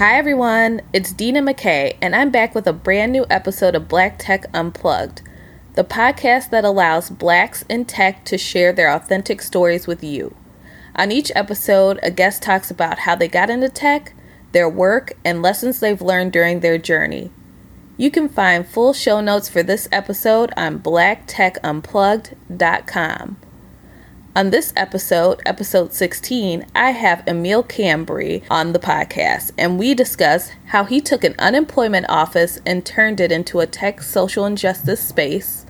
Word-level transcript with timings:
Hi 0.00 0.16
everyone, 0.16 0.80
it's 0.94 1.12
Dina 1.12 1.42
McKay, 1.42 1.98
and 2.00 2.16
I'm 2.16 2.30
back 2.30 2.54
with 2.54 2.66
a 2.66 2.72
brand 2.72 3.12
new 3.12 3.26
episode 3.28 3.74
of 3.74 3.86
Black 3.86 4.18
Tech 4.18 4.46
Unplugged, 4.54 5.20
the 5.74 5.84
podcast 5.84 6.48
that 6.48 6.64
allows 6.64 7.10
blacks 7.10 7.66
in 7.68 7.84
tech 7.84 8.24
to 8.24 8.38
share 8.38 8.72
their 8.72 8.90
authentic 8.90 9.42
stories 9.42 9.86
with 9.86 10.02
you. 10.02 10.34
On 10.96 11.12
each 11.12 11.30
episode, 11.34 12.00
a 12.02 12.10
guest 12.10 12.42
talks 12.42 12.70
about 12.70 13.00
how 13.00 13.14
they 13.14 13.28
got 13.28 13.50
into 13.50 13.68
tech, 13.68 14.14
their 14.52 14.70
work, 14.70 15.12
and 15.22 15.42
lessons 15.42 15.80
they've 15.80 16.00
learned 16.00 16.32
during 16.32 16.60
their 16.60 16.78
journey. 16.78 17.30
You 17.98 18.10
can 18.10 18.30
find 18.30 18.66
full 18.66 18.94
show 18.94 19.20
notes 19.20 19.50
for 19.50 19.62
this 19.62 19.86
episode 19.92 20.50
on 20.56 20.78
blacktechunplugged.com. 20.78 23.36
On 24.36 24.50
this 24.50 24.72
episode, 24.76 25.42
episode 25.44 25.92
16, 25.92 26.64
I 26.72 26.92
have 26.92 27.24
Emil 27.26 27.64
Cambry 27.64 28.44
on 28.48 28.72
the 28.72 28.78
podcast, 28.78 29.50
and 29.58 29.76
we 29.76 29.92
discuss 29.92 30.52
how 30.66 30.84
he 30.84 31.00
took 31.00 31.24
an 31.24 31.34
unemployment 31.40 32.06
office 32.08 32.60
and 32.64 32.86
turned 32.86 33.18
it 33.18 33.32
into 33.32 33.58
a 33.58 33.66
tech 33.66 34.00
social 34.00 34.46
injustice 34.46 35.00
space, 35.00 35.66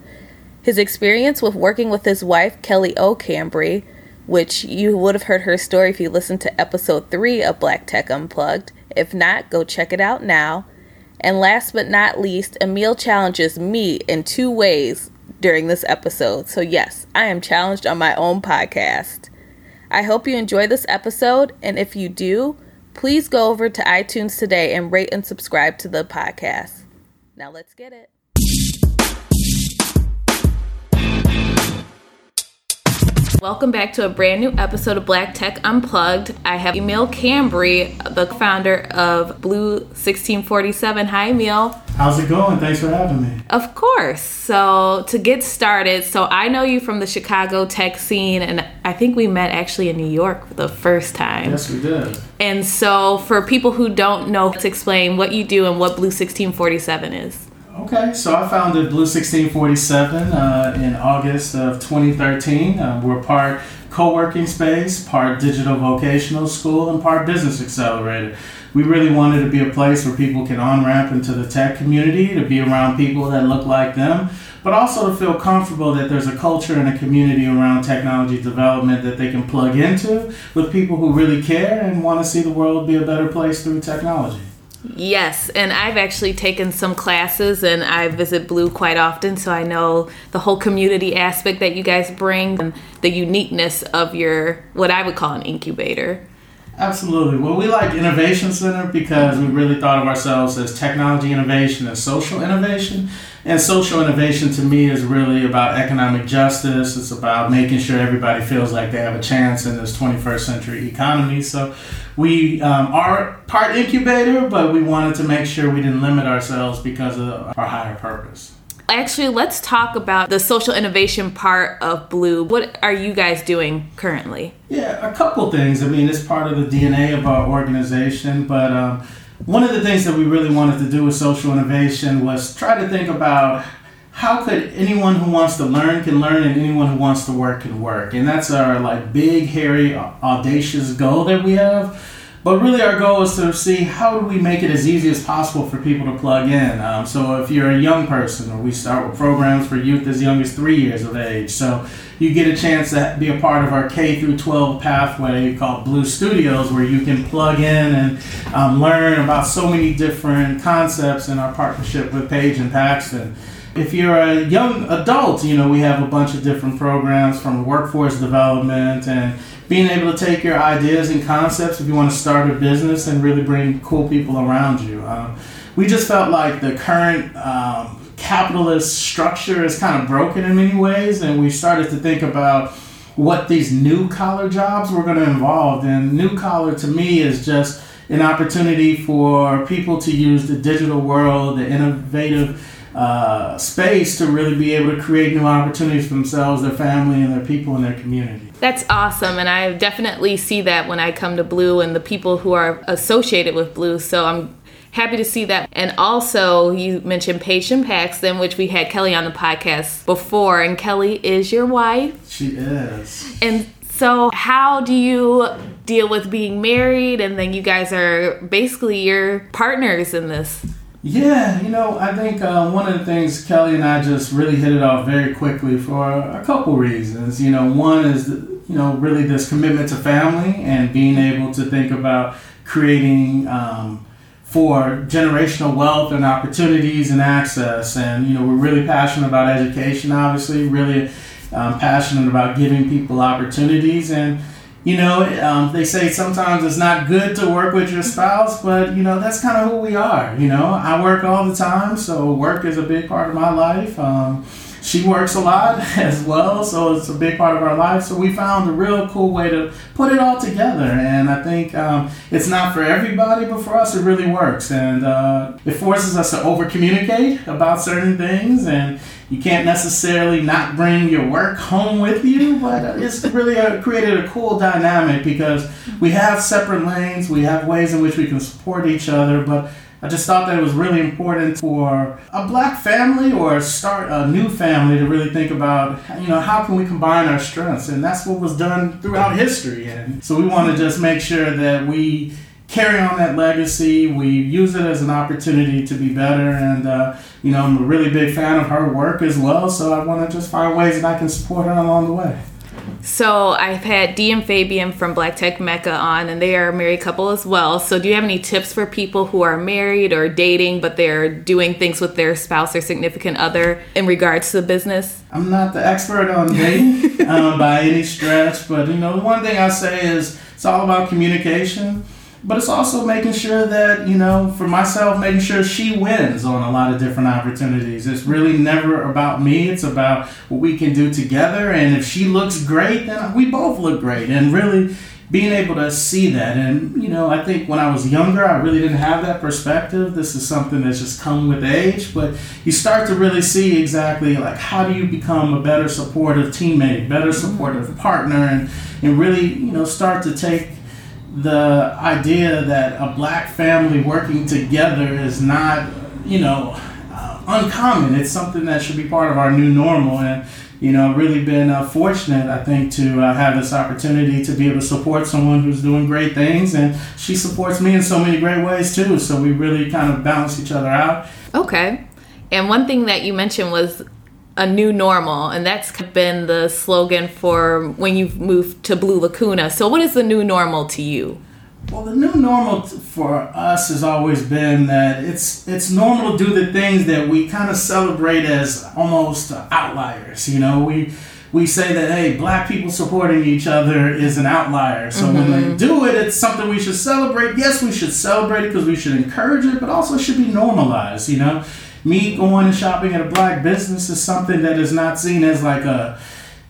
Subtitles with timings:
[0.61, 3.17] his experience with working with his wife, Kelly O.
[3.17, 3.83] Cambry,
[4.27, 7.87] which you would have heard her story if you listened to episode 3 of Black
[7.87, 8.73] Tech Unplugged.
[8.95, 10.67] If not, go check it out now.
[11.19, 15.10] And last but not least, Emil challenges me in two ways
[15.41, 16.49] during this episode.
[16.49, 19.31] So, yes, I am challenged on my own podcast.
[19.91, 22.57] I hope you enjoy this episode, and if you do,
[22.95, 26.83] please go over to iTunes today and rate and subscribe to the podcast.
[27.37, 28.11] Now, let's get it.
[33.41, 36.35] Welcome back to a brand new episode of Black Tech Unplugged.
[36.45, 41.07] I have Emil Cambry, the founder of Blue 1647.
[41.07, 41.71] Hi, Emil.
[41.97, 42.59] How's it going?
[42.59, 43.43] Thanks for having me.
[43.49, 44.21] Of course.
[44.21, 48.93] So, to get started, so I know you from the Chicago tech scene, and I
[48.93, 51.51] think we met actually in New York the first time.
[51.51, 52.19] Yes, we did.
[52.41, 56.09] And so, for people who don't know, let's explain what you do and what Blue
[56.09, 57.50] 1647 is.
[57.79, 62.81] Okay, so I founded Blue 1647 uh, in August of 2013.
[62.81, 68.37] Uh, we're part co working space, part digital vocational school, and part business accelerator.
[68.75, 71.77] We really wanted to be a place where people can on ramp into the tech
[71.77, 74.31] community, to be around people that look like them,
[74.65, 79.05] but also to feel comfortable that there's a culture and a community around technology development
[79.05, 82.51] that they can plug into with people who really care and want to see the
[82.51, 84.41] world be a better place through technology.
[84.83, 89.63] Yes, and I've actually taken some classes and I visit Blue quite often, so I
[89.63, 94.91] know the whole community aspect that you guys bring and the uniqueness of your, what
[94.91, 96.27] I would call an incubator.
[96.79, 97.37] Absolutely.
[97.37, 101.99] Well, we like Innovation Center because we really thought of ourselves as technology innovation and
[101.99, 103.11] social innovation.
[103.45, 106.97] And social innovation to me is really about economic justice.
[106.97, 110.89] It's about making sure everybody feels like they have a chance in this 21st century
[110.89, 111.41] economy.
[111.41, 111.75] So
[112.17, 116.81] we um, are part incubator, but we wanted to make sure we didn't limit ourselves
[116.81, 118.55] because of our higher purpose.
[118.91, 122.43] Actually, let's talk about the social innovation part of Blue.
[122.43, 124.53] What are you guys doing currently?
[124.69, 125.81] Yeah, a couple things.
[125.83, 129.07] I mean, it's part of the DNA of our organization, but um,
[129.47, 132.81] one of the things that we really wanted to do with social innovation was try
[132.81, 133.65] to think about
[134.13, 137.63] how could anyone who wants to learn can learn and anyone who wants to work
[137.63, 138.13] can work.
[138.13, 143.23] And that's our like big hairy audacious goal that we have but really, our goal
[143.23, 146.19] is to see how do we make it as easy as possible for people to
[146.19, 146.81] plug in.
[146.81, 150.23] Um, so, if you're a young person, or we start with programs for youth as
[150.23, 151.87] young as three years of age, so
[152.19, 155.85] you get a chance to be a part of our K through 12 pathway called
[155.85, 158.19] Blue Studios, where you can plug in and
[158.55, 163.37] um, learn about so many different concepts in our partnership with Page and Paxton.
[163.81, 167.65] If you're a young adult, you know we have a bunch of different programs from
[167.65, 172.17] workforce development and being able to take your ideas and concepts if you want to
[172.17, 175.03] start a business and really bring cool people around you.
[175.07, 175.35] Um,
[175.77, 180.79] we just felt like the current um, capitalist structure is kind of broken in many
[180.79, 182.73] ways, and we started to think about
[183.17, 185.87] what these new collar jobs were going to involve.
[185.87, 191.01] And new collar to me is just an opportunity for people to use the digital
[191.01, 196.63] world, the innovative uh, space to really be able to create new opportunities for themselves,
[196.63, 198.53] their family, and their people in their community.
[198.61, 202.39] That's awesome, and I definitely see that when I come to Blue and the people
[202.39, 203.99] who are associated with Blue.
[203.99, 204.61] So I'm
[204.93, 205.69] happy to see that.
[205.73, 210.61] And also, you mentioned Page and Paxton, which we had Kelly on the podcast before,
[210.61, 212.31] and Kelly is your wife.
[212.31, 213.39] She is.
[213.41, 215.49] And so, how do you
[215.87, 220.65] deal with being married, and then you guys are basically your partners in this?
[221.03, 224.57] Yeah, you know, I think uh, one of the things Kelly and I just really
[224.57, 227.41] hit it off very quickly for a couple reasons.
[227.41, 231.65] You know, one is, you know, really this commitment to family and being able to
[231.65, 232.37] think about
[232.67, 234.05] creating um,
[234.43, 237.97] for generational wealth and opportunities and access.
[237.97, 241.11] And, you know, we're really passionate about education, obviously, really
[241.55, 244.11] um, passionate about giving people opportunities.
[244.11, 244.39] And,
[244.83, 248.97] you know, um, they say sometimes it's not good to work with your spouse, but
[248.97, 250.35] you know that's kind of who we are.
[250.39, 253.51] You know, I work all the time, so work is a big part of my
[253.51, 253.99] life.
[253.99, 254.47] Um,
[254.83, 258.05] she works a lot as well, so it's a big part of our life.
[258.05, 261.75] So we found a real cool way to put it all together, and I think
[261.75, 266.17] um, it's not for everybody, but for us, it really works, and uh, it forces
[266.17, 268.99] us to over communicate about certain things, and
[269.31, 274.19] you can't necessarily not bring your work home with you, but it's really a, created
[274.19, 278.41] a cool dynamic because we have separate lanes, we have ways in which we can
[278.41, 279.71] support each other, but
[280.03, 284.27] I just thought that it was really important for a black family or start a
[284.27, 287.89] new family to really think about, you know, how can we combine our strengths?
[287.89, 289.91] And that's what was done throughout history.
[289.91, 292.35] And so we want to just make sure that we
[292.71, 294.07] carry on that legacy.
[294.07, 296.51] We use it as an opportunity to be better.
[296.51, 299.69] And, uh, you know, I'm a really big fan of her work as well.
[299.69, 302.41] So I want to just find ways that I can support her along the way.
[303.03, 306.73] So I've had Dee and Fabian from Black Tech Mecca on, and they are a
[306.73, 307.81] married couple as well.
[307.81, 311.29] So do you have any tips for people who are married or dating, but they're
[311.29, 315.23] doing things with their spouse or significant other in regards to the business?
[315.33, 319.43] I'm not the expert on dating um, by any stretch, but you know, the one
[319.43, 322.05] thing I say is it's all about communication
[322.43, 326.63] but it's also making sure that you know for myself making sure she wins on
[326.63, 328.07] a lot of different opportunities.
[328.07, 329.69] It's really never about me.
[329.69, 331.71] It's about what we can do together.
[331.71, 334.31] And if she looks great then we both look great.
[334.31, 334.97] And really
[335.31, 336.57] being able to see that.
[336.57, 340.15] And you know i think when i was younger i really didn't have that perspective.
[340.15, 342.15] This is something that's just come with age.
[342.15, 346.55] But you start to really see exactly like how do you become a better supportive
[346.55, 347.51] teammate better mm-hmm.
[347.51, 348.37] supportive partner?
[348.37, 348.71] And
[349.03, 350.80] and really you know start to take
[351.37, 355.89] the idea that a black family working together is not,
[356.25, 356.75] you know,
[357.13, 358.15] uh, uncommon.
[358.15, 360.19] It's something that should be part of our new normal.
[360.19, 360.45] And,
[360.81, 364.69] you know, really been uh, fortunate, I think, to uh, have this opportunity to be
[364.69, 366.75] able to support someone who's doing great things.
[366.75, 369.19] And she supports me in so many great ways, too.
[369.19, 371.29] So we really kind of balance each other out.
[371.55, 372.09] Okay.
[372.51, 374.03] And one thing that you mentioned was
[374.57, 379.71] a new normal, and that's been the slogan for when you've moved to Blue Lacuna.
[379.71, 381.41] So, what is the new normal to you?
[381.91, 386.53] Well, the new normal for us has always been that it's it's normal to do
[386.55, 390.49] the things that we kind of celebrate as almost outliers.
[390.49, 391.13] You know, we
[391.53, 395.11] we say that hey, black people supporting each other is an outlier.
[395.11, 395.37] So mm-hmm.
[395.37, 397.57] when they do it, it's something we should celebrate.
[397.57, 400.47] Yes, we should celebrate it because we should encourage it, but also it should be
[400.47, 401.29] normalized.
[401.29, 401.65] You know,
[402.05, 405.63] me going and shopping at a black business is something that is not seen as
[405.63, 406.21] like a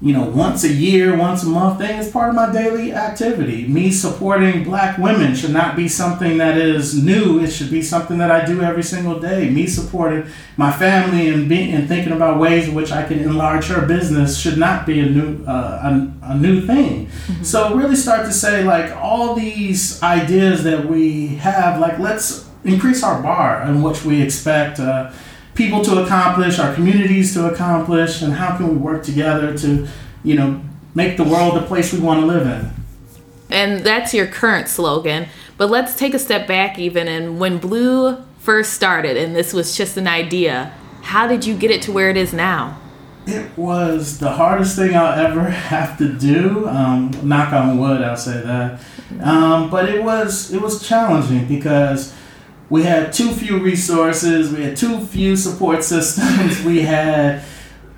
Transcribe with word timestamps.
you 0.03 0.15
know 0.15 0.25
once 0.25 0.65
a 0.65 0.73
year 0.73 1.17
once 1.17 1.43
a 1.43 1.47
month 1.47 1.79
thing. 1.79 1.99
It's 1.99 2.11
part 2.11 2.31
of 2.31 2.35
my 2.35 2.50
daily 2.50 2.94
activity. 2.94 3.67
Me 3.69 3.91
supporting 3.91 4.65
black 4.65 4.97
women 4.97 5.35
should 5.35 5.53
not 5.53 5.77
be 5.77 5.88
something 5.88 6.38
that 6.38 6.56
is 6.56 6.94
new. 6.94 7.41
It 7.41 7.50
should 7.50 7.71
be 7.71 7.82
something 7.82 8.17
that 8.19 8.31
i 8.31 8.44
do 8.44 8.62
every 8.62 8.82
single 8.82 9.21
day. 9.21 9.50
Me 9.50 9.67
supporting 9.67 10.27
my 10.56 10.73
family 10.73 11.29
and 11.29 11.49
being 11.49 11.75
and 11.75 11.87
thinking 11.87 12.12
about 12.12 12.41
ways 12.41 12.69
in 12.69 12.75
which 12.75 12.93
i 12.93 13.06
can 13.06 13.19
enlarge 13.21 13.67
her 13.67 13.87
business 13.87 14.38
should 14.38 14.56
not 14.59 14.87
be 14.87 15.00
a 15.00 15.06
new 15.06 15.44
uh, 15.44 16.11
a, 16.23 16.33
a 16.33 16.35
new 16.37 16.67
thing. 16.67 17.06
Mm-hmm. 17.06 17.43
so 17.44 17.75
really 17.75 17.97
start 17.97 18.25
to 18.26 18.33
say 18.33 18.65
like 18.65 18.97
all 18.97 19.35
these 19.35 20.03
ideas 20.03 20.65
that 20.65 20.87
we 20.87 21.26
have 21.37 21.79
like 21.79 21.99
let's 21.99 22.50
increase 22.65 23.03
our 23.03 23.23
bar 23.23 23.62
in 23.62 23.83
which 23.83 24.05
we 24.05 24.23
expect 24.23 24.79
uh, 24.79 25.12
people 25.55 25.83
to 25.85 26.03
accomplish, 26.03 26.59
our 26.59 26.75
communities 26.75 27.35
to 27.35 27.53
accomplish, 27.53 28.23
and 28.23 28.33
how 28.33 28.57
can 28.57 28.69
we 28.69 28.77
work 28.77 29.03
together 29.03 29.57
to, 29.59 29.89
you 30.23 30.35
know, 30.35 30.61
make 30.95 31.17
the 31.17 31.25
world 31.25 31.57
the 31.57 31.67
place 31.67 31.93
we 31.93 32.01
want 32.01 32.21
to 32.21 32.27
live 32.27 32.47
in. 32.47 32.71
And 33.51 33.85
that's 33.85 34.15
your 34.15 34.27
current 34.27 34.69
slogan. 34.69 35.27
But 35.57 35.71
let's 35.71 35.95
take 35.95 36.15
a 36.15 36.19
step 36.19 36.47
back 36.47 36.79
even 36.79 37.09
and 37.09 37.39
when 37.39 37.59
Blue 37.59 38.17
first 38.39 38.73
started 38.73 39.17
and 39.17 39.37
this 39.37 39.53
was 39.53 39.77
just 39.77 39.97
an 39.97 40.07
idea, 40.07 40.73
how 41.03 41.27
did 41.27 41.45
you 41.45 41.57
get 41.57 41.71
it 41.71 41.83
to 41.83 41.93
where 41.93 42.11
it 42.11 42.17
is 42.17 42.33
now? 42.33 42.79
It 43.27 43.57
was 43.57 44.19
the 44.19 44.31
hardest 44.31 44.77
thing 44.77 44.97
I'll 44.97 45.19
ever 45.19 45.45
have 45.51 45.99
to 45.99 46.12
do. 46.12 46.67
Um, 46.69 47.11
knock 47.23 47.53
on 47.53 47.79
wood, 47.79 48.03
I'll 48.03 48.17
say 48.17 48.41
that. 48.41 48.81
Um, 49.21 49.69
but 49.71 49.89
it 49.89 50.03
was 50.03 50.53
it 50.53 50.62
was 50.62 50.87
challenging 50.87 51.47
because 51.47 52.15
we 52.70 52.84
had 52.84 53.12
too 53.12 53.32
few 53.32 53.58
resources, 53.58 54.52
we 54.52 54.62
had 54.62 54.76
too 54.76 55.05
few 55.05 55.37
support 55.37 55.84
systems, 55.94 56.62
we 56.62 56.82
had 56.82 57.43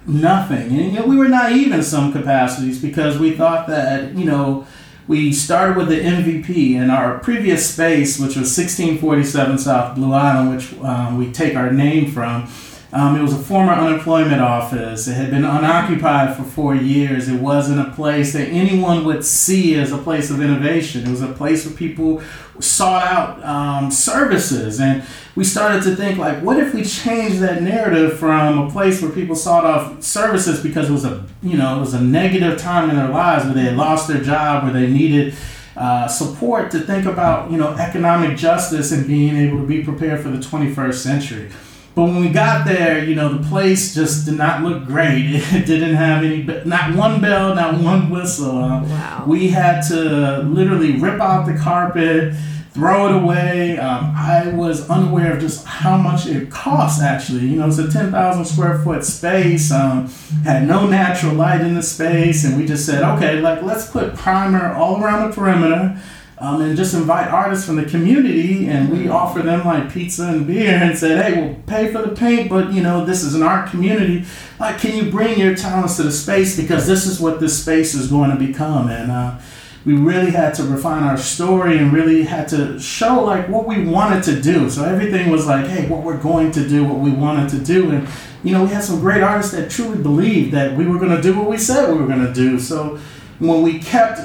nothing. 0.06 0.68
And 0.68 0.92
you 0.92 0.92
know, 0.92 1.06
we 1.06 1.16
were 1.16 1.28
naive 1.28 1.72
in 1.72 1.82
some 1.82 2.12
capacities 2.12 2.80
because 2.80 3.18
we 3.18 3.32
thought 3.32 3.68
that, 3.68 4.14
you 4.14 4.24
know, 4.24 4.66
we 5.06 5.32
started 5.32 5.76
with 5.76 5.88
the 5.88 6.00
MVP 6.00 6.74
in 6.74 6.88
our 6.88 7.18
previous 7.18 7.70
space, 7.70 8.18
which 8.18 8.36
was 8.36 8.56
1647 8.56 9.58
South 9.58 9.94
Blue 9.94 10.12
Island, 10.12 10.56
which 10.56 10.72
um, 10.80 11.18
we 11.18 11.30
take 11.30 11.54
our 11.54 11.72
name 11.72 12.10
from. 12.10 12.48
Um, 12.94 13.16
it 13.16 13.22
was 13.22 13.32
a 13.32 13.38
former 13.38 13.72
unemployment 13.72 14.42
office. 14.42 15.08
It 15.08 15.14
had 15.14 15.30
been 15.30 15.46
unoccupied 15.46 16.36
for 16.36 16.42
four 16.42 16.74
years. 16.74 17.26
It 17.26 17.40
wasn't 17.40 17.80
a 17.80 17.90
place 17.92 18.34
that 18.34 18.48
anyone 18.48 19.06
would 19.06 19.24
see 19.24 19.76
as 19.76 19.92
a 19.92 19.98
place 19.98 20.30
of 20.30 20.42
innovation. 20.42 21.06
It 21.06 21.08
was 21.08 21.22
a 21.22 21.32
place 21.32 21.64
where 21.64 21.74
people 21.74 22.22
sought 22.60 23.06
out 23.06 23.42
um, 23.44 23.90
services. 23.90 24.78
And 24.78 25.04
we 25.34 25.42
started 25.42 25.82
to 25.84 25.96
think, 25.96 26.18
like, 26.18 26.42
what 26.42 26.58
if 26.58 26.74
we 26.74 26.84
change 26.84 27.38
that 27.38 27.62
narrative 27.62 28.18
from 28.18 28.58
a 28.58 28.70
place 28.70 29.00
where 29.00 29.10
people 29.10 29.36
sought 29.36 29.64
out 29.64 30.04
services 30.04 30.62
because 30.62 30.90
it 30.90 30.92
was 30.92 31.06
a, 31.06 31.24
you 31.42 31.56
know, 31.56 31.78
it 31.78 31.80
was 31.80 31.94
a 31.94 32.00
negative 32.00 32.60
time 32.60 32.90
in 32.90 32.96
their 32.96 33.08
lives 33.08 33.46
where 33.46 33.54
they 33.54 33.62
had 33.62 33.76
lost 33.76 34.06
their 34.06 34.22
job, 34.22 34.64
where 34.64 34.72
they 34.74 34.86
needed 34.86 35.34
uh, 35.78 36.06
support 36.06 36.70
to 36.72 36.80
think 36.80 37.06
about, 37.06 37.50
you 37.50 37.56
know, 37.56 37.68
economic 37.76 38.36
justice 38.36 38.92
and 38.92 39.06
being 39.06 39.34
able 39.34 39.58
to 39.58 39.66
be 39.66 39.82
prepared 39.82 40.20
for 40.20 40.28
the 40.28 40.36
21st 40.36 40.94
century. 40.94 41.50
But 41.94 42.04
when 42.04 42.20
we 42.20 42.30
got 42.30 42.66
there, 42.66 43.04
you 43.04 43.14
know, 43.14 43.36
the 43.36 43.46
place 43.48 43.94
just 43.94 44.24
did 44.24 44.38
not 44.38 44.62
look 44.62 44.86
great. 44.86 45.42
It 45.52 45.66
didn't 45.66 45.94
have 45.94 46.24
any, 46.24 46.42
not 46.64 46.96
one 46.96 47.20
bell, 47.20 47.54
not 47.54 47.78
one 47.80 48.08
whistle. 48.08 48.54
wow. 48.54 49.24
We 49.26 49.48
had 49.48 49.82
to 49.88 50.38
literally 50.42 50.96
rip 50.96 51.20
out 51.20 51.46
the 51.46 51.54
carpet, 51.54 52.34
throw 52.72 53.08
it 53.08 53.22
away. 53.22 53.76
Um, 53.78 54.14
I 54.16 54.48
was 54.48 54.88
unaware 54.88 55.34
of 55.34 55.40
just 55.40 55.66
how 55.66 55.98
much 55.98 56.26
it 56.26 56.50
costs, 56.50 57.02
actually. 57.02 57.46
You 57.46 57.56
know, 57.56 57.68
it's 57.68 57.76
a 57.78 57.90
10,000 57.90 58.44
square 58.46 58.78
foot 58.78 59.04
space, 59.04 59.70
um, 59.70 60.08
had 60.44 60.66
no 60.66 60.86
natural 60.86 61.34
light 61.34 61.60
in 61.60 61.74
the 61.74 61.82
space, 61.82 62.44
and 62.44 62.56
we 62.56 62.64
just 62.66 62.86
said, 62.86 63.02
okay, 63.16 63.40
like, 63.40 63.62
let's 63.62 63.90
put 63.90 64.14
primer 64.14 64.72
all 64.72 65.02
around 65.02 65.28
the 65.28 65.36
perimeter 65.36 66.00
um, 66.42 66.60
and 66.60 66.76
just 66.76 66.92
invite 66.92 67.28
artists 67.28 67.64
from 67.64 67.76
the 67.76 67.84
community 67.84 68.66
and 68.66 68.90
we 68.90 69.08
offer 69.08 69.42
them 69.42 69.64
like 69.64 69.92
pizza 69.92 70.24
and 70.24 70.44
beer 70.44 70.74
and 70.74 70.98
said 70.98 71.24
hey 71.24 71.40
we'll 71.40 71.54
pay 71.66 71.92
for 71.92 72.02
the 72.02 72.14
paint 72.14 72.50
but 72.50 72.72
you 72.72 72.82
know 72.82 73.04
this 73.04 73.22
is 73.22 73.34
an 73.34 73.42
art 73.44 73.70
community 73.70 74.24
like 74.58 74.78
can 74.78 74.96
you 74.96 75.08
bring 75.08 75.38
your 75.38 75.54
talents 75.54 75.96
to 75.96 76.02
the 76.02 76.10
space 76.10 76.56
because 76.60 76.86
this 76.86 77.06
is 77.06 77.20
what 77.20 77.38
this 77.38 77.62
space 77.62 77.94
is 77.94 78.08
going 78.08 78.28
to 78.28 78.36
become 78.36 78.88
and 78.88 79.12
uh, 79.12 79.38
we 79.84 79.94
really 79.94 80.30
had 80.30 80.54
to 80.54 80.64
refine 80.64 81.04
our 81.04 81.16
story 81.16 81.78
and 81.78 81.92
really 81.92 82.24
had 82.24 82.48
to 82.48 82.78
show 82.78 83.22
like 83.22 83.48
what 83.48 83.66
we 83.66 83.84
wanted 83.84 84.22
to 84.24 84.40
do. 84.40 84.70
So 84.70 84.84
everything 84.84 85.28
was 85.28 85.46
like, 85.46 85.66
hey, 85.66 85.88
what 85.88 86.04
we're 86.04 86.20
going 86.20 86.52
to 86.52 86.68
do, 86.68 86.84
what 86.84 86.98
we 86.98 87.10
wanted 87.10 87.50
to 87.50 87.58
do. 87.58 87.90
And, 87.90 88.08
you 88.44 88.52
know, 88.52 88.62
we 88.62 88.70
had 88.70 88.84
some 88.84 89.00
great 89.00 89.24
artists 89.24 89.52
that 89.52 89.72
truly 89.72 90.00
believed 90.00 90.52
that 90.52 90.76
we 90.76 90.86
were 90.86 91.00
going 91.00 91.16
to 91.16 91.20
do 91.20 91.36
what 91.36 91.48
we 91.48 91.58
said 91.58 91.88
we 91.88 92.00
were 92.00 92.06
going 92.06 92.24
to 92.24 92.32
do. 92.32 92.60
So 92.60 93.00
when 93.40 93.62
we 93.62 93.80
kept 93.80 94.20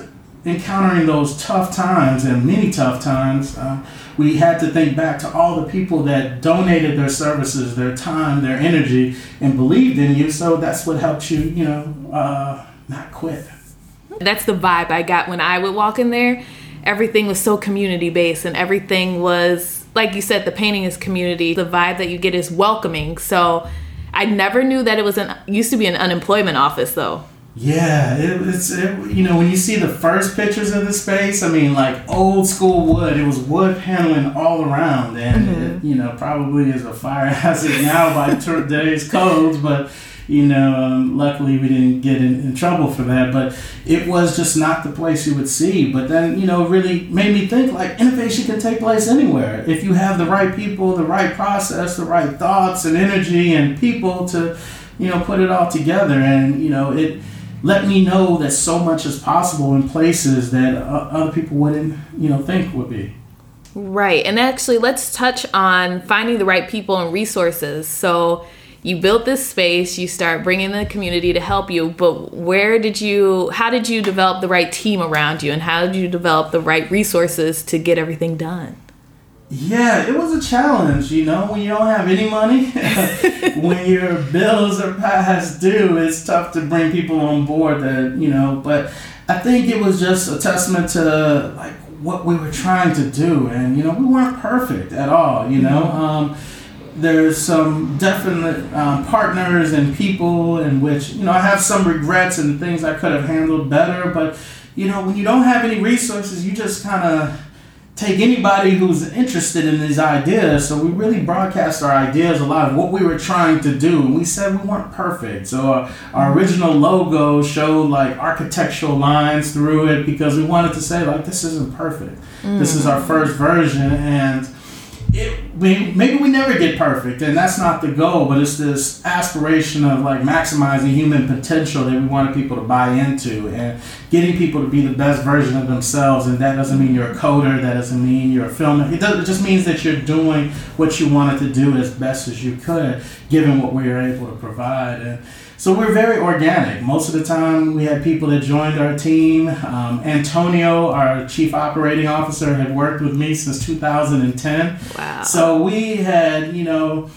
encountering 0.47 1.05
those 1.05 1.41
tough 1.41 1.75
times 1.75 2.23
and 2.23 2.45
many 2.45 2.71
tough 2.71 3.03
times, 3.03 3.57
uh, 3.57 3.85
we 4.17 4.37
had 4.37 4.59
to 4.59 4.67
think 4.67 4.95
back 4.95 5.19
to 5.19 5.31
all 5.31 5.61
the 5.61 5.69
people 5.69 6.03
that 6.03 6.41
donated 6.41 6.97
their 6.97 7.09
services, 7.09 7.75
their 7.75 7.95
time, 7.95 8.41
their 8.41 8.57
energy, 8.57 9.15
and 9.41 9.55
believed 9.55 9.99
in 9.99 10.15
you. 10.15 10.31
So 10.31 10.57
that's 10.57 10.87
what 10.87 10.99
helped 10.99 11.29
you, 11.29 11.41
you 11.41 11.65
know, 11.65 11.93
uh, 12.11 12.65
not 12.87 13.11
quit. 13.11 13.45
That's 14.19 14.45
the 14.45 14.53
vibe 14.53 14.89
I 14.89 15.03
got 15.03 15.27
when 15.27 15.41
I 15.41 15.59
would 15.59 15.75
walk 15.75 15.99
in 15.99 16.09
there. 16.09 16.43
Everything 16.83 17.27
was 17.27 17.39
so 17.39 17.57
community 17.57 18.09
based 18.09 18.45
and 18.45 18.55
everything 18.55 19.21
was, 19.21 19.85
like 19.93 20.15
you 20.15 20.21
said, 20.21 20.45
the 20.45 20.51
painting 20.51 20.85
is 20.85 20.97
community. 20.97 21.53
The 21.53 21.65
vibe 21.65 21.97
that 21.97 22.09
you 22.09 22.17
get 22.17 22.33
is 22.33 22.49
welcoming. 22.49 23.17
So 23.17 23.69
I 24.13 24.25
never 24.25 24.63
knew 24.63 24.81
that 24.83 24.97
it 24.97 25.03
was 25.03 25.17
an, 25.17 25.35
used 25.45 25.69
to 25.71 25.77
be 25.77 25.85
an 25.85 25.95
unemployment 25.95 26.57
office 26.57 26.93
though. 26.93 27.25
Yeah, 27.59 28.17
it, 28.17 28.47
it's 28.47 28.69
it, 28.71 29.11
you 29.11 29.23
know 29.23 29.35
when 29.35 29.49
you 29.49 29.57
see 29.57 29.77
the 29.77 29.87
first 29.87 30.35
pictures 30.35 30.71
of 30.73 30.85
the 30.85 30.93
space, 30.93 31.41
I 31.41 31.49
mean 31.49 31.73
like 31.73 32.07
old 32.07 32.47
school 32.47 32.93
wood. 32.93 33.17
It 33.17 33.25
was 33.25 33.39
wood 33.39 33.79
paneling 33.79 34.35
all 34.35 34.63
around, 34.63 35.17
and 35.17 35.47
mm-hmm. 35.47 35.77
it, 35.77 35.83
you 35.83 35.95
know 35.95 36.13
probably 36.17 36.69
is 36.69 36.85
a 36.85 36.93
fire 36.93 37.25
hazard 37.43 37.81
now 37.81 38.13
by 38.13 38.35
today's 38.39 39.09
codes, 39.09 39.57
but 39.57 39.89
you 40.27 40.45
know, 40.45 40.75
um, 40.75 41.17
luckily 41.17 41.57
we 41.57 41.69
didn't 41.69 42.01
get 42.01 42.17
in, 42.17 42.41
in, 42.41 42.53
trouble 42.53 42.91
for 42.91 43.03
that, 43.03 43.31
but 43.31 43.57
it 43.85 44.07
was 44.07 44.35
just 44.35 44.57
not 44.57 44.83
the 44.83 44.91
place 44.91 45.25
you 45.25 45.33
would 45.35 45.47
see. 45.47 45.91
But 45.91 46.09
then, 46.09 46.37
you 46.37 46.45
know, 46.45 46.65
it 46.65 46.69
really 46.69 47.07
made 47.07 47.33
me 47.33 47.47
think 47.47 47.71
like 47.71 47.97
innovation 47.99 48.45
can 48.45 48.59
take 48.59 48.79
place 48.79 49.07
anywhere. 49.07 49.63
If 49.65 49.85
you 49.85 49.93
have 49.93 50.17
the 50.17 50.25
right 50.25 50.53
people, 50.53 50.97
the 50.97 51.05
right 51.05 51.33
process, 51.33 51.95
the 51.95 52.03
right 52.03 52.37
thoughts 52.37 52.83
and 52.83 52.97
energy 52.97 53.55
and 53.55 53.79
people 53.79 54.27
to, 54.27 54.57
you 54.99 55.07
know, 55.07 55.21
put 55.21 55.39
it 55.39 55.49
all 55.49 55.71
together. 55.71 56.15
And, 56.15 56.61
you 56.61 56.71
know, 56.71 56.91
it 56.91 57.21
let 57.67 57.85
me 57.85 58.03
know 58.03 58.37
that 58.37 58.51
so 58.51 58.79
much 58.79 59.05
is 59.05 59.19
possible 59.19 59.75
in 59.75 59.89
places 59.89 60.51
that 60.51 60.75
uh, 60.75 61.09
other 61.11 61.31
people 61.31 61.57
wouldn't, 61.57 61.99
you 62.17 62.29
know, 62.29 62.41
think 62.41 62.73
would 62.73 62.89
be. 62.89 63.13
Right. 63.75 64.25
And 64.25 64.39
actually, 64.39 64.77
let's 64.77 65.13
touch 65.13 65.45
on 65.53 66.01
finding 66.01 66.39
the 66.39 66.45
right 66.45 66.67
people 66.67 66.97
and 66.97 67.13
resources. 67.13 67.87
So, 67.87 68.47
you 68.83 69.01
built 69.01 69.25
this 69.25 69.49
space 69.49 69.97
you 69.97 70.07
start 70.07 70.43
bringing 70.43 70.71
the 70.71 70.85
community 70.85 71.33
to 71.33 71.41
help 71.41 71.69
you 71.69 71.89
but 71.89 72.33
where 72.33 72.79
did 72.79 73.01
you 73.01 73.49
how 73.49 73.69
did 73.69 73.89
you 73.89 74.01
develop 74.01 74.39
the 74.39 74.47
right 74.47 74.71
team 74.71 75.01
around 75.01 75.43
you 75.43 75.51
and 75.51 75.63
how 75.63 75.85
did 75.85 75.95
you 75.95 76.07
develop 76.07 76.51
the 76.51 76.61
right 76.61 76.89
resources 76.89 77.63
to 77.63 77.77
get 77.77 77.97
everything 77.97 78.37
done 78.37 78.77
yeah, 79.49 80.07
it 80.07 80.17
was 80.17 80.33
a 80.33 80.49
challenge, 80.49 81.11
you 81.11 81.25
know, 81.25 81.45
when 81.45 81.61
you 81.61 81.69
don't 81.69 81.87
have 81.87 82.07
any 82.07 82.29
money, 82.29 82.69
when 83.61 83.89
your 83.89 84.21
bills 84.23 84.81
are 84.81 84.93
past 84.93 85.61
due, 85.61 85.97
it's 85.97 86.25
tough 86.25 86.51
to 86.53 86.61
bring 86.61 86.91
people 86.91 87.19
on 87.19 87.45
board 87.45 87.81
that, 87.81 88.17
you 88.17 88.29
know, 88.29 88.61
but 88.63 88.91
I 89.29 89.39
think 89.39 89.67
it 89.69 89.81
was 89.81 89.99
just 89.99 90.29
a 90.31 90.39
testament 90.39 90.89
to 90.91 91.53
like 91.55 91.73
what 92.01 92.25
we 92.25 92.35
were 92.35 92.51
trying 92.51 92.93
to 92.95 93.09
do 93.09 93.47
and 93.47 93.77
you 93.77 93.83
know, 93.83 93.91
we 93.91 94.05
weren't 94.05 94.39
perfect 94.39 94.91
at 94.91 95.09
all, 95.09 95.49
you 95.49 95.61
know. 95.61 95.81
Mm-hmm. 95.81 95.97
Um, 95.97 96.37
there's 96.97 97.37
some 97.37 97.95
definite 97.97 98.73
um, 98.73 99.05
partners 99.05 99.71
and 99.71 99.95
people 99.95 100.59
in 100.59 100.81
which 100.81 101.09
you 101.09 101.23
know 101.23 101.31
I 101.31 101.39
have 101.39 101.61
some 101.61 101.87
regrets 101.87 102.39
and 102.39 102.59
things 102.59 102.83
I 102.83 102.95
could 102.95 103.11
have 103.11 103.25
handled 103.25 103.69
better. 103.69 104.09
But 104.09 104.37
you 104.75 104.87
know 104.87 105.05
when 105.05 105.15
you 105.15 105.23
don't 105.23 105.43
have 105.43 105.63
any 105.63 105.79
resources, 105.79 106.45
you 106.45 106.53
just 106.53 106.83
kind 106.83 107.03
of 107.03 107.46
take 107.97 108.19
anybody 108.19 108.71
who's 108.71 109.11
interested 109.11 109.65
in 109.65 109.81
these 109.81 109.97
ideas. 109.97 110.67
So 110.67 110.81
we 110.81 110.91
really 110.91 111.23
broadcast 111.23 111.81
our 111.81 111.91
ideas 111.91 112.39
a 112.39 112.45
lot 112.45 112.69
of 112.69 112.77
what 112.77 112.91
we 112.91 113.03
were 113.03 113.17
trying 113.17 113.59
to 113.61 113.77
do, 113.77 114.01
and 114.01 114.15
we 114.15 114.23
said 114.23 114.51
we 114.51 114.67
weren't 114.67 114.93
perfect. 114.93 115.47
So 115.47 115.73
our, 115.73 115.91
our 116.13 116.31
original 116.31 116.73
logo 116.73 117.41
showed 117.41 117.89
like 117.89 118.15
architectural 118.17 118.95
lines 118.95 119.51
through 119.51 119.89
it 119.89 120.05
because 120.05 120.37
we 120.37 120.45
wanted 120.45 120.73
to 120.73 120.81
say 120.81 121.05
like 121.05 121.25
this 121.25 121.43
isn't 121.43 121.75
perfect. 121.75 122.21
Mm. 122.43 122.59
This 122.59 122.75
is 122.75 122.85
our 122.85 123.01
first 123.01 123.35
version 123.35 123.91
and 123.91 124.47
it, 125.17 125.55
we, 125.55 125.91
maybe 125.93 126.21
we 126.21 126.29
never 126.29 126.59
get 126.59 126.77
perfect, 126.77 127.23
and 127.23 127.35
that's 127.35 127.57
not 127.57 127.81
the 127.81 127.91
goal, 127.91 128.27
but 128.27 128.39
it's 128.39 128.57
this 128.57 129.03
aspiration 129.03 129.83
of 129.83 130.01
like 130.01 130.21
maximizing 130.21 130.93
human 130.93 131.27
potential 131.27 131.83
that 131.85 131.99
we 131.99 132.05
wanted 132.05 132.35
people 132.35 132.55
to 132.55 132.61
buy 132.61 132.91
into 132.91 133.47
and 133.49 133.81
getting 134.11 134.37
people 134.37 134.61
to 134.61 134.67
be 134.67 134.81
the 134.81 134.93
best 134.93 135.23
version 135.23 135.57
of 135.57 135.67
themselves. 135.67 136.27
And 136.27 136.37
that 136.37 136.55
doesn't 136.55 136.79
mean 136.79 136.93
you're 136.93 137.11
a 137.11 137.15
coder, 137.15 137.59
that 137.61 137.73
doesn't 137.73 138.05
mean 138.05 138.31
you're 138.31 138.45
a 138.45 138.51
filmmaker. 138.51 138.93
It, 138.93 139.01
it 139.01 139.25
just 139.25 139.43
means 139.43 139.65
that 139.65 139.83
you're 139.83 140.01
doing 140.01 140.51
what 140.77 140.99
you 140.99 141.11
wanted 141.11 141.39
to 141.39 141.51
do 141.51 141.75
as 141.77 141.91
best 141.91 142.27
as 142.27 142.43
you 142.43 142.55
could, 142.55 143.03
given 143.29 143.59
what 143.59 143.73
we 143.73 143.89
were 143.89 143.99
able 143.99 144.27
to 144.27 144.35
provide. 144.35 145.01
And 145.01 145.25
so 145.57 145.73
we're 145.73 145.91
very 145.91 146.19
organic. 146.19 146.83
Most 146.83 147.09
of 147.09 147.15
the 147.15 147.23
time, 147.23 147.73
we 147.73 147.85
had 147.85 148.03
people 148.03 148.29
that 148.29 148.43
joined 148.43 148.79
our 148.79 148.95
team. 148.95 149.47
Um, 149.47 150.01
Antonio, 150.01 150.91
our 150.91 151.27
chief 151.27 151.55
operating 151.55 152.07
officer, 152.07 152.53
had 152.53 152.75
worked 152.75 153.01
with 153.01 153.15
me 153.15 153.33
since 153.33 153.65
2010. 153.65 154.79
Wow. 154.95 155.23
So 155.23 155.61
we 155.63 155.97
had, 155.97 156.55
you 156.55 156.63
know, 156.63 157.09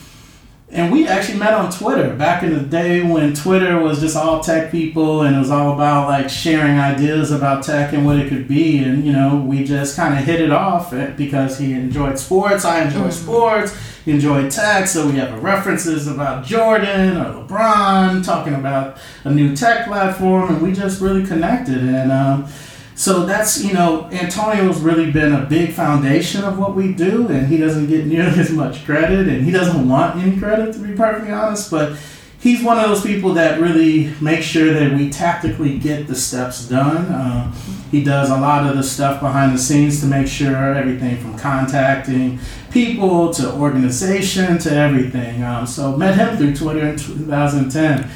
and 0.71 0.91
we 0.91 1.07
actually 1.07 1.39
met 1.39 1.53
on 1.53 1.71
Twitter 1.71 2.15
back 2.15 2.43
in 2.43 2.55
the 2.55 2.61
day 2.61 3.03
when 3.03 3.35
Twitter 3.35 3.79
was 3.79 4.01
just 4.01 4.17
all 4.17 4.41
tech 4.41 4.71
people 4.71 5.23
and 5.23 5.35
it 5.35 5.39
was 5.39 5.51
all 5.51 5.75
about 5.75 6.09
like 6.09 6.31
sharing 6.31 6.79
ideas 6.79 7.33
about 7.33 7.65
tech 7.65 7.93
and 7.93 8.07
what 8.07 8.19
it 8.19 8.29
could 8.29 8.49
be. 8.49 8.79
And, 8.79 9.05
you 9.05 9.13
know, 9.13 9.37
we 9.37 9.65
just 9.65 9.97
kind 9.97 10.17
of 10.17 10.25
hit 10.25 10.41
it 10.41 10.53
off 10.53 10.93
eh, 10.93 11.11
because 11.11 11.59
he 11.59 11.73
enjoyed 11.73 12.19
sports, 12.19 12.65
I 12.65 12.85
enjoy 12.85 13.01
mm-hmm. 13.01 13.11
sports 13.11 13.77
enjoy 14.11 14.49
tech, 14.51 14.87
so 14.87 15.07
we 15.07 15.13
have 15.13 15.43
references 15.43 16.07
about 16.07 16.45
Jordan 16.45 17.17
or 17.17 17.45
LeBron 17.45 18.25
talking 18.25 18.55
about 18.55 18.99
a 19.25 19.31
new 19.33 19.55
tech 19.57 19.87
platform, 19.87 20.55
and 20.55 20.63
we 20.63 20.73
just 20.73 21.01
really 21.01 21.27
connected. 21.27 21.79
And 21.79 22.13
um, 22.13 22.49
so 22.95 23.25
that's 23.25 23.65
you 23.65 23.73
know 23.73 24.09
Antonio's 24.13 24.81
really 24.81 25.11
been 25.11 25.33
a 25.33 25.47
big 25.47 25.73
foundation 25.73 26.45
of 26.45 26.59
what 26.59 26.75
we 26.75 26.93
do, 26.93 27.29
and 27.29 27.47
he 27.47 27.57
doesn't 27.57 27.87
get 27.87 28.07
nearly 28.07 28.39
as 28.41 28.51
much 28.51 28.85
credit, 28.85 29.29
and 29.29 29.45
he 29.45 29.51
doesn't 29.51 29.89
want 29.89 30.17
any 30.17 30.39
credit 30.39 30.75
to 30.75 30.79
be 30.79 30.95
perfectly 30.95 31.33
honest, 31.33 31.71
but 31.71 31.97
he's 32.41 32.63
one 32.63 32.79
of 32.79 32.89
those 32.89 33.03
people 33.03 33.35
that 33.35 33.61
really 33.61 34.13
makes 34.21 34.47
sure 34.47 34.73
that 34.73 34.93
we 34.97 35.11
tactically 35.11 35.79
get 35.79 36.07
the 36.07 36.15
steps 36.15 36.67
done. 36.67 37.13
Um, 37.13 37.53
he 37.91 38.03
does 38.03 38.31
a 38.31 38.37
lot 38.37 38.67
of 38.67 38.77
the 38.77 38.83
stuff 38.83 39.21
behind 39.21 39.55
the 39.55 39.59
scenes 39.59 40.01
to 40.01 40.07
make 40.07 40.27
sure 40.27 40.75
everything 40.75 41.19
from 41.19 41.39
contacting 41.39 42.39
people 42.71 43.33
to 43.35 43.53
organization 43.53 44.59
to 44.59 44.73
everything. 44.73 45.43
Um, 45.43 45.67
so 45.67 45.97
met 45.97 46.17
him 46.17 46.37
through 46.37 46.55
Twitter 46.55 46.87
in 46.89 46.97
2010. 46.97 48.11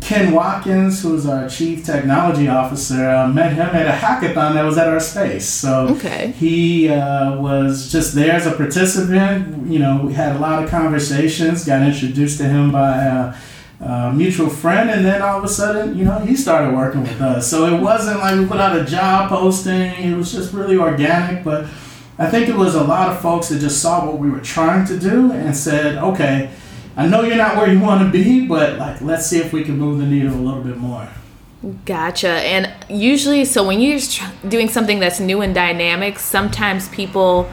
Ken 0.00 0.32
Watkins, 0.32 1.00
who's 1.02 1.26
our 1.26 1.48
chief 1.48 1.84
technology 1.84 2.48
officer, 2.48 3.08
uh, 3.08 3.28
met 3.28 3.52
him 3.52 3.68
at 3.68 3.86
a 3.86 3.92
hackathon 3.92 4.54
that 4.54 4.64
was 4.64 4.76
at 4.76 4.88
our 4.88 4.98
space. 4.98 5.48
So 5.48 5.88
okay. 5.90 6.32
he 6.32 6.88
uh, 6.88 7.40
was 7.40 7.90
just 7.92 8.14
there 8.14 8.32
as 8.32 8.46
a 8.46 8.52
participant. 8.52 9.70
You 9.70 9.78
know, 9.78 10.02
we 10.04 10.12
had 10.12 10.34
a 10.34 10.38
lot 10.40 10.62
of 10.62 10.68
conversations. 10.68 11.64
Got 11.64 11.82
introduced 11.82 12.38
to 12.38 12.44
him 12.44 12.72
by. 12.72 12.98
Uh, 12.98 13.36
uh, 13.82 14.12
mutual 14.12 14.48
friend, 14.48 14.90
and 14.90 15.04
then 15.04 15.20
all 15.22 15.38
of 15.38 15.42
a 15.42 15.48
sudden, 15.48 15.98
you 15.98 16.04
know, 16.04 16.20
he 16.20 16.36
started 16.36 16.72
working 16.72 17.02
with 17.02 17.20
us. 17.20 17.50
So 17.50 17.66
it 17.66 17.80
wasn't 17.80 18.20
like 18.20 18.38
we 18.38 18.46
put 18.46 18.60
out 18.60 18.78
a 18.78 18.84
job 18.84 19.28
posting, 19.28 19.90
it 19.90 20.16
was 20.16 20.30
just 20.30 20.52
really 20.52 20.76
organic. 20.76 21.42
But 21.42 21.66
I 22.22 22.30
think 22.30 22.48
it 22.48 22.54
was 22.54 22.76
a 22.76 22.84
lot 22.84 23.08
of 23.08 23.20
folks 23.20 23.48
that 23.48 23.58
just 23.58 23.82
saw 23.82 24.06
what 24.06 24.18
we 24.20 24.30
were 24.30 24.38
trying 24.38 24.86
to 24.86 24.96
do 24.96 25.32
and 25.32 25.56
said, 25.56 25.96
okay, 25.98 26.52
I 26.96 27.08
know 27.08 27.22
you're 27.22 27.36
not 27.36 27.56
where 27.56 27.68
you 27.68 27.80
want 27.80 28.00
to 28.00 28.12
be, 28.12 28.46
but 28.46 28.78
like, 28.78 29.00
let's 29.00 29.26
see 29.26 29.38
if 29.38 29.52
we 29.52 29.64
can 29.64 29.76
move 29.76 29.98
the 29.98 30.06
needle 30.06 30.32
a 30.32 30.36
little 30.36 30.62
bit 30.62 30.76
more. 30.76 31.08
Gotcha. 31.84 32.28
And 32.28 32.72
usually, 32.88 33.44
so 33.44 33.66
when 33.66 33.80
you're 33.80 33.98
doing 34.46 34.68
something 34.68 35.00
that's 35.00 35.18
new 35.18 35.40
and 35.40 35.52
dynamic, 35.52 36.20
sometimes 36.20 36.88
people 36.90 37.50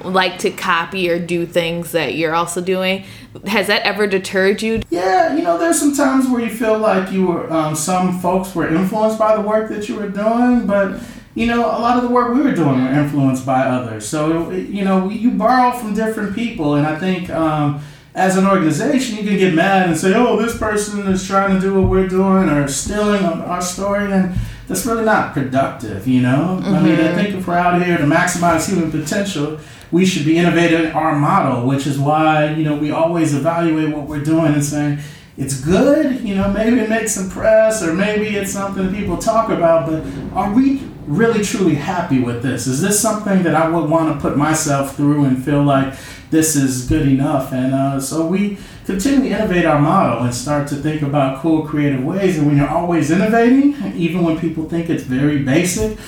like 0.00 0.36
to 0.40 0.50
copy 0.50 1.08
or 1.08 1.24
do 1.24 1.46
things 1.46 1.92
that 1.92 2.16
you're 2.16 2.34
also 2.34 2.60
doing. 2.60 3.04
Has 3.46 3.68
that 3.68 3.82
ever 3.82 4.08
deterred 4.08 4.62
you? 4.62 4.82
Yeah, 4.90 5.36
you 5.36 5.42
know, 5.42 5.58
there's 5.58 5.78
some 5.78 5.94
times 5.94 6.28
where 6.28 6.40
you 6.42 6.50
feel 6.50 6.76
like 6.76 7.12
you 7.12 7.28
were, 7.28 7.52
um, 7.52 7.76
some 7.76 8.18
folks 8.18 8.52
were 8.52 8.66
influenced 8.66 9.16
by 9.16 9.36
the 9.36 9.42
work 9.42 9.68
that 9.70 9.88
you 9.88 9.94
were 9.94 10.08
doing, 10.08 10.66
but 10.66 11.00
you 11.34 11.46
know, 11.46 11.60
a 11.60 11.80
lot 11.80 11.96
of 11.96 12.02
the 12.02 12.10
work 12.10 12.34
we 12.34 12.42
were 12.42 12.54
doing 12.54 12.84
were 12.84 12.92
influenced 12.92 13.46
by 13.46 13.62
others. 13.62 14.06
So, 14.06 14.50
you 14.50 14.84
know, 14.84 15.08
you 15.08 15.30
borrow 15.30 15.72
from 15.72 15.94
different 15.94 16.34
people, 16.34 16.74
and 16.74 16.86
I 16.86 16.98
think 16.98 17.30
um, 17.30 17.82
as 18.14 18.36
an 18.36 18.46
organization, 18.46 19.16
you 19.16 19.24
can 19.24 19.38
get 19.38 19.54
mad 19.54 19.88
and 19.88 19.96
say, 19.96 20.12
oh, 20.14 20.36
this 20.36 20.56
person 20.58 21.06
is 21.08 21.26
trying 21.26 21.54
to 21.54 21.60
do 21.60 21.80
what 21.80 21.90
we're 21.90 22.08
doing 22.08 22.50
or 22.50 22.68
stealing 22.68 23.24
our 23.24 23.62
story, 23.62 24.12
and 24.12 24.34
that's 24.68 24.84
really 24.84 25.04
not 25.04 25.32
productive, 25.32 26.06
you 26.06 26.20
know? 26.20 26.60
Mm-hmm. 26.60 26.74
I 26.74 26.82
mean, 26.82 26.92
I 26.92 26.96
mm-hmm. 26.98 27.16
think 27.16 27.34
if 27.34 27.46
we're 27.46 27.56
out 27.56 27.82
here 27.82 27.96
to 27.96 28.04
maximize 28.04 28.68
human 28.68 28.90
potential, 28.90 29.58
we 29.90 30.04
should 30.04 30.26
be 30.26 30.36
innovating 30.36 30.92
our 30.92 31.14
model, 31.14 31.66
which 31.66 31.86
is 31.86 31.98
why, 31.98 32.52
you 32.52 32.64
know, 32.64 32.76
we 32.76 32.90
always 32.90 33.34
evaluate 33.34 33.94
what 33.94 34.06
we're 34.06 34.24
doing 34.24 34.54
and 34.54 34.64
saying, 34.64 34.98
it's 35.38 35.60
good, 35.60 36.20
you 36.20 36.34
know, 36.34 36.50
maybe 36.50 36.78
it 36.78 36.90
makes 36.90 37.12
some 37.12 37.30
press 37.30 37.82
or 37.82 37.94
maybe 37.94 38.36
it's 38.36 38.52
something 38.52 38.94
people 38.94 39.16
talk 39.16 39.48
about, 39.48 39.86
but 39.86 40.04
are 40.36 40.52
we 40.52 40.82
really 41.06 41.44
truly 41.44 41.74
happy 41.74 42.20
with 42.20 42.42
this? 42.42 42.66
Is 42.66 42.80
this 42.80 43.00
something 43.00 43.42
that 43.42 43.54
I 43.54 43.68
would 43.68 43.88
want 43.88 44.14
to 44.14 44.20
put 44.20 44.36
myself 44.36 44.96
through 44.96 45.24
and 45.24 45.44
feel 45.44 45.62
like 45.62 45.94
this 46.30 46.56
is 46.56 46.88
good 46.88 47.06
enough? 47.06 47.52
And 47.52 47.74
uh, 47.74 48.00
so 48.00 48.26
we 48.26 48.58
continue 48.86 49.28
to 49.28 49.36
innovate 49.36 49.64
our 49.64 49.80
model 49.80 50.24
and 50.24 50.34
start 50.34 50.68
to 50.68 50.76
think 50.76 51.02
about 51.02 51.40
cool, 51.40 51.66
creative 51.66 52.04
ways. 52.04 52.38
And 52.38 52.46
when 52.46 52.56
you're 52.56 52.68
always 52.68 53.10
innovating, 53.10 53.74
even 53.94 54.22
when 54.22 54.38
people 54.38 54.68
think 54.68 54.90
it's 54.90 55.04
very 55.04 55.42
basic, 55.42 55.98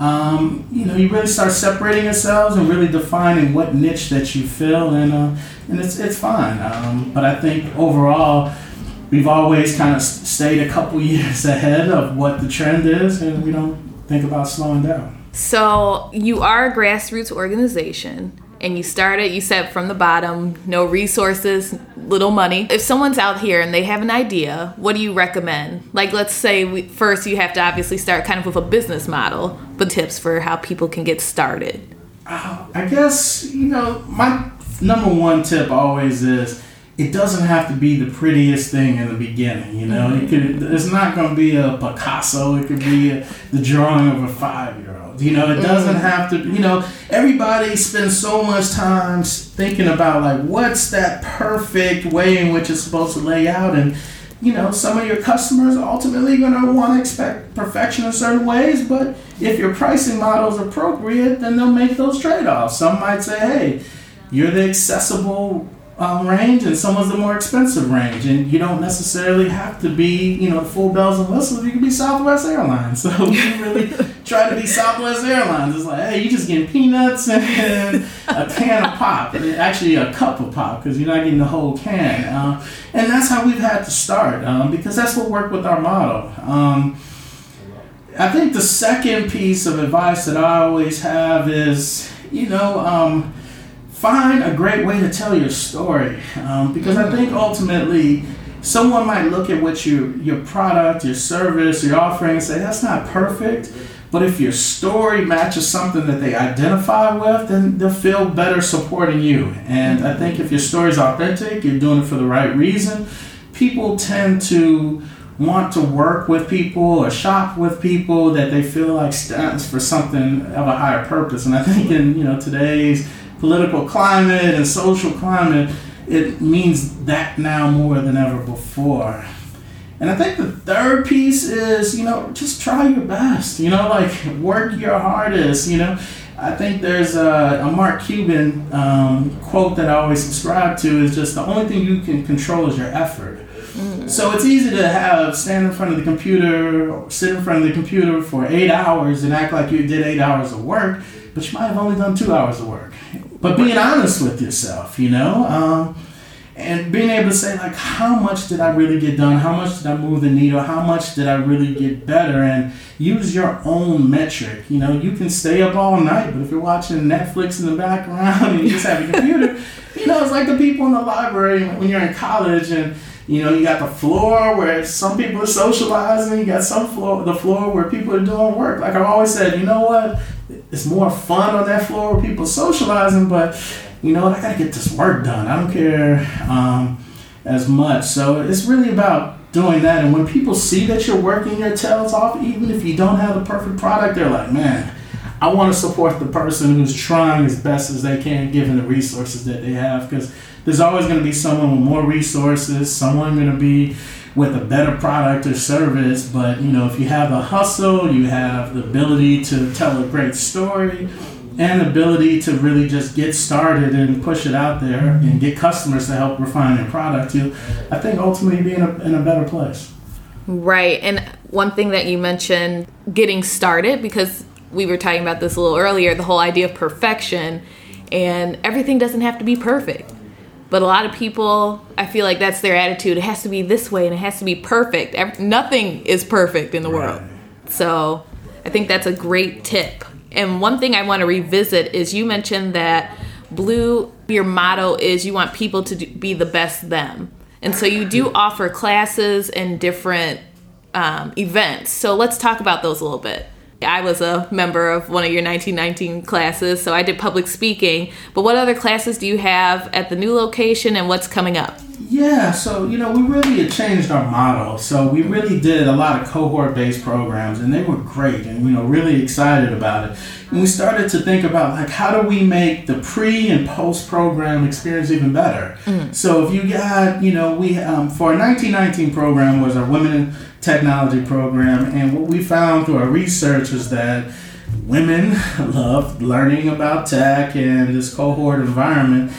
um, 0.00 0.66
you 0.72 0.86
know, 0.86 0.96
you 0.96 1.08
really 1.10 1.26
start 1.26 1.52
separating 1.52 2.04
yourselves 2.04 2.56
and 2.56 2.66
really 2.68 2.88
defining 2.88 3.52
what 3.52 3.74
niche 3.74 4.08
that 4.08 4.34
you 4.34 4.46
fill, 4.46 4.94
and 4.94 5.12
uh, 5.12 5.36
and 5.68 5.78
it's 5.78 5.98
it's 5.98 6.18
fine. 6.18 6.58
Um, 6.58 7.12
but 7.12 7.22
I 7.22 7.34
think 7.38 7.76
overall, 7.76 8.50
we've 9.10 9.28
always 9.28 9.76
kind 9.76 9.94
of 9.94 10.00
stayed 10.00 10.66
a 10.66 10.70
couple 10.70 11.00
years 11.02 11.44
ahead 11.44 11.90
of 11.90 12.16
what 12.16 12.40
the 12.40 12.48
trend 12.48 12.88
is, 12.88 13.20
and 13.20 13.44
we 13.44 13.52
don't 13.52 13.89
think 14.10 14.24
about 14.24 14.48
slowing 14.48 14.82
down. 14.82 15.16
So 15.32 16.10
you 16.12 16.42
are 16.42 16.66
a 16.66 16.74
grassroots 16.74 17.30
organization 17.30 18.32
and 18.60 18.76
you 18.76 18.82
started, 18.82 19.28
you 19.28 19.40
said 19.40 19.70
from 19.70 19.86
the 19.86 19.94
bottom, 19.94 20.60
no 20.66 20.84
resources, 20.84 21.78
little 21.96 22.32
money. 22.32 22.66
If 22.70 22.80
someone's 22.80 23.18
out 23.18 23.40
here 23.40 23.60
and 23.60 23.72
they 23.72 23.84
have 23.84 24.02
an 24.02 24.10
idea, 24.10 24.74
what 24.76 24.96
do 24.96 25.00
you 25.00 25.12
recommend? 25.12 25.88
Like, 25.92 26.12
let's 26.12 26.34
say 26.34 26.64
we, 26.64 26.82
first 26.82 27.24
you 27.24 27.36
have 27.36 27.52
to 27.52 27.60
obviously 27.60 27.98
start 27.98 28.24
kind 28.24 28.40
of 28.40 28.46
with 28.46 28.56
a 28.56 28.60
business 28.60 29.06
model, 29.06 29.60
but 29.78 29.90
tips 29.90 30.18
for 30.18 30.40
how 30.40 30.56
people 30.56 30.88
can 30.88 31.04
get 31.04 31.20
started. 31.20 31.94
Uh, 32.26 32.66
I 32.74 32.86
guess, 32.86 33.44
you 33.54 33.66
know, 33.66 34.00
my 34.08 34.50
number 34.80 35.08
one 35.08 35.44
tip 35.44 35.70
always 35.70 36.24
is 36.24 36.60
it 37.00 37.12
doesn't 37.12 37.46
have 37.46 37.66
to 37.68 37.74
be 37.74 37.96
the 37.96 38.10
prettiest 38.10 38.70
thing 38.70 38.96
in 38.96 39.08
the 39.08 39.14
beginning. 39.14 39.78
You 39.78 39.86
know, 39.86 40.14
it 40.14 40.28
could. 40.28 40.62
It's 40.62 40.92
not 40.92 41.14
going 41.14 41.30
to 41.30 41.34
be 41.34 41.56
a 41.56 41.78
Picasso. 41.78 42.56
It 42.56 42.66
could 42.66 42.80
be 42.80 43.10
a, 43.12 43.26
the 43.52 43.62
drawing 43.62 44.10
of 44.10 44.22
a 44.22 44.28
five 44.28 44.78
year 44.80 45.00
old. 45.02 45.18
You 45.18 45.30
know, 45.30 45.50
it 45.50 45.62
doesn't 45.62 45.94
mm-hmm. 45.94 46.02
have 46.02 46.28
to. 46.30 46.38
You 46.38 46.58
know, 46.58 46.86
everybody 47.08 47.74
spends 47.76 48.20
so 48.20 48.42
much 48.42 48.72
time 48.72 49.22
thinking 49.22 49.88
about 49.88 50.22
like 50.22 50.46
what's 50.46 50.90
that 50.90 51.22
perfect 51.22 52.04
way 52.12 52.36
in 52.36 52.52
which 52.52 52.68
it's 52.68 52.82
supposed 52.82 53.14
to 53.14 53.20
lay 53.20 53.48
out 53.48 53.74
and. 53.74 53.96
You 54.42 54.54
know, 54.54 54.70
some 54.70 54.96
of 54.96 55.06
your 55.06 55.20
customers 55.20 55.76
are 55.76 55.86
ultimately 55.86 56.38
going 56.38 56.54
to 56.54 56.72
want 56.72 56.94
to 56.94 57.00
expect 57.00 57.54
perfection 57.54 58.06
in 58.06 58.12
certain 58.14 58.46
ways, 58.46 58.88
but 58.88 59.08
if 59.38 59.58
your 59.58 59.74
pricing 59.74 60.18
model 60.18 60.48
is 60.48 60.58
appropriate, 60.58 61.40
then 61.40 61.58
they'll 61.58 61.70
make 61.70 61.98
those 61.98 62.22
trade 62.22 62.46
offs. 62.46 62.78
Some 62.78 63.00
might 63.00 63.22
say, 63.22 63.38
hey, 63.38 63.84
you're 64.30 64.50
the 64.50 64.66
accessible 64.66 65.68
um, 66.00 66.26
range 66.26 66.64
and 66.64 66.76
some 66.76 66.90
someone's 66.90 67.12
the 67.12 67.18
more 67.18 67.36
expensive 67.36 67.90
range. 67.90 68.26
And 68.26 68.50
you 68.50 68.58
don't 68.58 68.80
necessarily 68.80 69.48
have 69.48 69.80
to 69.82 69.88
be, 69.88 70.32
you 70.34 70.50
know, 70.50 70.62
full 70.62 70.92
bells 70.92 71.20
and 71.20 71.28
whistles. 71.28 71.64
You 71.64 71.70
can 71.70 71.80
be 71.80 71.90
Southwest 71.90 72.46
Airlines. 72.46 73.00
So 73.10 73.30
we 73.30 73.38
really 73.60 73.92
try 74.24 74.50
to 74.50 74.56
be 74.56 74.66
Southwest 74.66 75.24
Airlines. 75.24 75.76
It's 75.76 75.84
like, 75.84 76.00
hey, 76.00 76.22
you 76.22 76.30
just 76.30 76.48
getting 76.48 76.68
peanuts 76.68 77.28
and 77.28 78.04
a 78.28 78.52
can 78.52 78.84
of 78.84 78.94
pop. 78.94 79.34
Actually, 79.34 79.96
a 79.96 80.12
cup 80.12 80.40
of 80.40 80.54
pop 80.54 80.82
because 80.82 80.98
you're 80.98 81.08
not 81.08 81.24
getting 81.24 81.38
the 81.38 81.44
whole 81.44 81.76
can. 81.78 82.24
Uh, 82.24 82.66
and 82.92 83.10
that's 83.10 83.28
how 83.28 83.44
we've 83.44 83.58
had 83.58 83.84
to 83.84 83.90
start 83.90 84.44
um, 84.44 84.70
because 84.70 84.96
that's 84.96 85.16
what 85.16 85.30
worked 85.30 85.52
with 85.52 85.66
our 85.66 85.80
model. 85.80 86.32
Um, 86.42 86.96
I 88.18 88.30
think 88.30 88.52
the 88.52 88.62
second 88.62 89.30
piece 89.30 89.66
of 89.66 89.78
advice 89.78 90.26
that 90.26 90.36
I 90.36 90.62
always 90.62 91.02
have 91.02 91.48
is, 91.48 92.12
you 92.30 92.48
know, 92.48 92.80
um, 92.80 93.32
find 94.00 94.42
a 94.42 94.54
great 94.54 94.86
way 94.86 94.98
to 94.98 95.10
tell 95.12 95.38
your 95.38 95.50
story 95.50 96.18
um, 96.36 96.72
because 96.72 96.96
I 96.96 97.14
think 97.14 97.34
ultimately 97.34 98.24
someone 98.62 99.06
might 99.06 99.24
look 99.24 99.50
at 99.50 99.62
what 99.62 99.84
you 99.84 100.18
your 100.22 100.42
product, 100.46 101.04
your 101.04 101.14
service, 101.14 101.84
your 101.84 102.00
offering 102.00 102.32
and 102.32 102.42
say 102.42 102.58
that's 102.58 102.82
not 102.82 103.06
perfect. 103.08 103.70
But 104.10 104.22
if 104.22 104.40
your 104.40 104.52
story 104.52 105.24
matches 105.26 105.68
something 105.68 106.06
that 106.06 106.20
they 106.20 106.34
identify 106.34 107.14
with, 107.14 107.50
then 107.50 107.76
they'll 107.76 107.90
feel 107.90 108.28
better 108.30 108.62
supporting 108.62 109.20
you. 109.20 109.54
And 109.66 110.04
I 110.04 110.16
think 110.16 110.40
if 110.40 110.50
your 110.50 110.60
story 110.60 110.90
is 110.90 110.98
authentic, 110.98 111.62
you're 111.62 111.78
doing 111.78 112.00
it 112.00 112.06
for 112.06 112.16
the 112.16 112.24
right 112.24 112.56
reason, 112.56 113.06
people 113.52 113.96
tend 113.96 114.40
to 114.42 115.02
want 115.38 115.72
to 115.74 115.80
work 115.80 116.26
with 116.26 116.48
people 116.48 116.82
or 116.82 117.10
shop 117.10 117.56
with 117.56 117.80
people 117.80 118.30
that 118.30 118.50
they 118.50 118.62
feel 118.62 118.94
like 118.94 119.12
stands 119.12 119.68
for 119.68 119.78
something 119.78 120.40
of 120.46 120.66
a 120.66 120.76
higher 120.76 121.04
purpose. 121.04 121.46
And 121.46 121.54
I 121.54 121.62
think 121.62 121.90
in 121.90 122.16
you 122.16 122.24
know 122.24 122.40
today's 122.40 123.08
political 123.40 123.88
climate 123.88 124.54
and 124.54 124.66
social 124.66 125.10
climate, 125.12 125.74
it 126.06 126.40
means 126.40 127.04
that 127.06 127.38
now 127.38 127.70
more 127.70 128.00
than 128.00 128.16
ever 128.16 128.44
before. 128.44 129.24
And 129.98 130.08
I 130.08 130.16
think 130.16 130.38
the 130.38 130.52
third 130.52 131.06
piece 131.06 131.44
is, 131.44 131.98
you 131.98 132.04
know, 132.04 132.30
just 132.32 132.62
try 132.62 132.88
your 132.88 133.04
best, 133.04 133.58
you 133.58 133.70
know, 133.70 133.88
like 133.88 134.12
work 134.40 134.78
your 134.78 134.98
hardest, 134.98 135.68
you 135.68 135.78
know. 135.78 135.98
I 136.38 136.54
think 136.54 136.80
there's 136.80 137.16
a, 137.16 137.62
a 137.66 137.70
Mark 137.70 138.02
Cuban 138.02 138.66
um, 138.72 139.38
quote 139.42 139.76
that 139.76 139.90
I 139.90 139.94
always 139.96 140.22
subscribe 140.22 140.78
to 140.78 141.04
is 141.04 141.14
just 141.14 141.34
the 141.34 141.44
only 141.44 141.68
thing 141.68 141.84
you 141.84 142.00
can 142.00 142.24
control 142.24 142.66
is 142.70 142.78
your 142.78 142.88
effort. 142.88 143.46
Mm. 143.74 144.08
So 144.08 144.32
it's 144.32 144.46
easy 144.46 144.70
to 144.70 144.88
have 144.88 145.36
stand 145.36 145.66
in 145.66 145.72
front 145.72 145.92
of 145.92 145.98
the 145.98 146.04
computer 146.04 146.90
or 146.90 147.10
sit 147.10 147.36
in 147.36 147.44
front 147.44 147.62
of 147.62 147.68
the 147.68 147.74
computer 147.74 148.22
for 148.22 148.46
eight 148.46 148.70
hours 148.70 149.22
and 149.22 149.34
act 149.34 149.52
like 149.52 149.70
you 149.70 149.86
did 149.86 150.06
eight 150.06 150.18
hours 150.18 150.50
of 150.52 150.64
work, 150.64 151.02
but 151.34 151.46
you 151.46 151.58
might 151.58 151.68
have 151.68 151.76
only 151.76 151.96
done 151.96 152.14
two 152.14 152.32
hours 152.32 152.58
of 152.58 152.68
work 152.68 152.94
but 153.40 153.56
being 153.56 153.76
honest 153.76 154.22
with 154.22 154.40
yourself, 154.40 154.98
you 154.98 155.10
know, 155.10 155.46
um, 155.46 155.96
and 156.56 156.92
being 156.92 157.08
able 157.08 157.30
to 157.30 157.34
say 157.34 157.56
like, 157.56 157.74
how 157.74 158.16
much 158.16 158.48
did 158.48 158.60
I 158.60 158.74
really 158.74 159.00
get 159.00 159.16
done? 159.16 159.38
How 159.38 159.52
much 159.52 159.78
did 159.78 159.86
I 159.86 159.96
move 159.96 160.20
the 160.20 160.28
needle? 160.28 160.60
How 160.60 160.82
much 160.82 161.14
did 161.14 161.26
I 161.26 161.36
really 161.36 161.74
get 161.74 162.04
better? 162.06 162.42
And 162.42 162.72
use 162.98 163.34
your 163.34 163.60
own 163.64 164.10
metric. 164.10 164.64
You 164.68 164.78
know, 164.78 164.92
you 164.92 165.12
can 165.12 165.30
stay 165.30 165.62
up 165.62 165.74
all 165.74 165.98
night, 166.00 166.32
but 166.32 166.42
if 166.42 166.50
you're 166.50 166.60
watching 166.60 166.98
Netflix 167.02 167.60
in 167.60 167.66
the 167.66 167.76
background 167.76 168.44
and 168.46 168.60
you 168.60 168.70
just 168.70 168.84
have 168.84 169.08
a 169.08 169.12
computer, 169.12 169.58
you 169.96 170.06
know, 170.06 170.22
it's 170.22 170.30
like 170.30 170.46
the 170.46 170.58
people 170.58 170.86
in 170.86 170.92
the 170.92 171.00
library 171.00 171.64
when 171.64 171.88
you're 171.88 172.02
in 172.02 172.14
college 172.14 172.70
and 172.70 172.94
you 173.26 173.44
know, 173.44 173.54
you 173.54 173.64
got 173.64 173.78
the 173.78 173.86
floor 173.86 174.56
where 174.56 174.84
some 174.84 175.16
people 175.16 175.40
are 175.40 175.46
socializing. 175.46 176.40
You 176.40 176.46
got 176.46 176.64
some 176.64 176.88
floor, 176.88 177.22
the 177.22 177.34
floor 177.34 177.70
where 177.70 177.84
people 177.88 178.12
are 178.16 178.24
doing 178.24 178.56
work. 178.56 178.80
Like 178.80 178.94
I've 178.94 179.06
always 179.06 179.32
said, 179.32 179.60
you 179.60 179.64
know 179.64 179.82
what? 179.82 180.20
It's 180.70 180.86
more 180.86 181.10
fun 181.10 181.54
on 181.54 181.66
that 181.66 181.86
floor 181.86 182.14
where 182.14 182.22
people 182.22 182.46
socializing, 182.46 183.28
but 183.28 183.60
you 184.02 184.12
know 184.12 184.24
what? 184.24 184.38
I 184.38 184.42
gotta 184.42 184.58
get 184.58 184.72
this 184.72 184.92
work 184.92 185.24
done. 185.24 185.46
I 185.46 185.60
don't 185.60 185.72
care 185.72 186.26
um, 186.48 187.04
as 187.44 187.68
much. 187.68 188.04
So 188.04 188.40
it's 188.40 188.64
really 188.64 188.90
about 188.90 189.52
doing 189.52 189.82
that. 189.82 190.04
And 190.04 190.12
when 190.14 190.26
people 190.26 190.54
see 190.54 190.86
that 190.86 191.06
you're 191.06 191.20
working 191.20 191.58
your 191.58 191.76
tails 191.76 192.12
off, 192.12 192.42
even 192.42 192.70
if 192.70 192.84
you 192.84 192.96
don't 192.96 193.16
have 193.16 193.34
the 193.34 193.44
perfect 193.44 193.78
product, 193.78 194.14
they're 194.14 194.30
like, 194.30 194.52
man, 194.52 194.94
I 195.40 195.52
want 195.52 195.72
to 195.72 195.78
support 195.78 196.18
the 196.20 196.26
person 196.26 196.74
who's 196.74 196.94
trying 196.94 197.44
as 197.44 197.60
best 197.60 197.90
as 197.90 198.02
they 198.02 198.22
can 198.22 198.52
given 198.52 198.76
the 198.76 198.82
resources 198.82 199.44
that 199.46 199.62
they 199.62 199.72
have. 199.72 200.08
Because 200.08 200.32
there's 200.64 200.80
always 200.80 201.06
going 201.06 201.18
to 201.18 201.24
be 201.24 201.32
someone 201.32 201.72
with 201.72 201.80
more 201.80 202.04
resources, 202.04 202.94
someone 202.94 203.34
going 203.34 203.50
to 203.50 203.56
be 203.56 203.96
with 204.34 204.54
a 204.56 204.64
better 204.64 204.96
product 204.96 205.46
or 205.46 205.54
service. 205.54 206.28
But 206.28 206.60
you 206.60 206.72
know, 206.72 206.86
if 206.86 206.98
you 206.98 207.08
have 207.08 207.30
the 207.30 207.40
hustle, 207.40 208.12
you 208.12 208.26
have 208.26 208.74
the 208.74 208.80
ability 208.84 209.44
to 209.44 209.72
tell 209.74 210.02
a 210.02 210.06
great 210.06 210.34
story, 210.34 211.08
and 211.58 211.82
ability 211.82 212.40
to 212.42 212.52
really 212.56 212.88
just 212.88 213.14
get 213.14 213.34
started 213.34 213.94
and 213.94 214.22
push 214.22 214.46
it 214.46 214.54
out 214.54 214.80
there 214.80 215.08
and 215.08 215.40
get 215.40 215.58
customers 215.58 216.06
to 216.06 216.12
help 216.12 216.38
refine 216.38 216.78
your 216.78 216.86
product, 216.86 217.34
you, 217.34 217.54
I 217.90 217.98
think 217.98 218.18
ultimately 218.18 218.62
be 218.62 218.74
in 218.74 218.82
a, 218.82 218.98
in 219.02 219.14
a 219.14 219.22
better 219.22 219.46
place. 219.46 219.92
Right. 220.46 221.00
And 221.02 221.20
one 221.50 221.72
thing 221.72 221.90
that 221.90 222.06
you 222.06 222.16
mentioned, 222.16 222.86
getting 223.12 223.42
started, 223.42 224.00
because 224.00 224.44
we 224.72 224.86
were 224.86 224.96
talking 224.96 225.20
about 225.20 225.40
this 225.40 225.56
a 225.56 225.60
little 225.60 225.76
earlier, 225.76 226.14
the 226.14 226.22
whole 226.22 226.38
idea 226.38 226.64
of 226.66 226.74
perfection, 226.74 227.62
and 228.10 228.58
everything 228.64 228.98
doesn't 228.98 229.20
have 229.20 229.38
to 229.38 229.44
be 229.44 229.54
perfect 229.54 230.10
but 230.70 230.82
a 230.82 230.86
lot 230.86 231.04
of 231.04 231.12
people, 231.12 231.84
I 231.98 232.06
feel 232.06 232.24
like 232.24 232.38
that's 232.38 232.60
their 232.60 232.76
attitude. 232.76 233.18
It 233.18 233.24
has 233.24 233.42
to 233.42 233.48
be 233.48 233.62
this 233.62 233.90
way 233.90 234.06
and 234.06 234.14
it 234.14 234.18
has 234.18 234.38
to 234.38 234.44
be 234.44 234.54
perfect. 234.54 235.38
Nothing 235.38 236.06
is 236.06 236.24
perfect 236.24 236.74
in 236.74 236.82
the 236.82 236.90
right. 236.90 237.20
world. 237.20 237.22
So 237.66 238.24
I 238.64 238.70
think 238.70 238.88
that's 238.88 239.06
a 239.06 239.12
great 239.12 239.64
tip. 239.64 240.04
And 240.32 240.60
one 240.60 240.78
thing 240.78 240.94
I 240.94 241.02
want 241.02 241.20
to 241.20 241.26
revisit 241.26 241.92
is 241.94 242.14
you 242.14 242.24
mentioned 242.24 242.74
that 242.74 243.18
Blue, 243.50 244.12
your 244.28 244.44
motto 244.44 244.94
is 244.94 245.26
you 245.26 245.32
want 245.32 245.52
people 245.54 245.82
to 245.82 245.96
be 246.06 246.34
the 246.34 246.46
best 246.46 246.88
them. 246.88 247.32
And 247.62 247.74
so 247.74 247.84
you 247.84 248.08
do 248.08 248.30
offer 248.32 248.68
classes 248.68 249.50
and 249.50 249.80
different 249.80 250.40
um, 250.94 251.32
events. 251.36 251.90
So 251.90 252.14
let's 252.14 252.38
talk 252.38 252.60
about 252.60 252.82
those 252.82 253.00
a 253.00 253.04
little 253.04 253.18
bit. 253.18 253.46
I 253.82 254.02
was 254.02 254.20
a 254.20 254.46
member 254.50 254.90
of 254.90 255.08
one 255.08 255.24
of 255.24 255.32
your 255.32 255.42
1919 255.42 256.22
classes, 256.22 256.82
so 256.82 256.92
I 256.92 257.02
did 257.02 257.18
public 257.18 257.46
speaking. 257.46 258.12
But 258.34 258.42
what 258.42 258.56
other 258.56 258.74
classes 258.74 259.18
do 259.18 259.26
you 259.26 259.38
have 259.38 259.88
at 259.94 260.10
the 260.10 260.16
new 260.16 260.34
location 260.34 260.96
and 260.96 261.08
what's 261.08 261.26
coming 261.26 261.56
up? 261.56 261.78
Yeah, 262.08 262.50
so 262.50 262.86
you 262.86 262.98
know, 262.98 263.12
we 263.12 263.22
really 263.22 263.62
had 263.62 263.70
changed 263.70 264.10
our 264.10 264.28
model. 264.28 264.78
So 264.78 265.08
we 265.08 265.22
really 265.22 265.60
did 265.60 265.86
a 265.86 265.92
lot 265.92 266.20
of 266.20 266.28
cohort-based 266.28 267.02
programs, 267.04 267.60
and 267.60 267.72
they 267.72 267.82
were 267.82 267.96
great, 267.98 268.46
and 268.46 268.64
you 268.64 268.72
know, 268.72 268.84
really 268.84 269.22
excited 269.22 269.72
about 269.72 270.10
it. 270.10 270.18
And 270.50 270.60
we 270.60 270.66
started 270.66 271.08
to 271.10 271.20
think 271.20 271.44
about 271.44 271.74
like, 271.74 271.88
how 271.88 272.20
do 272.20 272.26
we 272.26 272.42
make 272.42 272.86
the 272.86 272.98
pre 272.98 273.50
and 273.50 273.68
post-program 273.68 274.66
experience 274.66 275.10
even 275.10 275.32
better? 275.32 275.78
Mm. 275.84 276.14
So 276.14 276.46
if 276.46 276.54
you 276.54 276.68
got, 276.68 277.22
you 277.22 277.32
know, 277.32 277.54
we 277.54 277.78
um, 277.78 278.10
for 278.10 278.32
our 278.32 278.38
1919 278.38 279.14
program 279.14 279.60
was 279.60 279.76
our 279.76 279.88
Women 279.88 280.12
in 280.12 280.36
Technology 280.60 281.24
program, 281.24 281.86
and 281.94 282.12
what 282.12 282.28
we 282.28 282.42
found 282.42 282.86
through 282.86 282.98
our 282.98 283.08
research 283.08 283.72
is 283.72 283.88
that 283.90 284.32
women 284.84 285.30
love 285.58 286.20
learning 286.20 286.68
about 286.68 287.06
tech 287.06 287.56
and 287.56 287.94
this 287.94 288.14
cohort 288.14 288.60
environment 288.60 289.32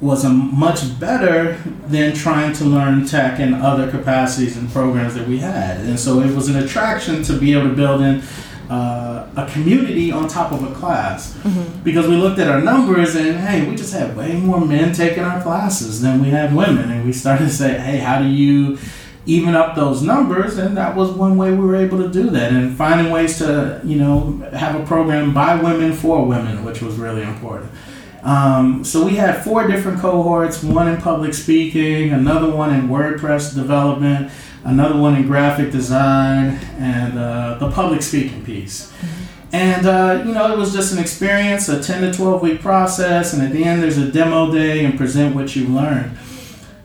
was 0.00 0.24
a 0.24 0.28
much 0.28 0.98
better 1.00 1.54
than 1.86 2.14
trying 2.14 2.52
to 2.52 2.64
learn 2.64 3.06
tech 3.06 3.40
in 3.40 3.54
other 3.54 3.90
capacities 3.90 4.56
and 4.56 4.70
programs 4.70 5.14
that 5.14 5.26
we 5.26 5.38
had. 5.38 5.80
And 5.80 5.98
so 5.98 6.20
it 6.20 6.34
was 6.34 6.48
an 6.48 6.56
attraction 6.56 7.22
to 7.24 7.38
be 7.38 7.54
able 7.54 7.70
to 7.70 7.74
build 7.74 8.02
in 8.02 8.22
uh, 8.70 9.26
a 9.36 9.46
community 9.50 10.12
on 10.12 10.28
top 10.28 10.52
of 10.52 10.62
a 10.62 10.74
class 10.74 11.34
mm-hmm. 11.38 11.82
because 11.82 12.06
we 12.06 12.16
looked 12.16 12.38
at 12.38 12.48
our 12.48 12.60
numbers 12.60 13.16
and 13.16 13.38
hey, 13.38 13.66
we 13.68 13.74
just 13.74 13.94
had 13.94 14.14
way 14.16 14.34
more 14.34 14.60
men 14.60 14.92
taking 14.92 15.24
our 15.24 15.42
classes 15.42 16.02
than 16.02 16.20
we 16.20 16.28
had 16.28 16.54
women. 16.54 16.90
And 16.90 17.04
we 17.04 17.12
started 17.12 17.46
to 17.46 17.50
say, 17.50 17.78
hey, 17.78 17.98
how 17.98 18.20
do 18.20 18.28
you 18.28 18.78
even 19.28 19.54
up 19.54 19.76
those 19.76 20.02
numbers? 20.02 20.56
And 20.56 20.76
that 20.76 20.96
was 20.96 21.10
one 21.10 21.36
way 21.36 21.50
we 21.52 21.58
were 21.58 21.76
able 21.76 21.98
to 21.98 22.08
do 22.08 22.30
that 22.30 22.52
and 22.52 22.76
finding 22.76 23.12
ways 23.12 23.38
to, 23.38 23.80
you 23.84 23.96
know, 23.96 24.38
have 24.52 24.80
a 24.80 24.84
program 24.86 25.34
by 25.34 25.54
women 25.54 25.92
for 25.92 26.24
women, 26.24 26.64
which 26.64 26.80
was 26.80 26.96
really 26.96 27.22
important. 27.22 27.70
Um, 28.22 28.82
so 28.82 29.04
we 29.04 29.14
had 29.14 29.44
four 29.44 29.68
different 29.68 30.00
cohorts 30.00 30.62
one 30.64 30.88
in 30.88 31.00
public 31.00 31.34
speaking, 31.34 32.12
another 32.12 32.50
one 32.50 32.74
in 32.74 32.88
WordPress 32.88 33.54
development, 33.54 34.32
another 34.64 34.96
one 34.96 35.14
in 35.14 35.26
graphic 35.26 35.70
design, 35.70 36.58
and 36.78 37.18
uh, 37.18 37.58
the 37.58 37.70
public 37.70 38.02
speaking 38.02 38.44
piece. 38.44 38.92
And, 39.52 39.86
uh, 39.86 40.24
you 40.26 40.32
know, 40.32 40.52
it 40.52 40.58
was 40.58 40.72
just 40.72 40.92
an 40.92 40.98
experience, 40.98 41.68
a 41.68 41.82
10 41.82 42.02
to 42.02 42.12
12 42.12 42.42
week 42.42 42.60
process, 42.60 43.32
and 43.32 43.42
at 43.42 43.52
the 43.52 43.64
end, 43.64 43.82
there's 43.82 43.98
a 43.98 44.10
demo 44.10 44.52
day 44.52 44.84
and 44.84 44.96
present 44.96 45.34
what 45.34 45.54
you 45.54 45.66
learned. 45.68 46.18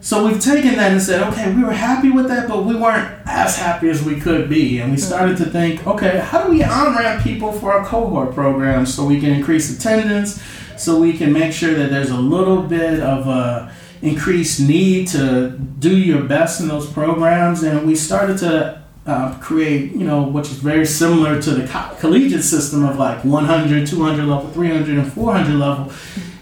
So 0.04 0.28
we've 0.28 0.40
taken 0.40 0.76
that 0.76 0.92
and 0.92 1.02
said, 1.02 1.24
okay, 1.32 1.54
we 1.56 1.64
were 1.64 1.72
happy 1.72 2.12
with 2.12 2.28
that, 2.28 2.50
but 2.50 2.66
we 2.66 2.76
weren't 2.76 3.10
as 3.26 3.58
happy 3.58 3.90
as 3.90 4.04
we 4.04 4.20
could 4.20 4.50
be. 4.50 4.80
And 4.80 4.92
we 4.92 4.98
started 4.98 5.38
to 5.38 5.46
think, 5.46 5.88
okay, 5.88 6.20
how 6.20 6.44
do 6.44 6.52
we 6.52 6.62
on 6.62 6.94
ramp 6.94 7.24
people 7.24 7.54
for 7.54 7.72
our 7.72 7.86
cohort 7.86 8.36
programs 8.36 8.94
so 8.94 9.06
we 9.06 9.20
can 9.20 9.32
increase 9.32 9.76
attendance? 9.76 10.44
so 10.78 11.00
we 11.00 11.14
can 11.14 11.32
make 11.32 11.54
sure 11.54 11.74
that 11.74 11.90
there's 11.90 12.10
a 12.10 12.18
little 12.18 12.64
bit 12.64 13.00
of 13.00 13.28
a 13.28 13.74
increased 14.02 14.60
need 14.60 15.08
to 15.08 15.52
do 15.80 15.98
your 15.98 16.24
best 16.24 16.60
in 16.60 16.68
those 16.68 16.92
programs 16.92 17.64
and 17.64 17.88
we 17.88 17.96
started 17.96 18.38
to 18.38 18.82
uh, 19.06 19.38
create 19.40 19.92
you 19.94 20.06
know 20.06 20.24
which 20.24 20.48
is 20.48 20.58
very 20.58 20.86
similar 20.86 21.42
to 21.42 21.52
the 21.52 21.68
co- 21.68 21.96
collegiate 22.00 22.44
system 22.44 22.84
of 22.84 22.98
like 22.98 23.24
100 23.24 23.88
200 23.88 24.26
level 24.26 24.50
300 24.50 24.98
and 24.98 25.14
400 25.14 25.54
level 25.56 25.92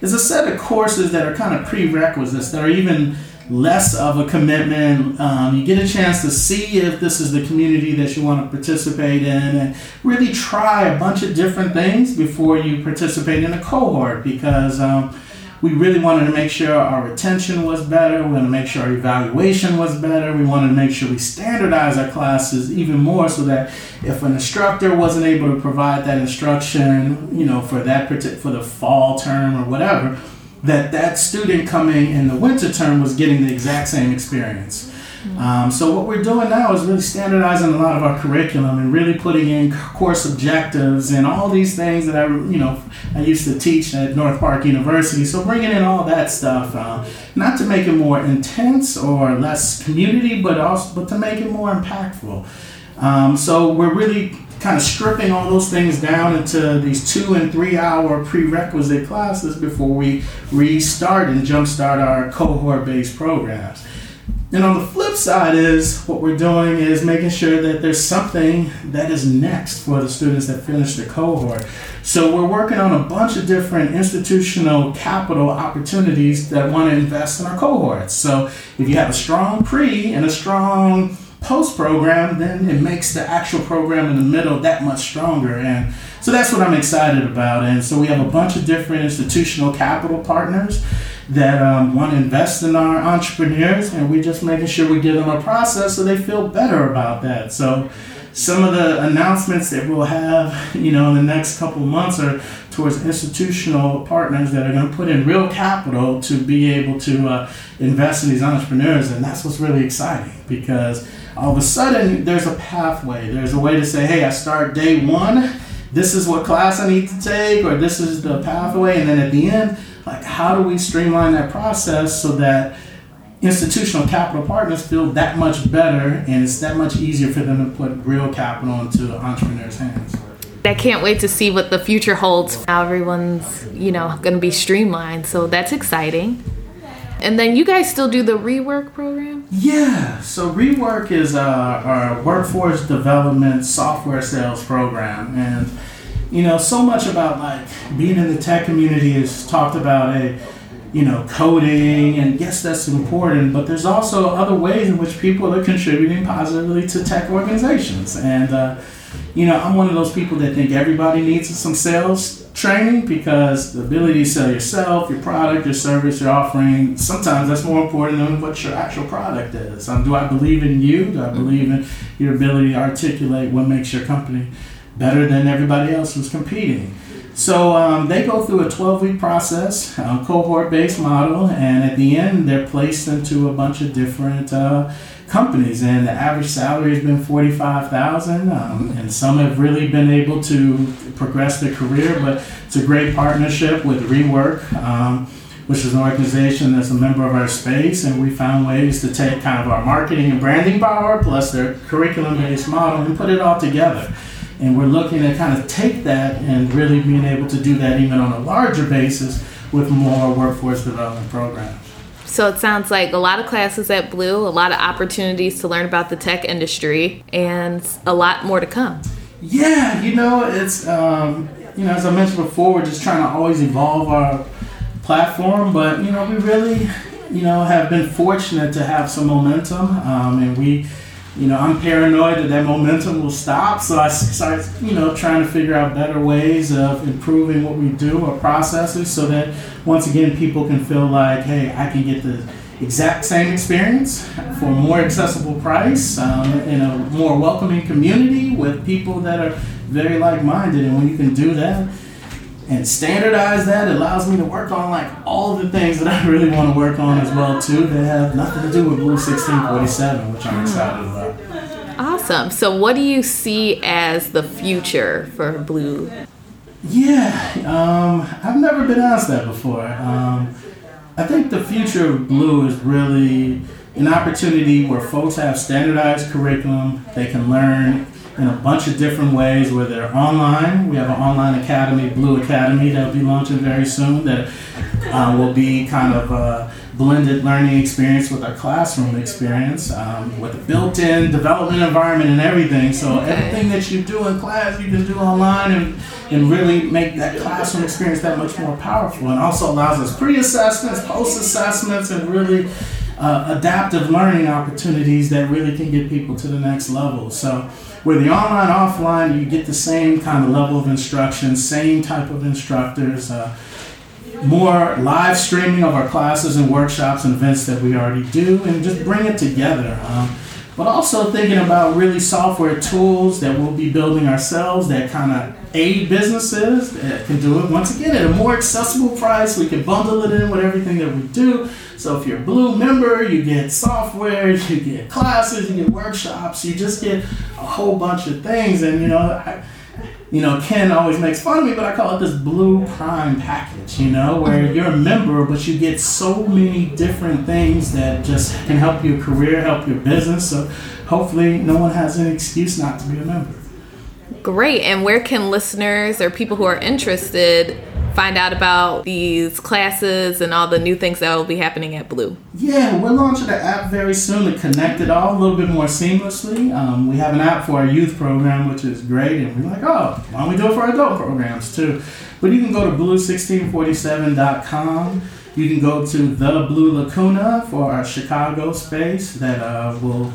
is 0.02 0.14
a 0.14 0.20
set 0.20 0.52
of 0.52 0.60
courses 0.60 1.12
that 1.12 1.28
are 1.28 1.36
kind 1.36 1.54
of 1.54 1.68
prerequisites 1.68 2.52
that 2.52 2.64
are 2.64 2.70
even 2.70 3.16
less 3.52 3.96
of 3.96 4.18
a 4.18 4.26
commitment. 4.28 5.20
Um, 5.20 5.58
you 5.58 5.66
get 5.66 5.78
a 5.84 5.88
chance 5.88 6.22
to 6.22 6.32
see 6.32 6.80
if 6.80 7.00
this 7.00 7.20
is 7.20 7.32
the 7.32 7.46
community 7.46 7.94
that 7.96 8.16
you 8.16 8.24
want 8.24 8.44
to 8.44 8.56
participate 8.56 9.24
in 9.24 9.58
and 9.58 9.76
really 10.04 10.32
try 10.32 10.88
a 10.88 10.98
bunch 10.98 11.22
of 11.22 11.36
different 11.36 11.74
things 11.74 12.16
before 12.16 12.58
you 12.58 12.84
participate 12.84 13.44
in 13.44 13.54
a 13.54 13.62
cohort 13.62 14.24
because 14.24 14.80
um, 14.80 15.14
we 15.62 15.74
really 15.74 16.00
wanted 16.00 16.26
to 16.26 16.32
make 16.32 16.50
sure 16.50 16.74
our 16.74 17.08
retention 17.08 17.64
was 17.64 17.86
better. 17.86 18.24
We 18.24 18.32
wanted 18.32 18.46
to 18.46 18.50
make 18.50 18.68
sure 18.68 18.84
our 18.84 18.94
evaluation 18.94 19.78
was 19.78 20.00
better. 20.02 20.36
We 20.36 20.46
wanted 20.46 20.70
to 20.70 20.74
make 20.74 20.92
sure 20.92 21.10
we 21.10 21.20
standardize 21.20 21.98
our 21.98 22.10
classes 22.10 22.72
even 22.76 22.98
more 22.98 23.30
so 23.30 23.44
that 23.44 23.68
if 24.04 24.24
an 24.24 24.34
instructor 24.34 24.96
wasn't 24.96 25.26
able 25.26 25.54
to 25.54 25.62
provide 25.62 26.06
that 26.06 26.18
instruction, 26.18 27.38
you 27.38 27.46
know, 27.46 27.62
for 27.62 27.84
that 27.84 28.08
for 28.08 28.50
the 28.50 28.64
fall 28.64 29.20
term 29.20 29.62
or 29.62 29.70
whatever, 29.70 30.20
that 30.64 30.92
that 30.92 31.18
student 31.18 31.68
coming 31.68 32.12
in 32.12 32.28
the 32.28 32.36
winter 32.36 32.72
term 32.72 33.02
was 33.02 33.16
getting 33.16 33.46
the 33.46 33.54
exact 33.54 33.88
same 33.88 34.12
experience. 34.12 34.92
Um, 35.38 35.70
so 35.70 35.96
what 35.96 36.08
we're 36.08 36.24
doing 36.24 36.50
now 36.50 36.74
is 36.74 36.84
really 36.84 37.02
standardizing 37.02 37.74
a 37.74 37.78
lot 37.78 37.96
of 37.96 38.04
our 38.04 38.20
curriculum 38.20 38.80
and 38.80 38.92
really 38.92 39.14
putting 39.14 39.50
in 39.50 39.72
course 39.94 40.26
objectives 40.26 41.12
and 41.12 41.28
all 41.28 41.50
these 41.50 41.76
things 41.76 42.08
that 42.08 42.16
I, 42.16 42.28
you 42.28 42.58
know, 42.58 42.82
I 43.16 43.22
used 43.22 43.46
to 43.46 43.60
teach 43.60 43.94
at 43.94 44.16
North 44.16 44.40
Park 44.40 44.66
University. 44.66 45.26
So 45.26 45.44
bringing 45.44 45.72
in 45.72 45.84
all 45.84 46.04
that 46.06 46.32
stuff, 46.32 46.76
uh, 46.76 47.06
not 47.36 47.58
to 47.60 47.66
make 47.66 47.88
it 47.88 47.94
more 47.94 48.20
intense 48.20 48.98
or 48.98 49.36
less 49.36 49.84
community, 49.84 50.42
but 50.42 50.60
also 50.60 51.00
but 51.00 51.08
to 51.10 51.18
make 51.20 51.40
it 51.40 51.52
more 51.52 51.74
impactful. 51.74 52.46
Um, 52.98 53.38
so 53.38 53.74
we're 53.74 53.94
really 53.94 54.36
kind 54.62 54.78
of 54.78 54.84
stripping 54.84 55.32
all 55.32 55.50
those 55.50 55.70
things 55.70 56.00
down 56.00 56.36
into 56.36 56.80
these 56.80 57.12
two 57.12 57.34
and 57.34 57.52
three 57.52 57.78
hour 57.78 58.24
prerequisite 58.24 59.08
classes 59.08 59.56
before 59.56 59.90
we 59.90 60.24
restart 60.52 61.30
and 61.30 61.42
jumpstart 61.42 61.98
our 61.98 62.32
cohort 62.32 62.86
based 62.86 63.18
programs. 63.18 63.86
And 64.54 64.64
on 64.64 64.80
the 64.80 64.86
flip 64.86 65.16
side 65.16 65.56
is 65.56 66.04
what 66.06 66.22
we're 66.22 66.38
doing 66.38 66.78
is 66.78 67.06
making 67.06 67.30
sure 67.30 67.62
that 67.62 67.82
there's 67.82 68.04
something 68.04 68.70
that 68.86 69.10
is 69.10 69.26
next 69.26 69.86
for 69.86 70.02
the 70.02 70.10
students 70.10 70.48
that 70.48 70.62
finish 70.62 70.96
the 70.96 71.06
cohort. 71.06 71.66
So 72.04 72.36
we're 72.36 72.48
working 72.48 72.78
on 72.78 72.94
a 72.94 73.08
bunch 73.08 73.38
of 73.38 73.48
different 73.48 73.96
institutional 73.96 74.94
capital 74.94 75.50
opportunities 75.50 76.50
that 76.50 76.70
want 76.70 76.90
to 76.92 76.98
invest 76.98 77.40
in 77.40 77.46
our 77.46 77.58
cohorts. 77.58 78.14
So 78.14 78.48
if 78.78 78.90
you 78.90 78.96
have 78.96 79.10
a 79.10 79.14
strong 79.14 79.64
pre 79.64 80.14
and 80.14 80.26
a 80.26 80.30
strong 80.30 81.18
post 81.42 81.76
program, 81.76 82.40
then 82.40 82.70
it 82.70 82.82
makes 82.82 83.14
the 83.14 83.22
actual 83.28 83.60
program 83.62 84.10
in 84.10 84.16
the 84.16 84.22
middle 84.22 84.60
that 84.60 84.84
much 84.84 85.00
stronger. 85.00 85.56
And 85.56 85.94
so 86.22 86.32
that's 86.32 86.54
what 86.54 86.62
I'm 86.62 86.74
excited 86.74 87.24
about. 87.24 87.64
And 87.64 87.84
so 87.84 88.00
we 88.00 88.08
have 88.08 88.26
a 88.26 88.30
bunch 88.30 88.56
of 88.56 88.66
different 88.66 89.04
institutional 89.04 89.74
capital 89.74 90.20
partners 90.20 90.86
that 91.30 91.62
um, 91.62 91.96
want 91.96 92.12
to 92.12 92.18
invest 92.18 92.62
in 92.62 92.76
our 92.76 92.98
entrepreneurs, 92.98 93.94
and 93.94 94.10
we're 94.10 94.24
just 94.24 94.44
making 94.44 94.68
sure 94.68 94.90
we 94.90 95.00
give 95.00 95.16
them 95.16 95.30
a 95.30 95.42
process 95.42 95.96
so 95.96 96.04
they 96.04 96.18
feel 96.18 96.48
better 96.48 96.92
about 96.92 97.22
that. 97.24 97.52
So 97.52 97.90
some 98.34 98.64
of 98.64 98.74
the 98.74 99.04
announcements 99.04 99.70
that 99.72 99.90
we'll 99.90 100.04
have, 100.04 100.76
you 100.76 100.92
know, 100.92 101.10
in 101.10 101.16
the 101.16 101.24
next 101.24 101.58
couple 101.58 101.82
months 101.82 102.20
are 102.20 102.42
towards 102.72 103.06
institutional 103.06 104.06
partners 104.06 104.52
that 104.52 104.66
are 104.70 104.74
going 104.74 104.90
to 104.90 104.96
put 104.96 105.10
in 105.10 105.26
real 105.26 105.50
capital 105.50 106.22
to 106.22 106.38
be 106.38 106.72
able 106.72 107.00
to 107.02 107.28
uh, 107.28 107.54
invest 107.80 108.24
in 108.24 108.30
these 108.30 108.44
entrepreneurs, 108.44 109.12
and 109.12 109.24
that's 109.24 109.44
what's 109.44 109.60
really 109.60 109.84
exciting 109.84 110.34
because 110.48 111.10
all 111.42 111.52
of 111.52 111.58
a 111.58 111.62
sudden 111.62 112.24
there's 112.24 112.46
a 112.46 112.54
pathway. 112.56 113.32
There's 113.32 113.54
a 113.54 113.60
way 113.60 113.76
to 113.76 113.86
say, 113.86 114.06
hey, 114.06 114.24
I 114.24 114.30
start 114.30 114.76
day 114.76 115.04
one. 115.04 115.60
This 115.92 116.14
is 116.14 116.28
what 116.28 116.46
class 116.46 116.80
I 116.80 116.88
need 116.88 117.10
to 117.10 117.20
take, 117.20 117.66
or 117.66 117.76
this 117.78 118.00
is 118.00 118.22
the 118.22 118.42
pathway, 118.44 119.00
and 119.00 119.10
then 119.10 119.20
at 119.20 119.32
the 119.32 119.50
end, 119.50 119.78
like 120.06 120.24
how 120.24 120.56
do 120.56 120.62
we 120.62 120.78
streamline 120.78 121.34
that 121.34 121.52
process 121.52 122.22
so 122.22 122.30
that 122.34 122.78
institutional 123.42 124.08
capital 124.08 124.46
partners 124.46 124.88
feel 124.88 125.08
that 125.08 125.38
much 125.38 125.70
better 125.72 126.24
and 126.28 126.44
it's 126.44 126.60
that 126.60 126.78
much 126.78 126.96
easier 126.98 127.34
for 127.34 127.40
them 127.40 127.72
to 127.72 127.76
put 127.76 127.92
real 128.06 128.32
capital 128.32 128.80
into 128.82 129.18
entrepreneurs' 129.18 129.80
hands. 129.80 130.16
I 130.64 130.76
can't 130.76 131.02
wait 131.02 131.20
to 131.22 131.28
see 131.28 131.50
what 131.50 131.72
the 131.72 131.80
future 131.80 132.14
holds. 132.14 132.64
Everyone's, 132.68 133.68
you 133.74 133.92
know, 133.92 134.18
going 134.22 134.36
to 134.36 134.40
be 134.40 134.52
streamlined, 134.52 135.26
so 135.26 135.48
that's 135.48 135.72
exciting. 135.72 136.44
And 137.22 137.38
then 137.38 137.56
you 137.56 137.64
guys 137.64 137.90
still 137.90 138.10
do 138.10 138.24
the 138.24 138.38
rework 138.38 138.94
program? 138.94 139.48
Yeah. 139.52 140.20
So 140.22 140.52
rework 140.52 141.12
is 141.12 141.36
our, 141.36 141.78
our 141.78 142.24
workforce 142.24 142.88
development 142.88 143.66
software 143.66 144.22
sales 144.22 144.64
program, 144.64 145.38
and 145.38 145.70
you 146.32 146.44
know, 146.44 146.58
so 146.58 146.82
much 146.82 147.08
about 147.08 147.40
like 147.40 147.68
being 147.98 148.18
in 148.18 148.34
the 148.34 148.42
tech 148.42 148.66
community 148.66 149.16
is 149.16 149.46
talked 149.48 149.76
about 149.76 150.16
a 150.16 150.40
you 150.94 151.04
know, 151.04 151.26
coding, 151.30 152.20
and 152.20 152.40
yes, 152.40 152.62
that's 152.62 152.88
important, 152.90 153.54
but 153.54 153.66
there's 153.66 153.86
also 153.86 154.30
other 154.30 154.56
ways 154.56 154.90
in 154.90 154.98
which 154.98 155.20
people 155.20 155.54
are 155.54 155.64
contributing 155.64 156.26
positively 156.26 156.86
to 156.86 157.04
tech 157.04 157.30
organizations. 157.30 158.18
And, 158.18 158.54
uh, 158.54 158.76
you 159.34 159.46
know, 159.46 159.58
I'm 159.58 159.76
one 159.76 159.88
of 159.88 159.96
those 159.96 160.12
people 160.12 160.38
that 160.40 160.54
think 160.54 160.72
everybody 160.72 161.22
needs 161.22 161.50
some 161.50 161.76
sales 161.76 162.41
training 162.54 163.06
because 163.06 163.74
the 163.74 163.82
ability 163.82 164.24
to 164.24 164.30
sell 164.30 164.52
yourself, 164.52 165.10
your 165.10 165.22
product, 165.22 165.66
your 165.66 165.74
service, 165.74 166.22
your 166.22 166.30
offering, 166.30 166.98
sometimes 166.98 167.50
that's 167.50 167.64
more 167.64 167.84
important 167.84 168.18
than 168.18 168.42
what 168.42 168.64
your 168.64 168.74
actual 168.74 169.06
product 169.06 169.56
is. 169.56 169.88
Um, 169.88 170.04
do 170.04 170.16
I 170.16 170.28
believe 170.28 170.64
in 170.64 170.82
you? 170.82 171.06
Do 171.06 171.24
I 171.24 171.30
believe 171.30 171.72
in 171.72 171.86
your 172.20 172.36
ability 172.36 172.70
to 172.70 172.76
articulate 172.76 173.52
what 173.52 173.68
makes 173.68 173.94
your 173.94 174.06
company 174.06 174.48
better 174.98 175.28
than 175.28 175.48
everybody 175.48 175.94
else 175.94 176.16
who's 176.16 176.30
competing? 176.30 176.96
So 177.34 177.76
um, 177.76 178.08
they 178.08 178.26
go 178.26 178.44
through 178.44 178.68
a 178.68 178.70
12 178.70 179.02
week 179.02 179.20
process, 179.20 179.98
a 179.98 180.24
cohort 180.28 180.70
based 180.70 181.00
model, 181.00 181.48
and 181.48 181.90
at 181.90 181.98
the 181.98 182.18
end, 182.18 182.48
they're 182.48 182.68
placed 182.68 183.08
into 183.08 183.50
a 183.50 183.54
bunch 183.54 183.82
of 183.82 183.94
different 183.94 184.52
uh, 184.52 184.94
companies. 185.32 185.82
And 185.82 186.06
the 186.06 186.12
average 186.12 186.48
salary 186.48 186.94
has 186.96 187.04
been 187.04 187.24
45000 187.24 188.52
um, 188.52 188.94
and 188.98 189.12
some 189.12 189.38
have 189.38 189.60
really 189.60 189.88
been 189.88 190.12
able 190.12 190.44
to 190.44 190.94
progress 191.16 191.62
their 191.62 191.74
career, 191.74 192.20
but 192.20 192.44
it's 192.68 192.76
a 192.76 192.86
great 192.86 193.16
partnership 193.16 193.86
with 193.86 194.10
Rework. 194.10 194.72
Um, 194.74 195.32
which 195.68 195.86
is 195.86 195.94
an 195.94 196.02
organization 196.02 196.74
that's 196.74 196.90
a 196.90 196.94
member 196.94 197.26
of 197.26 197.34
our 197.34 197.48
space, 197.48 198.04
and 198.04 198.22
we 198.22 198.30
found 198.30 198.68
ways 198.68 199.00
to 199.00 199.14
take 199.14 199.42
kind 199.42 199.64
of 199.64 199.72
our 199.72 199.86
marketing 199.86 200.30
and 200.30 200.38
branding 200.38 200.82
power 200.82 201.24
plus 201.24 201.54
their 201.54 201.76
curriculum 201.88 202.36
based 202.36 202.68
model 202.68 203.06
and 203.06 203.16
put 203.16 203.30
it 203.30 203.40
all 203.40 203.58
together. 203.58 204.14
And 204.60 204.78
we're 204.78 204.88
looking 204.88 205.22
to 205.22 205.34
kind 205.36 205.58
of 205.58 205.70
take 205.70 206.04
that 206.04 206.42
and 206.42 206.74
really 206.74 207.00
being 207.00 207.24
able 207.24 207.48
to 207.48 207.62
do 207.62 207.76
that 207.78 208.02
even 208.02 208.20
on 208.20 208.34
a 208.34 208.40
larger 208.40 208.86
basis 208.86 209.42
with 209.72 209.90
more 209.90 210.34
workforce 210.34 210.84
development 210.84 211.30
programs. 211.30 211.81
So 212.32 212.48
it 212.48 212.60
sounds 212.60 212.90
like 212.90 213.12
a 213.12 213.18
lot 213.18 213.42
of 213.42 213.46
classes 213.46 213.90
at 213.90 214.10
Blue, 214.10 214.48
a 214.48 214.50
lot 214.50 214.72
of 214.72 214.78
opportunities 214.78 215.60
to 215.60 215.68
learn 215.68 215.86
about 215.86 216.10
the 216.10 216.16
tech 216.16 216.46
industry, 216.46 217.26
and 217.34 217.86
a 218.06 218.14
lot 218.14 218.46
more 218.46 218.62
to 218.62 218.66
come. 218.66 219.02
Yeah, 219.42 220.02
you 220.02 220.16
know, 220.16 220.50
it's 220.50 220.88
um, 220.88 221.50
you 221.76 221.84
know, 221.84 221.92
as 221.92 222.06
I 222.06 222.12
mentioned 222.12 222.38
before, 222.38 222.74
we're 222.74 222.86
just 222.86 223.04
trying 223.04 223.22
to 223.22 223.28
always 223.28 223.62
evolve 223.62 224.08
our 224.08 224.46
platform, 225.04 225.74
but 225.74 226.06
you 226.06 226.12
know, 226.14 226.24
we 226.24 226.38
really, 226.38 226.90
you 227.32 227.42
know, 227.42 227.66
have 227.66 227.90
been 227.90 228.10
fortunate 228.10 228.74
to 228.76 228.84
have 228.86 229.10
some 229.10 229.28
momentum, 229.28 229.90
um, 230.00 230.42
and 230.42 230.58
we, 230.58 230.86
you 231.38 231.48
know, 231.48 231.58
I'm 231.58 231.80
paranoid 231.80 232.38
that 232.40 232.50
that 232.50 232.66
momentum 232.66 233.24
will 233.24 233.32
stop, 233.32 233.80
so 233.82 233.98
I 233.98 234.10
start, 234.10 234.68
you 234.82 234.94
know, 234.94 235.16
trying 235.16 235.42
to 235.42 235.48
figure 235.50 235.74
out 235.74 235.94
better 235.94 236.20
ways 236.20 236.76
of 236.76 237.08
improving 237.08 237.64
what 237.64 237.76
we 237.76 237.90
do 237.90 238.26
or 238.26 238.38
processes, 238.38 239.12
so 239.12 239.28
that 239.28 239.54
once 239.86 240.08
again, 240.08 240.36
people 240.36 240.68
can 240.68 240.84
feel 240.84 241.08
like, 241.08 241.46
hey, 241.46 241.74
I 241.76 241.90
can 241.90 242.04
get 242.04 242.24
the 242.24 242.46
exact 242.82 243.24
same 243.24 243.54
experience 243.54 244.28
for 244.60 244.66
a 244.66 244.72
more 244.72 245.00
accessible 245.00 245.60
price 245.62 246.18
um, 246.18 246.52
in 246.62 246.82
a 246.82 246.98
more 247.12 247.38
welcoming 247.38 247.86
community 247.86 248.56
with 248.56 248.86
people 248.86 249.22
that 249.22 249.40
are 249.40 249.52
very 249.88 250.20
like-minded. 250.20 250.84
And 250.84 250.98
when 250.98 251.08
you 251.08 251.16
can 251.16 251.34
do 251.34 251.54
that 251.54 251.88
and 252.72 252.88
standardize 252.88 253.66
that 253.66 253.90
it 253.90 253.96
allows 253.98 254.30
me 254.30 254.38
to 254.38 254.46
work 254.46 254.72
on 254.72 254.90
like 254.90 255.12
all 255.26 255.58
the 255.58 255.70
things 255.70 256.00
that 256.00 256.08
i 256.08 256.28
really 256.28 256.50
want 256.50 256.72
to 256.72 256.78
work 256.78 257.00
on 257.00 257.18
as 257.20 257.30
well 257.36 257.62
too 257.62 257.86
that 257.88 258.06
have 258.06 258.34
nothing 258.36 258.64
to 258.64 258.72
do 258.72 258.88
with 258.90 258.98
blue 258.98 259.16
1647 259.16 260.34
which 260.34 260.46
i'm 260.46 260.62
excited 260.62 261.06
about 261.06 261.11
awesome 262.22 262.52
so 262.52 262.76
what 262.76 262.96
do 262.96 263.02
you 263.02 263.24
see 263.24 263.82
as 263.84 264.32
the 264.32 264.44
future 264.44 265.30
for 265.36 265.58
blue 265.60 266.12
yeah 266.84 267.54
um, 267.66 268.22
i've 268.44 268.60
never 268.60 268.88
been 268.88 269.00
asked 269.00 269.28
that 269.28 269.46
before 269.46 269.88
um, 269.88 270.54
I 271.18 271.28
think 271.28 271.52
the 271.52 271.64
future 271.64 272.10
of 272.10 272.28
Blue 272.28 272.68
is 272.68 272.80
really 272.80 273.62
an 273.96 274.08
opportunity 274.08 274.86
where 274.86 275.02
folks 275.02 275.36
have 275.36 275.60
standardized 275.60 276.32
curriculum. 276.32 277.06
They 277.16 277.30
can 277.30 277.50
learn 277.50 278.08
in 278.38 278.48
a 278.48 278.54
bunch 278.54 278.88
of 278.88 278.98
different 278.98 279.34
ways, 279.34 279.74
whether 279.74 279.90
they're 279.90 280.16
online. 280.16 280.90
We 280.90 280.96
have 280.96 281.10
an 281.10 281.22
online 281.22 281.62
academy, 281.62 282.10
Blue 282.10 282.42
Academy, 282.42 282.90
that 282.92 283.08
will 283.08 283.14
be 283.14 283.22
launching 283.22 283.58
very 283.58 283.86
soon 283.86 284.24
that 284.26 284.52
uh, 285.12 285.36
will 285.38 285.54
be 285.54 285.86
kind 285.86 286.14
of 286.14 286.32
a 286.32 286.74
blended 286.94 287.44
learning 287.44 287.80
experience 287.80 288.30
with 288.30 288.44
our 288.44 288.56
classroom 288.56 289.16
experience 289.16 289.92
um, 289.92 290.40
with 290.40 290.54
a 290.56 290.58
built-in 290.68 291.32
development 291.32 291.82
environment 291.82 292.30
and 292.30 292.42
everything. 292.42 292.92
So 292.92 293.20
everything 293.20 293.70
that 293.70 293.90
you 293.90 294.02
do 294.04 294.28
in 294.28 294.40
class, 294.40 294.80
you 294.80 294.90
can 294.90 295.06
do 295.06 295.16
online 295.16 295.72
and, 295.72 296.02
and 296.32 296.52
really 296.52 296.84
make 296.84 297.16
that 297.16 297.40
classroom 297.40 297.84
experience 297.84 298.22
that 298.22 298.38
much 298.38 298.58
more 298.60 298.76
powerful. 298.78 299.30
And 299.30 299.40
also 299.40 299.72
allows 299.72 300.00
us 300.00 300.18
pre-assessments, 300.18 301.06
post-assessments, 301.06 302.12
and 302.12 302.30
really 302.30 302.70
uh, 303.18 303.56
adaptive 303.58 304.10
learning 304.10 304.48
opportunities 304.48 305.30
that 305.30 305.50
really 305.50 305.78
can 305.78 305.92
get 305.92 306.10
people 306.10 306.36
to 306.36 306.48
the 306.48 306.60
next 306.60 306.90
level. 306.90 307.30
So 307.30 307.70
with 308.04 308.24
the 308.24 308.30
online, 308.32 308.68
offline, 308.68 309.40
you 309.40 309.46
get 309.46 309.66
the 309.66 309.74
same 309.74 310.20
kind 310.20 310.44
of 310.44 310.50
level 310.50 310.80
of 310.80 310.88
instruction, 310.88 311.56
same 311.56 312.02
type 312.02 312.32
of 312.32 312.44
instructors, 312.44 313.30
uh, 313.30 313.56
more 314.44 314.96
live 314.98 315.38
streaming 315.38 315.84
of 315.84 315.94
our 315.94 316.08
classes 316.08 316.58
and 316.58 316.70
workshops 316.70 317.26
and 317.26 317.34
events 317.34 317.66
that 317.66 317.82
we 317.82 317.96
already 317.96 318.30
do, 318.32 318.64
and 318.64 318.84
just 318.84 319.04
bring 319.04 319.26
it 319.26 319.38
together. 319.38 320.00
Um, 320.08 320.36
but 320.78 320.88
also 320.88 321.32
thinking 321.32 321.58
about 321.58 321.96
really 321.96 322.20
software 322.20 322.80
tools 322.80 323.40
that 323.42 323.58
we'll 323.58 323.74
be 323.74 323.92
building 323.92 324.28
ourselves 324.28 324.88
that 324.88 325.12
kind 325.12 325.32
of 325.32 325.56
aid 325.76 326.10
businesses 326.10 326.92
that 326.94 327.26
can 327.26 327.40
do 327.40 327.60
it 327.60 327.70
once 327.70 327.96
again 327.96 328.16
at 328.16 328.26
a 328.26 328.30
more 328.30 328.56
accessible 328.56 329.16
price. 329.18 329.58
We 329.58 329.68
can 329.68 329.84
bundle 329.84 330.24
it 330.24 330.42
in 330.42 330.50
with 330.50 330.64
everything 330.64 330.98
that 331.00 331.14
we 331.14 331.28
do. 331.28 331.70
So 331.98 332.20
if 332.20 332.28
you're 332.28 332.38
a 332.38 332.42
Blue 332.42 332.76
member, 332.76 333.24
you 333.24 333.44
get 333.44 333.72
software, 333.72 334.52
you 334.70 334.80
get 334.80 335.10
classes, 335.10 335.70
you 335.70 335.84
get 335.84 335.90
workshops, 335.90 336.66
you 336.66 336.74
just 336.74 337.04
get 337.04 337.24
a 337.24 337.66
whole 337.66 337.98
bunch 338.00 338.28
of 338.28 338.42
things. 338.42 338.82
And 338.82 339.02
you 339.02 339.08
know, 339.08 339.18
I, 339.18 339.64
you 340.32 340.42
know, 340.42 340.62
Ken 340.62 340.94
always 340.94 341.20
makes 341.20 341.42
fun 341.42 341.60
of 341.60 341.66
me, 341.66 341.74
but 341.74 341.84
I 341.84 341.94
call 341.94 342.16
it 342.16 342.20
this 342.20 342.34
Blue 342.34 342.86
Prime 342.96 343.40
package. 343.42 344.00
You 344.00 344.12
know, 344.12 344.40
where 344.40 344.72
you're 344.72 344.86
a 344.86 344.98
member, 344.98 345.44
but 345.46 345.68
you 345.68 345.78
get 345.78 346.00
so 346.00 346.48
many 346.48 346.86
different 346.86 347.46
things 347.46 347.92
that 347.92 348.24
just 348.24 348.56
can 348.66 348.78
help 348.78 349.04
your 349.04 349.22
career, 349.22 349.62
help 349.62 349.88
your 349.88 349.98
business. 349.98 350.50
So 350.50 350.68
hopefully, 351.08 351.58
no 351.58 351.78
one 351.78 351.92
has 351.92 352.18
an 352.18 352.28
excuse 352.28 352.80
not 352.80 353.00
to 353.02 353.08
be 353.08 353.18
a 353.20 353.26
member. 353.26 353.54
Great. 354.42 354.82
And 354.84 355.04
where 355.04 355.20
can 355.20 355.52
listeners 355.52 356.22
or 356.22 356.30
people 356.30 356.56
who 356.56 356.64
are 356.64 356.78
interested 356.78 357.78
find 358.14 358.38
out 358.38 358.54
about 358.54 359.04
these 359.04 359.60
classes 359.60 360.40
and 360.42 360.54
all 360.54 360.68
the 360.68 360.78
new 360.80 360.96
things 360.96 361.20
that 361.20 361.36
will 361.36 361.46
be 361.46 361.58
happening 361.58 361.96
at 361.96 362.08
Blue? 362.10 362.38
Yeah, 362.54 363.02
we're 363.02 363.12
launching 363.12 363.48
an 363.48 363.56
app 363.56 363.90
very 363.92 364.14
soon 364.14 364.52
to 364.52 364.60
connect 364.60 365.02
it 365.02 365.10
all 365.10 365.36
a 365.36 365.40
little 365.40 365.58
bit 365.58 365.70
more 365.70 365.86
seamlessly. 365.86 366.72
Um, 366.74 367.08
we 367.08 367.18
have 367.18 367.34
an 367.34 367.42
app 367.42 367.66
for 367.66 367.80
our 367.80 367.86
youth 367.86 368.18
program, 368.18 368.70
which 368.70 368.86
is 368.86 369.02
great, 369.02 369.42
and 369.42 369.64
we're 369.64 369.72
like, 369.72 369.84
oh, 369.84 370.24
why 370.32 370.42
don't 370.42 370.50
we 370.50 370.58
do 370.58 370.72
it 370.72 370.74
for 370.74 370.90
adult 370.90 371.20
programs 371.20 371.76
too? 371.76 372.02
But 372.42 372.52
you 372.52 372.62
can 372.62 372.74
go 372.74 372.90
to 372.90 372.98
blue1647.com. 372.98 375.22
You 375.56 375.70
can 375.70 375.80
go 375.80 376.06
to 376.06 376.18
the 376.18 376.66
Blue 376.68 376.92
Lacuna 376.94 377.68
for 377.70 377.92
our 377.92 378.04
Chicago 378.06 378.74
space 378.74 379.34
that 379.36 379.60
uh, 379.60 379.98
will. 380.02 380.34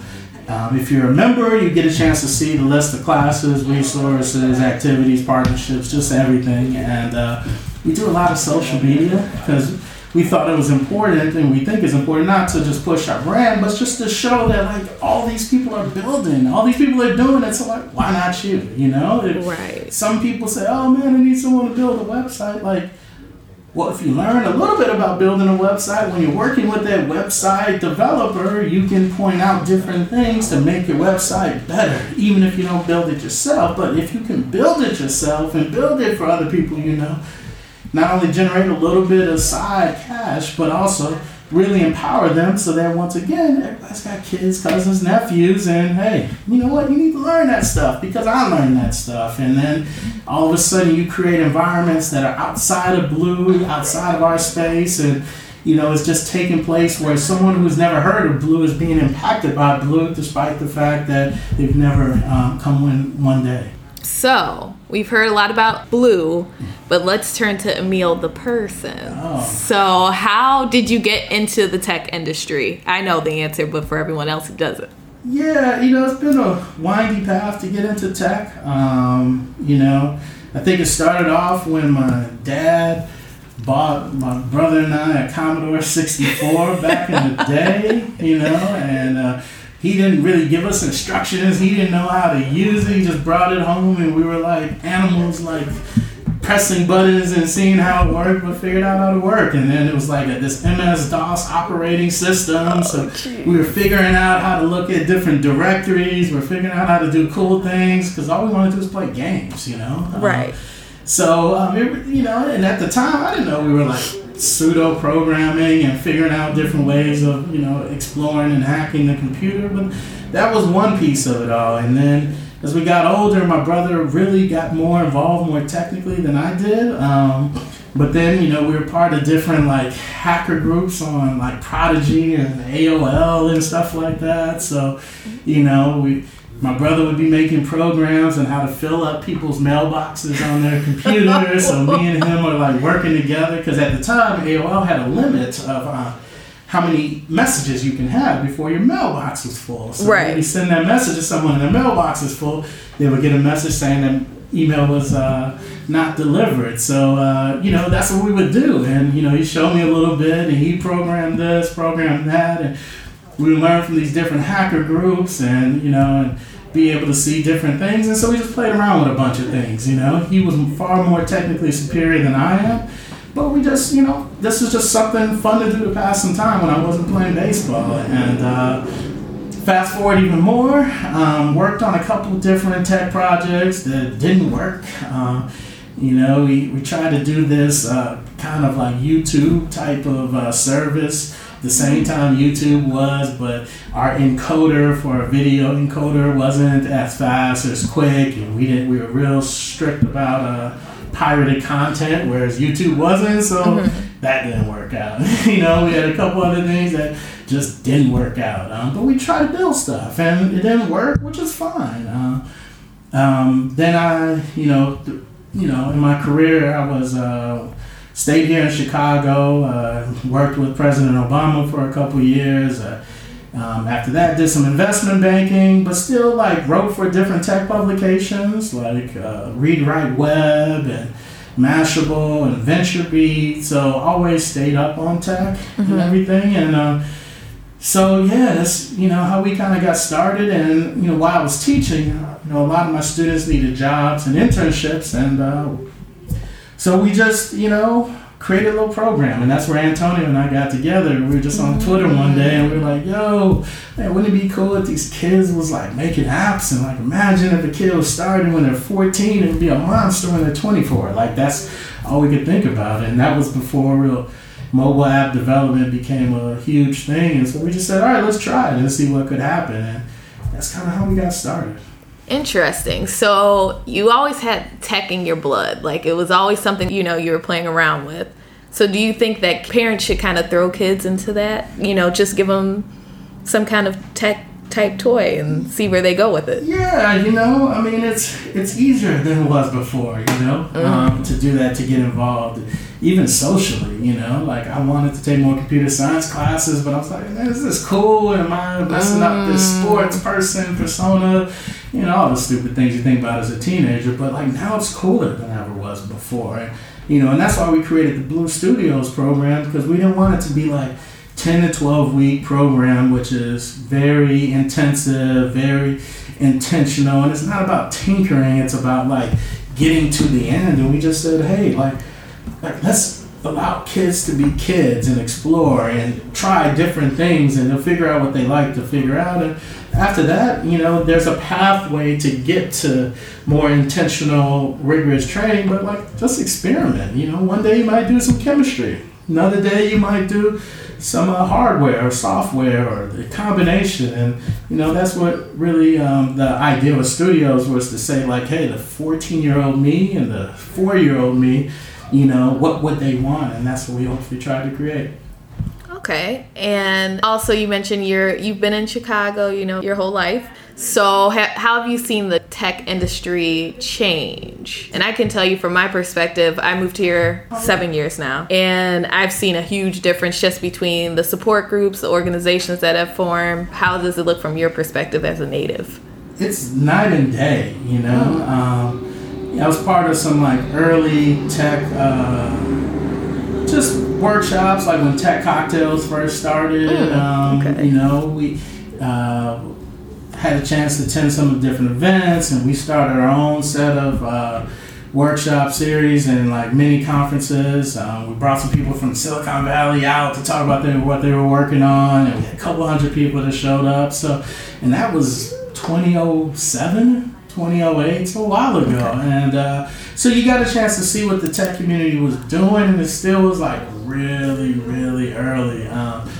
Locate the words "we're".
106.33-106.41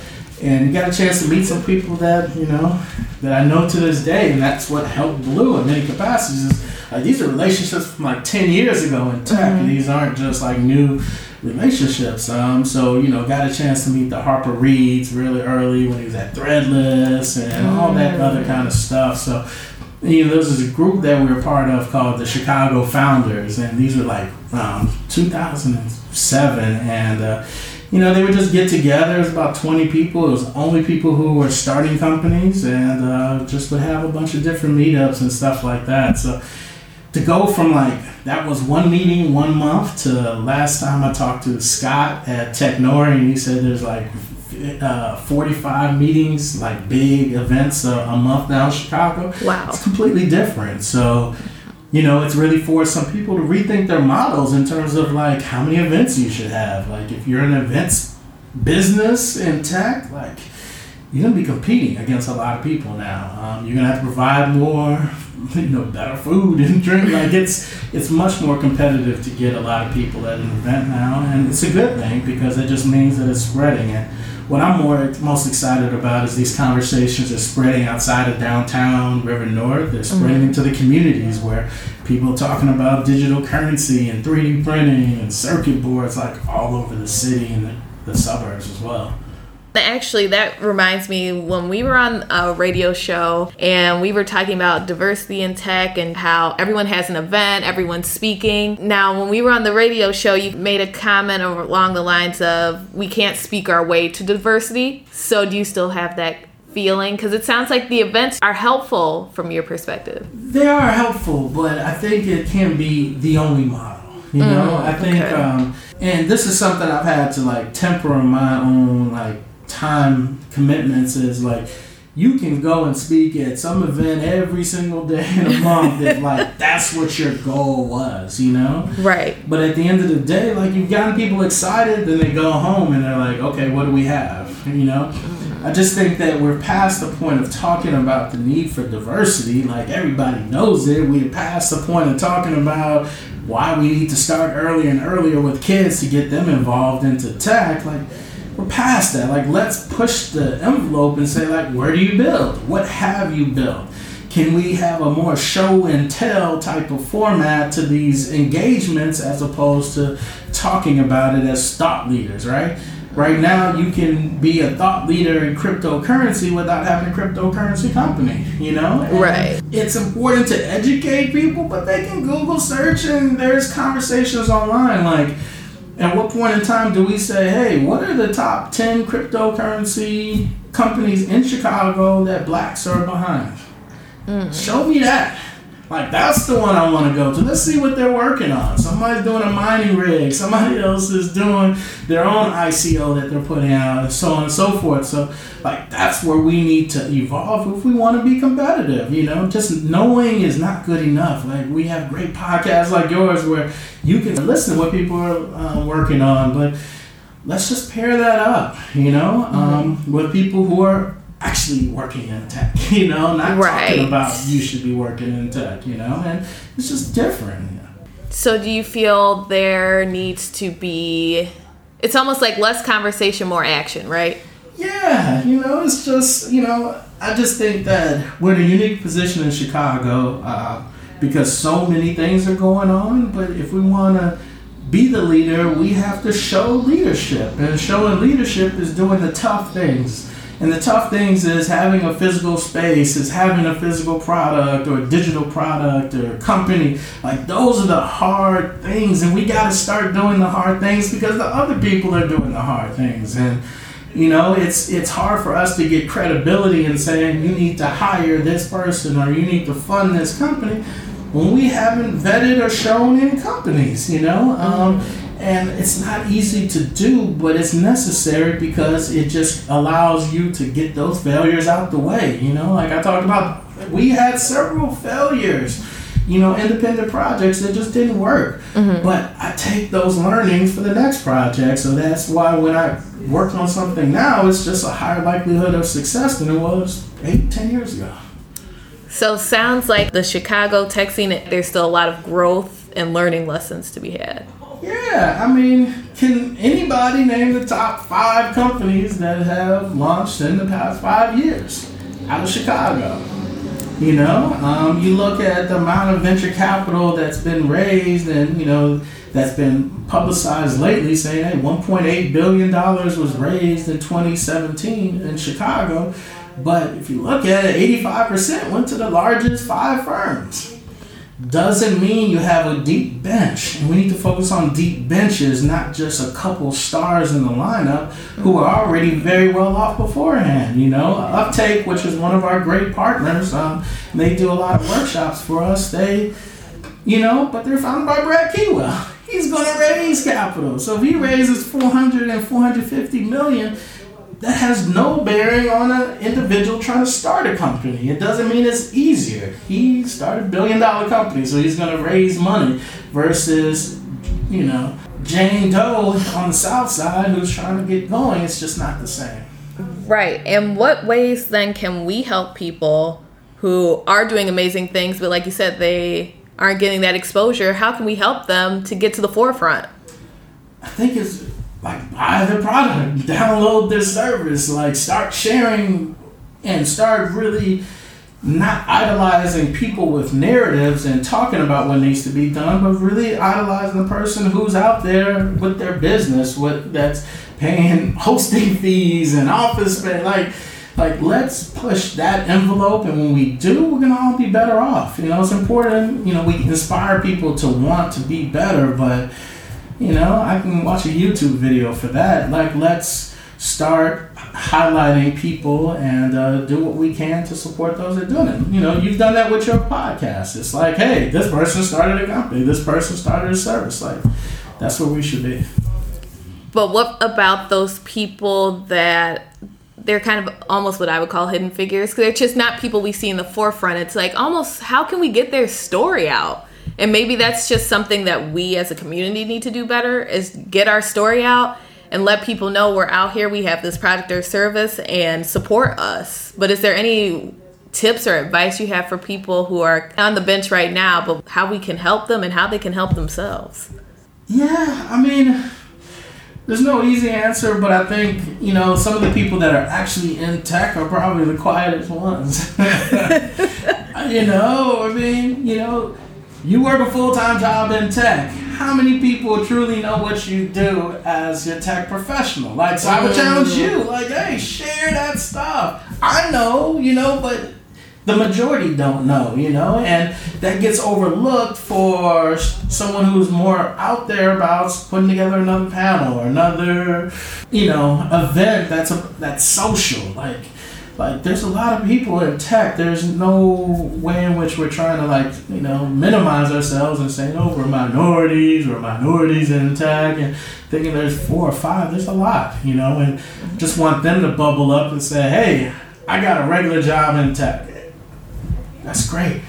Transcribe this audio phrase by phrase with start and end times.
[0.41, 2.79] and you got a chance to meet some people that you know
[3.21, 6.51] that I know to this day, and that's what helped Blue in many capacities.
[6.51, 9.53] Is, like, these are relationships from like ten years ago in tech.
[9.53, 9.67] Mm-hmm.
[9.67, 11.01] These aren't just like new
[11.41, 12.29] relationships.
[12.29, 15.97] Um, so you know, got a chance to meet the Harper Reeds really early when
[15.97, 18.23] he was at Threadless and all that mm.
[18.23, 19.17] other kind of stuff.
[19.17, 19.47] So
[20.01, 23.57] you know, there was a group that we were part of called the Chicago Founders,
[23.57, 27.45] and these were like um, 2007, and uh,
[27.91, 29.15] you know, they would just get together.
[29.15, 30.27] It was about 20 people.
[30.27, 34.33] It was only people who were starting companies and uh, just would have a bunch
[34.33, 36.17] of different meetups and stuff like that.
[36.17, 36.41] So
[37.17, 41.43] to go from like, that was one meeting one month to last time I talked
[41.45, 44.07] to Scott at Technori and he said there's like
[44.81, 49.33] uh, 45 meetings, like big events a, a month now in Chicago.
[49.43, 49.67] Wow.
[49.69, 50.83] It's completely different.
[50.83, 51.35] So
[51.91, 55.41] you know, it's really forced some people to rethink their models in terms of like
[55.41, 56.89] how many events you should have.
[56.89, 58.17] Like if you're an events
[58.63, 60.37] business in tech, like
[61.13, 63.31] you're gonna be competing against a lot of people now.
[63.41, 65.09] Um, you're gonna have to provide more,
[65.55, 67.11] you know, better food and drink.
[67.11, 70.89] Like it's it's much more competitive to get a lot of people at an event
[70.89, 73.91] now, and it's a good thing because it just means that it's spreading.
[73.91, 74.11] And
[74.47, 79.45] what I'm more most excited about is these conversations are spreading outside of downtown River
[79.45, 79.91] North.
[79.91, 80.47] They're spreading mm-hmm.
[80.47, 81.69] into the communities where
[82.05, 86.95] people are talking about digital currency and 3D printing and circuit boards like all over
[86.95, 87.75] the city and the,
[88.05, 89.17] the suburbs as well.
[89.83, 94.55] Actually, that reminds me when we were on a radio show and we were talking
[94.55, 98.77] about diversity in tech and how everyone has an event, everyone's speaking.
[98.79, 102.41] Now, when we were on the radio show, you made a comment along the lines
[102.41, 105.05] of, we can't speak our way to diversity.
[105.11, 106.37] So, do you still have that
[106.73, 107.15] feeling?
[107.15, 110.27] Because it sounds like the events are helpful from your perspective.
[110.33, 113.97] They are helpful, but I think it can be the only model.
[114.33, 115.33] You know, mm, I think, okay.
[115.33, 119.37] um, and this is something I've had to like temper my own like
[119.67, 121.67] time commitments is like
[122.17, 126.19] you can go and speak at some event every single day in a month if
[126.23, 128.89] like that's what your goal was, you know?
[128.97, 129.37] Right.
[129.47, 132.51] But at the end of the day, like you've gotten people excited, then they go
[132.51, 134.47] home and they're like, okay, what do we have?
[134.67, 135.13] You know?
[135.63, 139.63] I just think that we're past the point of talking about the need for diversity.
[139.63, 141.09] Like everybody knows it.
[141.09, 143.07] We're past the point of talking about
[143.45, 147.33] why we need to start earlier and earlier with kids to get them involved into
[147.33, 147.85] tech.
[147.85, 148.01] Like
[148.57, 149.29] we're past that.
[149.29, 152.67] Like, let's push the envelope and say, like, where do you build?
[152.67, 153.87] What have you built?
[154.29, 159.41] Can we have a more show and tell type of format to these engagements as
[159.41, 160.19] opposed to
[160.51, 162.77] talking about it as thought leaders, right?
[163.13, 168.45] Right now, you can be a thought leader in cryptocurrency without having a cryptocurrency company,
[168.59, 169.01] you know?
[169.01, 169.59] And right.
[169.71, 175.03] It's important to educate people, but they can Google search and there's conversations online.
[175.03, 175.35] Like,
[175.99, 180.49] at what point in time do we say, hey, what are the top 10 cryptocurrency
[180.71, 183.57] companies in Chicago that blacks are behind?
[184.27, 184.53] Mm.
[184.53, 185.39] Show me that.
[185.89, 187.41] Like that's the one I want to go to.
[187.41, 188.77] Let's see what they're working on.
[188.77, 190.33] Somebody's doing a mining rig.
[190.33, 191.77] Somebody else is doing
[192.07, 195.05] their own ICO that they're putting out, and so on and so forth.
[195.05, 195.33] So,
[195.63, 199.13] like that's where we need to evolve if we want to be competitive.
[199.13, 201.45] You know, just knowing is not good enough.
[201.45, 203.71] Like we have great podcasts like yours where
[204.03, 206.77] you can listen to what people are uh, working on, but
[207.45, 208.75] let's just pair that up.
[208.93, 209.55] You know, mm-hmm.
[209.55, 213.89] um, with people who are actually working in tech, you know, not right.
[213.89, 216.45] talking about you should be working in tech, you know, and
[216.77, 217.77] it's just different.
[218.29, 221.49] So, do you feel there needs to be?
[221.99, 224.37] It's almost like less conversation, more action, right?
[224.75, 229.01] Yeah, you know, it's just you know, I just think that we're in a unique
[229.01, 230.83] position in Chicago uh,
[231.19, 233.31] because so many things are going on.
[233.31, 234.37] But if we want to
[234.91, 239.73] be the leader, we have to show leadership, and showing leadership is doing the tough
[239.73, 244.87] things and the tough things is having a physical space, is having a physical product
[244.87, 246.99] or a digital product or a company.
[247.23, 251.13] Like those are the hard things, and we got to start doing the hard things
[251.13, 253.35] because the other people are doing the hard things.
[253.35, 253.61] And
[254.15, 257.85] you know, it's it's hard for us to get credibility in saying you need to
[257.85, 260.81] hire this person or you need to fund this company
[261.33, 264.11] when we haven't vetted or shown any companies.
[264.11, 264.51] You know.
[264.57, 265.05] Um,
[265.39, 270.71] and it's not easy to do, but it's necessary because it just allows you to
[270.71, 272.39] get those failures out the way.
[272.39, 275.85] You know, like I talked about, we had several failures,
[276.27, 278.61] you know, independent projects that just didn't work.
[278.73, 279.03] Mm-hmm.
[279.03, 281.79] But I take those learnings for the next project.
[281.79, 285.85] So that's why when I work on something now, it's just a higher likelihood of
[285.85, 288.13] success than it was eight, ten years ago.
[289.09, 293.47] So sounds like the Chicago tech scene, there's still a lot of growth and learning
[293.47, 294.45] lessons to be had.
[294.81, 300.65] Yeah, I mean, can anybody name the top five companies that have launched in the
[300.65, 301.91] past five years
[302.27, 303.21] out of Chicago?
[303.99, 308.59] You know, um, you look at the amount of venture capital that's been raised and,
[308.59, 309.01] you know,
[309.33, 316.13] that's been publicized lately saying, hey, $1.8 billion was raised in 2017 in Chicago.
[316.63, 320.76] But if you look at it, 85% went to the largest five firms.
[321.45, 323.79] Doesn't mean you have a deep bench.
[323.79, 327.51] And we need to focus on deep benches, not just a couple stars in the
[327.51, 328.11] lineup
[328.41, 330.81] who are already very well off beforehand.
[330.81, 333.85] You know, Uptake, which is one of our great partners, um,
[334.15, 335.91] they do a lot of workshops for us.
[335.91, 336.33] They,
[337.05, 339.13] you know, but they're founded by Brad Keywell.
[339.29, 340.79] He's going to raise capital.
[340.79, 343.77] So if he raises 400 and 450 million,
[344.39, 348.09] that has no bearing on an individual trying to start a company.
[348.09, 349.53] It doesn't mean it's easier.
[349.67, 352.79] He started a billion dollar company, so he's going to raise money
[353.11, 353.99] versus,
[354.49, 358.41] you know, Jane Doe on the south side who's trying to get going.
[358.41, 359.43] It's just not the same.
[360.05, 360.41] Right.
[360.45, 363.23] And what ways then can we help people
[363.57, 367.73] who are doing amazing things, but like you said, they aren't getting that exposure?
[367.73, 369.87] How can we help them to get to the forefront?
[370.81, 371.43] I think it's
[371.81, 376.15] like buy the product, download the service, like start sharing
[376.63, 377.83] and start really
[378.43, 383.35] not idolizing people with narratives and talking about what needs to be done, but really
[383.35, 389.49] idolizing the person who's out there with their business, with that's paying hosting fees and
[389.49, 390.23] office space.
[390.23, 390.53] Like,
[390.97, 395.19] like let's push that envelope, and when we do, we're gonna all be better off.
[395.19, 396.25] You know, it's important.
[396.25, 399.31] You know, we inspire people to want to be better, but
[399.99, 402.49] you know, I can watch a YouTube video for that.
[402.49, 408.25] Like, let's start highlighting people and uh, do what we can to support those that
[408.25, 408.67] are doing it.
[408.67, 410.55] You know, you've done that with your podcast.
[410.55, 414.01] It's like, hey, this person started a company, this person started a service.
[414.01, 414.19] Like,
[414.79, 415.63] that's where we should be.
[416.71, 419.55] But what about those people that
[419.97, 422.11] they're kind of almost what I would call hidden figures?
[422.11, 423.97] Because they're just not people we see in the forefront.
[423.97, 426.66] It's like almost how can we get their story out?
[426.97, 430.57] And maybe that's just something that we as a community need to do better is
[430.69, 431.77] get our story out
[432.11, 435.99] and let people know we're out here, we have this product or service and support
[435.99, 436.53] us.
[436.57, 437.53] But is there any
[437.91, 441.47] tips or advice you have for people who are on the bench right now, but
[441.49, 443.89] how we can help them and how they can help themselves?
[444.47, 445.69] Yeah, I mean,
[446.65, 449.85] there's no easy answer, but I think, you know, some of the people that are
[449.87, 452.77] actually in tech are probably the quietest ones.
[454.29, 456.15] you know, I mean, you know,
[456.63, 458.51] you work a full time job in tech.
[458.51, 462.75] How many people truly know what you do as your tech professional?
[462.75, 466.03] Like, so I would challenge you, like, hey, share that stuff.
[466.21, 467.71] I know, you know, but
[468.25, 474.27] the majority don't know, you know, and that gets overlooked for someone who's more out
[474.27, 477.31] there about putting together another panel or another,
[477.71, 480.33] you know, event that's a that's social.
[480.33, 480.59] Like,
[481.17, 485.19] like there's a lot of people in tech there's no way in which we're trying
[485.19, 490.37] to like you know minimize ourselves and saying oh we're minorities we're minorities in tech
[490.37, 490.55] and
[490.89, 493.41] thinking there's four or five there's a lot you know and
[493.79, 495.93] just want them to bubble up and say hey
[496.27, 497.87] i got a regular job in tech.
[499.03, 499.61] That's great.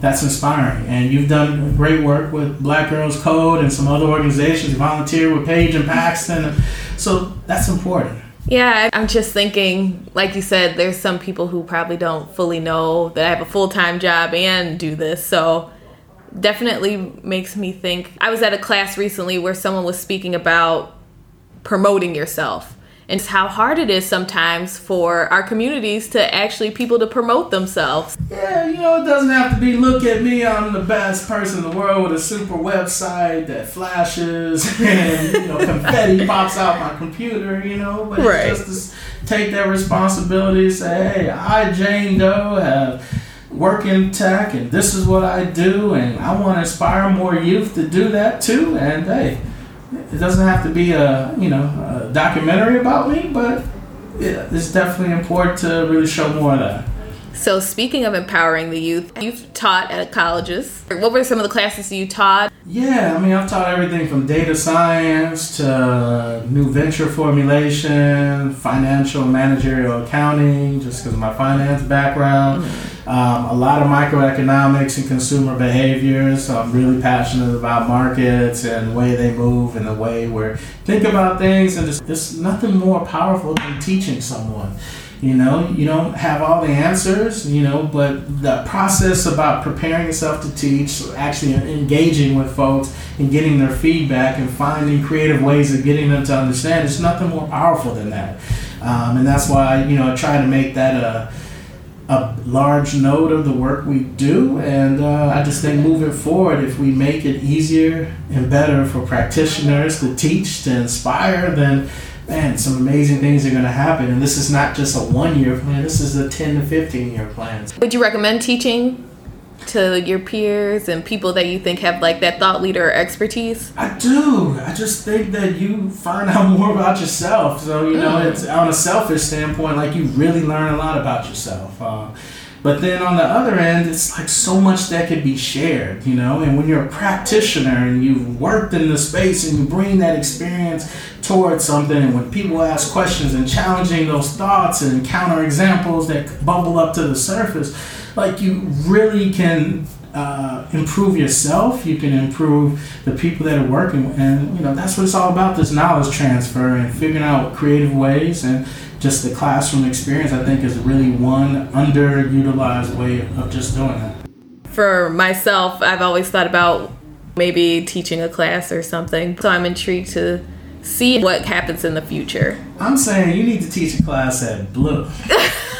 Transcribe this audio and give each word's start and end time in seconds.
That's 0.00 0.22
inspiring 0.22 0.86
and 0.86 1.12
you've 1.12 1.28
done 1.28 1.76
great 1.76 2.02
work 2.02 2.32
with 2.32 2.62
black 2.62 2.90
girls 2.90 3.20
code 3.20 3.60
and 3.60 3.72
some 3.72 3.88
other 3.88 4.06
organizations 4.06 4.72
you 4.72 4.78
volunteer 4.78 5.36
with 5.36 5.46
Page 5.46 5.74
and 5.74 5.84
Paxton. 5.84 6.54
So 6.96 7.32
that's 7.46 7.68
important 7.68 8.21
yeah, 8.46 8.90
I'm 8.92 9.06
just 9.06 9.32
thinking, 9.32 10.10
like 10.14 10.34
you 10.34 10.42
said, 10.42 10.76
there's 10.76 10.96
some 10.96 11.18
people 11.18 11.46
who 11.46 11.62
probably 11.62 11.96
don't 11.96 12.30
fully 12.34 12.60
know 12.60 13.10
that 13.10 13.24
I 13.24 13.28
have 13.28 13.40
a 13.40 13.50
full 13.50 13.68
time 13.68 14.00
job 14.00 14.34
and 14.34 14.78
do 14.78 14.94
this. 14.94 15.24
So 15.24 15.70
definitely 16.38 16.96
makes 17.22 17.56
me 17.56 17.72
think. 17.72 18.12
I 18.20 18.30
was 18.30 18.42
at 18.42 18.52
a 18.52 18.58
class 18.58 18.98
recently 18.98 19.38
where 19.38 19.54
someone 19.54 19.84
was 19.84 19.98
speaking 19.98 20.34
about 20.34 20.96
promoting 21.62 22.14
yourself 22.14 22.76
and 23.12 23.20
how 23.20 23.46
hard 23.46 23.78
it 23.78 23.90
is 23.90 24.06
sometimes 24.06 24.78
for 24.78 25.30
our 25.30 25.42
communities 25.42 26.08
to 26.08 26.34
actually 26.34 26.70
people 26.70 26.98
to 26.98 27.06
promote 27.06 27.50
themselves. 27.50 28.16
Yeah, 28.30 28.66
you 28.66 28.78
know, 28.78 29.02
it 29.02 29.04
doesn't 29.04 29.28
have 29.28 29.54
to 29.54 29.60
be 29.60 29.76
look 29.76 30.04
at 30.04 30.22
me, 30.22 30.46
I'm 30.46 30.72
the 30.72 30.80
best 30.80 31.28
person 31.28 31.62
in 31.62 31.70
the 31.70 31.76
world 31.76 32.04
with 32.04 32.18
a 32.18 32.18
super 32.18 32.54
website 32.54 33.48
that 33.48 33.68
flashes 33.68 34.64
and 34.80 35.32
you 35.34 35.46
know 35.46 35.58
confetti 35.58 36.26
pops 36.26 36.56
out 36.56 36.80
my 36.80 36.96
computer, 36.96 37.60
you 37.66 37.76
know, 37.76 38.06
but 38.06 38.20
right. 38.20 38.46
just 38.46 38.94
to 38.94 39.26
take 39.26 39.50
that 39.50 39.68
responsibility 39.68 40.64
and 40.64 40.74
say, 40.74 41.12
hey, 41.12 41.28
I 41.28 41.70
Jane 41.70 42.18
Doe 42.18 42.54
have 42.54 43.06
work 43.50 43.84
in 43.84 44.10
tech 44.10 44.54
and 44.54 44.70
this 44.70 44.94
is 44.94 45.06
what 45.06 45.22
I 45.22 45.44
do 45.44 45.92
and 45.92 46.18
I 46.18 46.40
want 46.40 46.56
to 46.56 46.60
inspire 46.60 47.10
more 47.10 47.34
youth 47.34 47.74
to 47.74 47.86
do 47.86 48.08
that 48.08 48.40
too 48.40 48.78
and 48.78 49.04
hey 49.04 49.38
it 50.12 50.18
doesn't 50.18 50.46
have 50.46 50.62
to 50.64 50.70
be 50.70 50.92
a 50.92 51.34
you 51.38 51.48
know 51.48 51.62
a 51.62 52.12
documentary 52.12 52.80
about 52.80 53.10
me, 53.10 53.30
but 53.32 53.64
it's 54.18 54.72
definitely 54.72 55.14
important 55.14 55.58
to 55.58 55.86
really 55.90 56.06
show 56.06 56.32
more 56.34 56.54
of 56.54 56.60
that. 56.60 56.88
So 57.34 57.60
speaking 57.60 58.04
of 58.04 58.14
empowering 58.14 58.70
the 58.70 58.78
youth, 58.78 59.10
you've 59.20 59.52
taught 59.54 59.90
at 59.90 60.12
colleges. 60.12 60.84
What 60.88 61.12
were 61.12 61.24
some 61.24 61.38
of 61.38 61.44
the 61.44 61.48
classes 61.48 61.90
you 61.90 62.06
taught? 62.06 62.52
Yeah, 62.66 63.16
I 63.16 63.18
mean 63.18 63.32
I've 63.32 63.48
taught 63.48 63.68
everything 63.68 64.06
from 64.06 64.26
data 64.26 64.54
science 64.54 65.56
to 65.56 66.46
new 66.48 66.70
venture 66.70 67.06
formulation, 67.06 68.54
financial 68.54 69.24
managerial 69.24 70.04
accounting, 70.04 70.80
just 70.80 71.02
because 71.02 71.14
of 71.14 71.18
my 71.18 71.34
finance 71.34 71.82
background. 71.82 72.64
Mm-hmm 72.64 72.91
um, 73.06 73.46
a 73.46 73.54
lot 73.54 73.82
of 73.82 73.88
microeconomics 73.88 74.98
and 74.98 75.08
consumer 75.08 75.58
behaviors. 75.58 76.48
I'm 76.48 76.70
really 76.72 77.00
passionate 77.02 77.56
about 77.56 77.88
markets 77.88 78.64
and 78.64 78.92
the 78.92 78.94
way 78.94 79.16
they 79.16 79.32
move 79.32 79.74
and 79.76 79.86
the 79.86 79.94
way 79.94 80.28
we 80.28 80.54
think 80.84 81.04
about 81.04 81.38
things. 81.38 81.76
And 81.76 81.88
there's 81.88 82.38
nothing 82.38 82.76
more 82.76 83.04
powerful 83.04 83.54
than 83.54 83.80
teaching 83.80 84.20
someone. 84.20 84.76
You 85.20 85.34
know, 85.34 85.68
you 85.68 85.86
don't 85.86 86.14
have 86.14 86.42
all 86.42 86.60
the 86.60 86.72
answers, 86.72 87.48
you 87.50 87.62
know, 87.62 87.84
but 87.84 88.42
the 88.42 88.64
process 88.66 89.24
about 89.26 89.62
preparing 89.62 90.06
yourself 90.06 90.42
to 90.42 90.52
teach, 90.56 91.02
actually 91.14 91.54
engaging 91.54 92.36
with 92.36 92.54
folks 92.56 92.92
and 93.20 93.30
getting 93.30 93.58
their 93.58 93.70
feedback 93.70 94.38
and 94.38 94.50
finding 94.50 95.00
creative 95.04 95.40
ways 95.40 95.72
of 95.72 95.84
getting 95.84 96.08
them 96.08 96.24
to 96.24 96.36
understand, 96.36 96.86
it's 96.86 96.98
nothing 96.98 97.28
more 97.28 97.46
powerful 97.46 97.94
than 97.94 98.10
that. 98.10 98.40
Um, 98.80 99.18
and 99.18 99.24
that's 99.24 99.48
why, 99.48 99.84
you 99.84 99.96
know, 99.96 100.12
I 100.12 100.16
try 100.16 100.40
to 100.40 100.46
make 100.46 100.74
that 100.74 100.96
a, 100.96 101.32
a 102.12 102.36
large 102.44 102.94
note 102.94 103.32
of 103.32 103.44
the 103.44 103.52
work 103.52 103.86
we 103.86 104.00
do. 104.00 104.58
And 104.58 105.00
uh, 105.02 105.32
I 105.34 105.42
just 105.42 105.62
think 105.62 105.80
moving 105.80 106.12
forward, 106.12 106.62
if 106.62 106.78
we 106.78 106.90
make 106.90 107.24
it 107.24 107.42
easier 107.42 108.14
and 108.30 108.50
better 108.50 108.84
for 108.86 109.06
practitioners 109.06 110.00
to 110.00 110.14
teach, 110.14 110.64
to 110.64 110.76
inspire, 110.76 111.54
then 111.54 111.88
man, 112.28 112.58
some 112.58 112.76
amazing 112.76 113.18
things 113.20 113.46
are 113.46 113.50
going 113.50 113.62
to 113.62 113.68
happen. 113.68 114.10
And 114.10 114.20
this 114.20 114.36
is 114.36 114.50
not 114.50 114.76
just 114.76 114.96
a 114.96 115.00
one 115.00 115.38
year 115.38 115.58
plan, 115.58 115.82
this 115.82 116.00
is 116.00 116.16
a 116.16 116.28
10 116.28 116.60
to 116.60 116.66
15 116.66 117.12
year 117.12 117.26
plan. 117.28 117.66
Would 117.80 117.94
you 117.94 118.02
recommend 118.02 118.42
teaching 118.42 119.08
to 119.68 120.00
your 120.00 120.18
peers 120.18 120.88
and 120.88 121.04
people 121.04 121.32
that 121.34 121.46
you 121.46 121.58
think 121.58 121.78
have 121.80 122.02
like 122.02 122.20
that 122.20 122.38
thought 122.38 122.62
leader 122.62 122.90
expertise? 122.92 123.72
I 123.76 123.96
do. 123.98 124.58
I 124.60 124.72
just 124.74 125.04
think 125.04 125.32
that 125.32 125.56
you 125.56 125.90
find 125.90 126.28
out 126.30 126.48
more 126.58 126.72
about 126.72 127.00
yourself. 127.00 127.62
So, 127.62 127.88
you 127.88 127.96
know, 127.96 128.16
mm. 128.16 128.30
it's 128.30 128.46
on 128.46 128.68
a 128.68 128.72
selfish 128.72 129.22
standpoint, 129.22 129.76
like 129.76 129.94
you 129.94 130.04
really 130.04 130.42
learn 130.42 130.74
a 130.74 130.76
lot 130.76 131.00
about 131.00 131.28
yourself. 131.28 131.80
Uh, 131.80 132.10
but 132.62 132.80
then 132.80 133.02
on 133.02 133.16
the 133.16 133.24
other 133.24 133.56
end, 133.56 133.90
it's 133.90 134.16
like 134.16 134.28
so 134.28 134.60
much 134.60 134.88
that 134.88 135.08
could 135.08 135.24
be 135.24 135.36
shared, 135.36 136.06
you 136.06 136.14
know. 136.14 136.42
And 136.42 136.56
when 136.56 136.68
you're 136.68 136.84
a 136.84 136.88
practitioner 136.88 137.88
and 137.88 138.04
you've 138.04 138.40
worked 138.40 138.72
in 138.72 138.88
the 138.88 138.96
space 138.96 139.48
and 139.48 139.58
you 139.58 139.64
bring 139.64 139.98
that 139.98 140.16
experience 140.16 140.94
towards 141.22 141.64
something, 141.64 141.96
and 141.96 142.14
when 142.14 142.30
people 142.30 142.62
ask 142.62 142.92
questions 142.92 143.34
and 143.34 143.48
challenging 143.48 144.06
those 144.06 144.36
thoughts 144.36 144.80
and 144.80 145.04
counter 145.04 145.42
examples 145.42 146.06
that 146.06 146.44
bubble 146.46 146.78
up 146.78 146.94
to 146.94 147.02
the 147.02 147.16
surface, 147.16 147.74
like 148.16 148.40
you 148.40 148.60
really 148.86 149.32
can 149.32 149.86
uh, 150.14 150.66
improve 150.72 151.16
yourself. 151.16 151.86
You 151.86 151.96
can 151.96 152.12
improve 152.12 153.00
the 153.04 153.12
people 153.12 153.46
that 153.46 153.58
are 153.58 153.68
working, 153.68 154.12
and 154.12 154.56
you 154.56 154.64
know 154.64 154.74
that's 154.74 154.96
what 154.96 155.04
it's 155.04 155.14
all 155.14 155.32
about. 155.32 155.56
This 155.56 155.72
knowledge 155.72 156.14
transfer 156.14 156.76
and 156.76 156.92
figuring 156.92 157.22
out 157.22 157.54
creative 157.54 157.94
ways 157.94 158.44
and 158.44 158.66
just 159.00 159.24
the 159.24 159.34
classroom 159.34 159.84
experience, 159.84 160.32
I 160.32 160.44
think, 160.44 160.62
is 160.62 160.78
really 160.78 161.10
one 161.10 161.68
underutilized 161.68 162.94
way 162.94 163.22
of 163.42 163.50
just 163.50 163.74
doing 163.74 163.88
that. 163.88 164.16
For 164.68 165.10
myself, 165.10 165.82
I've 165.82 166.02
always 166.02 166.30
thought 166.30 166.46
about 166.46 166.92
maybe 167.36 167.84
teaching 167.84 168.20
a 168.20 168.28
class 168.28 168.70
or 168.70 168.82
something. 168.82 169.38
So 169.38 169.48
I'm 169.48 169.66
intrigued 169.66 170.10
to 170.12 170.44
see 170.82 171.22
what 171.22 171.44
happens 171.44 171.84
in 171.84 171.94
the 171.94 172.02
future. 172.02 172.62
I'm 172.78 172.96
saying 172.96 173.36
you 173.36 173.42
need 173.42 173.62
to 173.62 173.70
teach 173.70 173.98
a 173.98 174.02
class 174.02 174.42
at 174.42 174.72
Blue. 174.72 175.08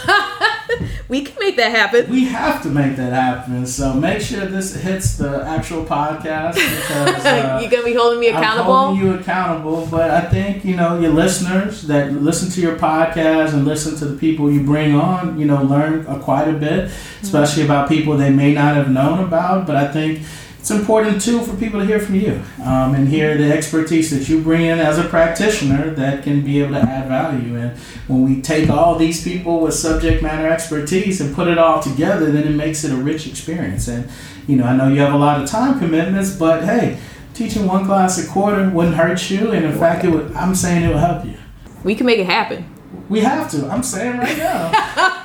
we 1.12 1.20
can 1.20 1.36
make 1.38 1.56
that 1.56 1.72
happen. 1.72 2.10
We 2.10 2.24
have 2.24 2.62
to 2.62 2.70
make 2.70 2.96
that 2.96 3.12
happen. 3.12 3.66
So 3.66 3.92
make 3.92 4.22
sure 4.22 4.46
this 4.46 4.74
hits 4.74 5.18
the 5.18 5.44
actual 5.46 5.84
podcast 5.84 6.54
because 6.54 7.26
uh, 7.26 7.58
you're 7.60 7.70
gonna 7.70 7.84
be 7.84 7.92
holding 7.92 8.18
me 8.18 8.28
accountable. 8.28 8.72
I'm 8.72 8.96
holding 8.96 9.04
you 9.04 9.14
accountable, 9.16 9.86
but 9.90 10.10
I 10.10 10.22
think 10.22 10.64
you 10.64 10.74
know 10.74 10.98
your 10.98 11.12
listeners 11.12 11.82
that 11.82 12.14
listen 12.14 12.48
to 12.52 12.62
your 12.62 12.78
podcast 12.78 13.52
and 13.52 13.66
listen 13.66 13.94
to 13.96 14.06
the 14.06 14.16
people 14.16 14.50
you 14.50 14.62
bring 14.62 14.94
on, 14.94 15.38
you 15.38 15.44
know, 15.44 15.62
learn 15.62 16.06
quite 16.22 16.48
a 16.48 16.54
bit, 16.54 16.90
especially 17.20 17.64
mm-hmm. 17.64 17.72
about 17.72 17.90
people 17.90 18.16
they 18.16 18.30
may 18.30 18.54
not 18.54 18.74
have 18.74 18.90
known 18.90 19.22
about. 19.22 19.66
But 19.66 19.76
I 19.76 19.92
think 19.92 20.22
it's 20.62 20.70
important 20.70 21.20
too 21.20 21.42
for 21.42 21.56
people 21.56 21.80
to 21.80 21.86
hear 21.86 21.98
from 21.98 22.14
you 22.14 22.40
um, 22.62 22.94
and 22.94 23.08
hear 23.08 23.36
the 23.36 23.52
expertise 23.52 24.16
that 24.16 24.28
you 24.28 24.40
bring 24.40 24.62
in 24.62 24.78
as 24.78 24.96
a 24.96 25.02
practitioner 25.02 25.90
that 25.90 26.22
can 26.22 26.42
be 26.42 26.62
able 26.62 26.74
to 26.74 26.80
add 26.80 27.08
value. 27.08 27.56
And 27.56 27.76
when 28.06 28.22
we 28.22 28.40
take 28.40 28.70
all 28.70 28.94
these 28.94 29.24
people 29.24 29.58
with 29.58 29.74
subject 29.74 30.22
matter 30.22 30.46
expertise 30.46 31.20
and 31.20 31.34
put 31.34 31.48
it 31.48 31.58
all 31.58 31.82
together, 31.82 32.30
then 32.30 32.46
it 32.46 32.54
makes 32.54 32.84
it 32.84 32.92
a 32.92 32.96
rich 32.96 33.26
experience. 33.26 33.88
And 33.88 34.08
you 34.46 34.54
know, 34.54 34.62
I 34.62 34.76
know 34.76 34.86
you 34.86 35.00
have 35.00 35.12
a 35.12 35.18
lot 35.18 35.42
of 35.42 35.50
time 35.50 35.80
commitments, 35.80 36.36
but 36.36 36.62
hey, 36.62 37.00
teaching 37.34 37.66
one 37.66 37.84
class 37.84 38.24
a 38.24 38.30
quarter 38.30 38.70
wouldn't 38.70 38.94
hurt 38.94 39.32
you, 39.32 39.50
and 39.50 39.66
in 39.66 39.76
fact, 39.76 40.04
it 40.04 40.10
would. 40.10 40.32
I'm 40.34 40.54
saying 40.54 40.84
it 40.84 40.90
will 40.90 40.98
help 40.98 41.24
you. 41.24 41.34
We 41.82 41.96
can 41.96 42.06
make 42.06 42.20
it 42.20 42.26
happen. 42.26 42.72
We 43.08 43.18
have 43.18 43.50
to. 43.50 43.68
I'm 43.68 43.82
saying 43.82 44.16
right 44.16 44.38
now. 44.38 45.18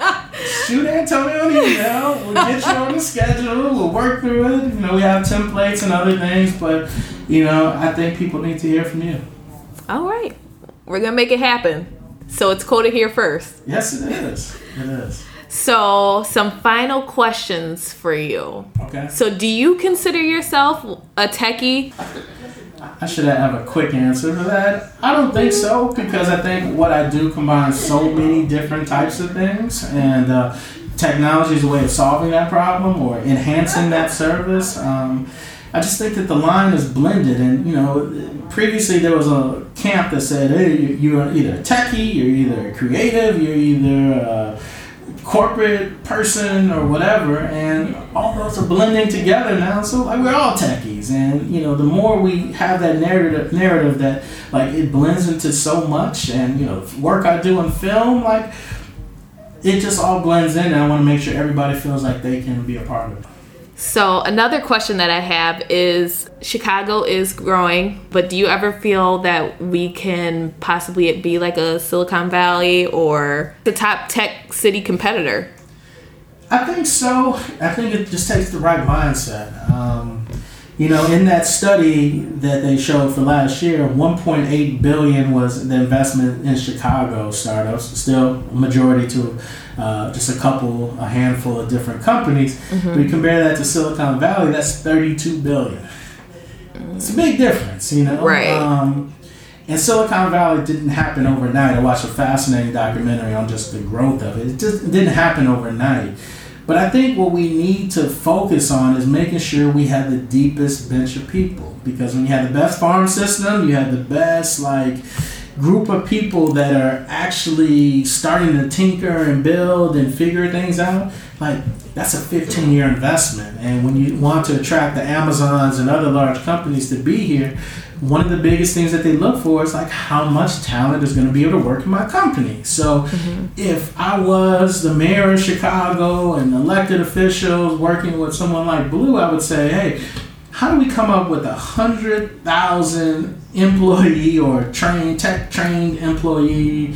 Shoot 0.65 0.85
Antonio 0.85 1.47
an 1.47 1.55
email. 1.55 2.25
We'll 2.25 2.33
get 2.33 2.65
you 2.65 2.71
on 2.71 2.93
the 2.93 2.99
schedule. 2.99 3.73
We'll 3.73 3.91
work 3.91 4.21
through 4.21 4.47
it. 4.55 4.73
You 4.73 4.79
know, 4.79 4.95
we 4.95 5.01
have 5.01 5.23
templates 5.23 5.83
and 5.83 5.91
other 5.91 6.17
things, 6.17 6.55
but 6.59 6.89
you 7.27 7.43
know, 7.43 7.73
I 7.73 7.93
think 7.93 8.17
people 8.17 8.41
need 8.41 8.59
to 8.59 8.67
hear 8.67 8.83
from 8.83 9.01
you. 9.01 9.21
All 9.89 10.03
right, 10.03 10.35
we're 10.85 10.99
gonna 10.99 11.11
make 11.11 11.31
it 11.31 11.39
happen. 11.39 11.87
So 12.27 12.51
it's 12.51 12.63
quoted 12.63 12.93
here 12.93 13.09
first. 13.09 13.61
Yes, 13.65 14.01
it 14.01 14.11
is. 14.11 14.55
It 14.77 14.89
is. 14.89 15.25
So, 15.49 16.23
some 16.23 16.51
final 16.59 17.01
questions 17.03 17.93
for 17.93 18.13
you. 18.13 18.69
Okay. 18.81 19.07
So, 19.07 19.33
do 19.33 19.47
you 19.47 19.75
consider 19.75 20.21
yourself 20.21 20.83
a 21.15 21.27
techie? 21.29 21.93
I 22.79 23.05
should 23.05 23.25
have 23.25 23.53
a 23.53 23.65
quick 23.65 23.93
answer 23.93 24.35
for 24.35 24.43
that. 24.43 24.93
I 25.01 25.13
don't 25.13 25.33
think 25.33 25.51
so 25.53 25.93
because 25.93 26.29
I 26.29 26.41
think 26.41 26.77
what 26.77 26.91
I 26.91 27.09
do 27.09 27.31
combines 27.31 27.79
so 27.79 28.11
many 28.11 28.45
different 28.47 28.87
types 28.87 29.19
of 29.19 29.31
things, 29.31 29.83
and 29.85 30.31
uh, 30.31 30.57
technology 30.95 31.55
is 31.55 31.63
a 31.63 31.67
way 31.67 31.83
of 31.83 31.89
solving 31.89 32.31
that 32.31 32.49
problem 32.49 33.01
or 33.01 33.17
enhancing 33.19 33.89
that 33.91 34.11
service. 34.11 34.77
Um, 34.77 35.29
I 35.73 35.81
just 35.81 35.97
think 35.97 36.15
that 36.15 36.27
the 36.27 36.35
line 36.35 36.73
is 36.73 36.91
blended, 36.91 37.39
and 37.39 37.65
you 37.67 37.75
know, 37.75 38.45
previously 38.49 38.99
there 38.99 39.15
was 39.15 39.27
a 39.27 39.65
camp 39.75 40.11
that 40.11 40.21
said, 40.21 40.51
"Hey, 40.51 40.93
you're 40.93 41.31
either 41.33 41.61
techie, 41.63 42.13
you're 42.13 42.27
either 42.27 42.73
creative, 42.73 43.41
you're 43.41 43.55
either." 43.55 44.21
Uh, 44.21 44.59
corporate 45.27 46.01
person 46.05 46.71
or 46.71 46.87
whatever, 46.87 47.39
and 47.39 47.93
all 48.15 48.33
those 48.33 48.57
are 48.57 48.65
blending 48.65 49.09
together 49.09 49.59
now. 49.59 49.81
So 49.81 50.05
like 50.05 50.19
we're 50.21 50.33
all 50.33 50.55
techies, 50.55 51.11
and 51.11 51.53
you 51.53 51.61
know 51.61 51.75
the 51.75 51.83
more 51.83 52.17
we 52.17 52.53
have 52.53 52.79
that 52.79 52.99
narrative 52.99 53.51
narrative 53.51 53.99
that 53.99 54.23
like 54.53 54.73
it 54.73 54.89
blends 54.89 55.27
into 55.27 55.51
so 55.51 55.85
much, 55.85 56.29
and 56.29 56.57
you 56.57 56.65
know 56.65 56.87
work 57.01 57.25
I 57.25 57.41
do 57.41 57.59
in 57.59 57.69
film, 57.71 58.23
like 58.23 58.53
it 59.63 59.81
just 59.81 60.01
all 60.01 60.21
blends 60.21 60.55
in, 60.55 60.67
and 60.67 60.75
I 60.75 60.87
want 60.87 61.01
to 61.01 61.05
make 61.05 61.21
sure 61.21 61.33
everybody 61.33 61.77
feels 61.77 62.03
like 62.03 62.21
they 62.21 62.41
can 62.41 62.65
be 62.65 62.77
a 62.77 62.85
part 62.85 63.11
of 63.11 63.19
it. 63.19 63.25
So, 63.79 64.21
another 64.21 64.59
question 64.59 64.97
that 64.97 65.11
I 65.11 65.19
have 65.19 65.61
is 65.69 66.27
Chicago 66.41 67.03
is 67.03 67.31
growing, 67.31 68.03
but 68.09 68.27
do 68.27 68.35
you 68.35 68.47
ever 68.47 68.73
feel 68.73 69.19
that 69.19 69.61
we 69.61 69.91
can 69.91 70.51
possibly 70.59 71.21
be 71.21 71.37
like 71.37 71.57
a 71.57 71.79
Silicon 71.79 72.27
Valley 72.31 72.87
or 72.87 73.55
the 73.65 73.71
top 73.71 74.09
tech 74.09 74.51
city 74.51 74.81
competitor? 74.81 75.53
I 76.49 76.65
think 76.65 76.87
so. 76.87 77.35
I 77.61 77.71
think 77.71 77.93
it 77.93 78.07
just 78.07 78.27
takes 78.27 78.49
the 78.49 78.57
right 78.57 78.79
mindset. 78.79 79.69
Um, 79.69 80.16
you 80.77 80.89
know, 80.89 81.05
in 81.07 81.25
that 81.25 81.47
study 81.47 82.19
that 82.19 82.61
they 82.61 82.77
showed 82.77 83.15
for 83.15 83.21
last 83.21 83.63
year, 83.63 83.79
1.8 83.79 84.81
billion 84.81 85.31
was 85.31 85.67
the 85.67 85.75
investment 85.75 86.45
in 86.45 86.55
Chicago 86.55 87.31
startups. 87.31 87.85
Still, 87.85 88.35
a 88.35 88.53
majority 88.53 89.07
to 89.07 89.39
uh, 89.79 90.13
just 90.13 90.35
a 90.35 90.39
couple, 90.39 90.97
a 90.99 91.07
handful 91.07 91.59
of 91.59 91.67
different 91.67 92.03
companies. 92.03 92.59
Mm-hmm. 92.69 92.95
We 92.95 93.09
compare 93.09 93.43
that 93.43 93.57
to 93.57 93.65
Silicon 93.65 94.19
Valley, 94.19 94.51
that's 94.51 94.79
32 94.81 95.41
billion. 95.41 95.87
It's 96.95 97.11
a 97.11 97.15
big 97.15 97.37
difference, 97.37 97.91
you 97.91 98.03
know. 98.03 98.23
Right. 98.23 98.49
Um, 98.49 99.15
and 99.67 99.79
Silicon 99.79 100.31
Valley 100.31 100.63
didn't 100.63 100.89
happen 100.89 101.27
overnight. 101.27 101.75
I 101.75 101.79
watched 101.79 102.05
a 102.05 102.07
fascinating 102.07 102.73
documentary 102.73 103.33
on 103.33 103.49
just 103.49 103.71
the 103.71 103.79
growth 103.79 104.21
of 104.21 104.37
it. 104.37 104.47
It 104.47 104.57
just 104.57 104.91
didn't 104.91 105.13
happen 105.13 105.47
overnight. 105.47 106.17
But 106.67 106.77
I 106.77 106.89
think 106.89 107.17
what 107.17 107.31
we 107.31 107.47
need 107.53 107.91
to 107.91 108.09
focus 108.09 108.69
on 108.71 108.97
is 108.97 109.07
making 109.07 109.39
sure 109.39 109.71
we 109.71 109.87
have 109.87 110.11
the 110.11 110.17
deepest 110.17 110.89
bench 110.89 111.15
of 111.15 111.27
people. 111.29 111.77
Because 111.85 112.13
when 112.13 112.23
you 112.23 112.33
have 112.33 112.51
the 112.51 112.59
best 112.59 112.77
farm 112.77 113.07
system, 113.07 113.69
you 113.69 113.75
have 113.75 113.89
the 113.89 114.03
best 114.03 114.59
like 114.59 114.97
group 115.59 115.89
of 115.89 116.07
people 116.07 116.53
that 116.53 116.75
are 116.75 117.05
actually 117.09 118.03
starting 118.05 118.53
to 118.53 118.69
tinker 118.69 119.23
and 119.23 119.43
build 119.43 119.95
and 119.95 120.13
figure 120.13 120.49
things 120.51 120.79
out, 120.79 121.11
like 121.39 121.59
that's 121.93 122.13
a 122.13 122.19
15 122.19 122.71
year 122.71 122.87
investment. 122.87 123.57
And 123.59 123.83
when 123.83 123.95
you 123.97 124.17
want 124.17 124.45
to 124.47 124.59
attract 124.59 124.95
the 124.95 125.03
Amazons 125.03 125.79
and 125.79 125.89
other 125.89 126.11
large 126.11 126.39
companies 126.39 126.89
to 126.89 126.95
be 126.95 127.17
here, 127.17 127.57
one 127.99 128.21
of 128.21 128.29
the 128.29 128.37
biggest 128.37 128.75
things 128.75 128.91
that 128.91 129.03
they 129.03 129.13
look 129.13 129.41
for 129.41 129.63
is 129.63 129.73
like 129.73 129.89
how 129.89 130.25
much 130.25 130.61
talent 130.61 131.03
is 131.03 131.13
going 131.13 131.25
to 131.25 131.33
be 131.33 131.43
able 131.43 131.59
to 131.59 131.65
work 131.65 131.83
in 131.83 131.89
my 131.89 132.07
company. 132.07 132.63
So 132.63 133.01
mm-hmm. 133.01 133.47
if 133.57 133.97
I 133.99 134.19
was 134.19 134.83
the 134.83 134.93
mayor 134.93 135.31
of 135.31 135.41
Chicago 135.41 136.35
and 136.35 136.53
elected 136.53 137.01
officials 137.01 137.79
working 137.79 138.19
with 138.19 138.35
someone 138.35 138.67
like 138.67 138.91
Blue, 138.91 139.17
I 139.17 139.31
would 139.31 139.41
say, 139.41 139.69
hey, 139.69 140.05
how 140.57 140.71
do 140.71 140.79
we 140.79 140.89
come 140.89 141.11
up 141.11 141.29
with 141.29 141.45
a 141.45 141.53
hundred 141.53 142.43
thousand 142.43 143.39
employee 143.53 144.39
or 144.39 144.63
trained 144.73 145.19
tech 145.19 145.51
trained 145.51 145.99
employee 145.99 146.95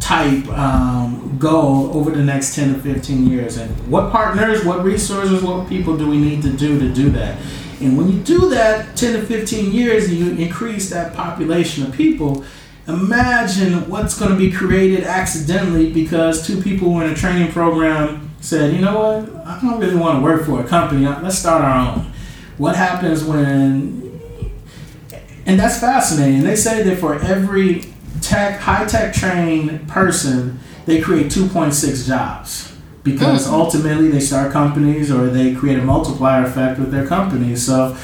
type 0.00 0.48
um, 0.48 1.36
goal 1.38 1.94
over 1.94 2.10
the 2.10 2.22
next 2.22 2.54
10 2.54 2.72
to 2.72 2.80
15 2.80 3.26
years? 3.26 3.58
And 3.58 3.70
what 3.90 4.10
partners 4.10 4.64
what 4.64 4.82
resources 4.82 5.42
what 5.42 5.68
people 5.68 5.94
do 5.94 6.08
we 6.08 6.16
need 6.16 6.40
to 6.40 6.54
do 6.54 6.78
to 6.78 6.90
do 6.90 7.10
that? 7.10 7.38
And 7.82 7.98
when 7.98 8.10
you 8.10 8.18
do 8.20 8.48
that 8.48 8.96
10 8.96 9.20
to 9.20 9.26
15 9.26 9.72
years 9.72 10.08
and 10.08 10.16
you 10.16 10.30
increase 10.42 10.88
that 10.88 11.12
population 11.12 11.84
of 11.84 11.92
people 11.92 12.46
imagine 12.88 13.90
what's 13.90 14.18
going 14.18 14.32
to 14.32 14.38
be 14.38 14.50
created 14.50 15.04
accidentally 15.04 15.92
because 15.92 16.46
two 16.46 16.62
people 16.62 16.88
who 16.88 16.94
were 16.94 17.04
in 17.04 17.12
a 17.12 17.14
training 17.14 17.52
program 17.52 18.30
said 18.40 18.72
you 18.72 18.80
know 18.80 18.98
what? 18.98 19.46
I 19.46 19.60
don't 19.60 19.78
really 19.78 19.96
want 19.96 20.20
to 20.20 20.24
work 20.24 20.46
for 20.46 20.62
a 20.62 20.64
company. 20.66 21.04
Let's 21.04 21.38
start 21.38 21.62
our 21.62 21.94
own 21.94 22.11
what 22.62 22.76
happens 22.76 23.24
when 23.24 24.00
and 25.46 25.58
that's 25.58 25.80
fascinating 25.80 26.42
they 26.42 26.56
say 26.56 26.82
that 26.82 26.98
for 26.98 27.20
every 27.20 27.82
tech, 28.22 28.60
high 28.60 28.86
tech 28.86 29.12
trained 29.12 29.88
person, 29.88 30.58
they 30.86 31.00
create 31.00 31.26
2.6 31.26 32.06
jobs 32.06 32.72
because 33.02 33.46
mm-hmm. 33.46 33.54
ultimately 33.54 34.08
they 34.08 34.20
start 34.20 34.52
companies 34.52 35.10
or 35.10 35.26
they 35.26 35.54
create 35.54 35.78
a 35.78 35.82
multiplier 35.82 36.44
effect 36.44 36.78
with 36.78 36.90
their 36.90 37.06
companies. 37.06 37.66
So, 37.66 37.96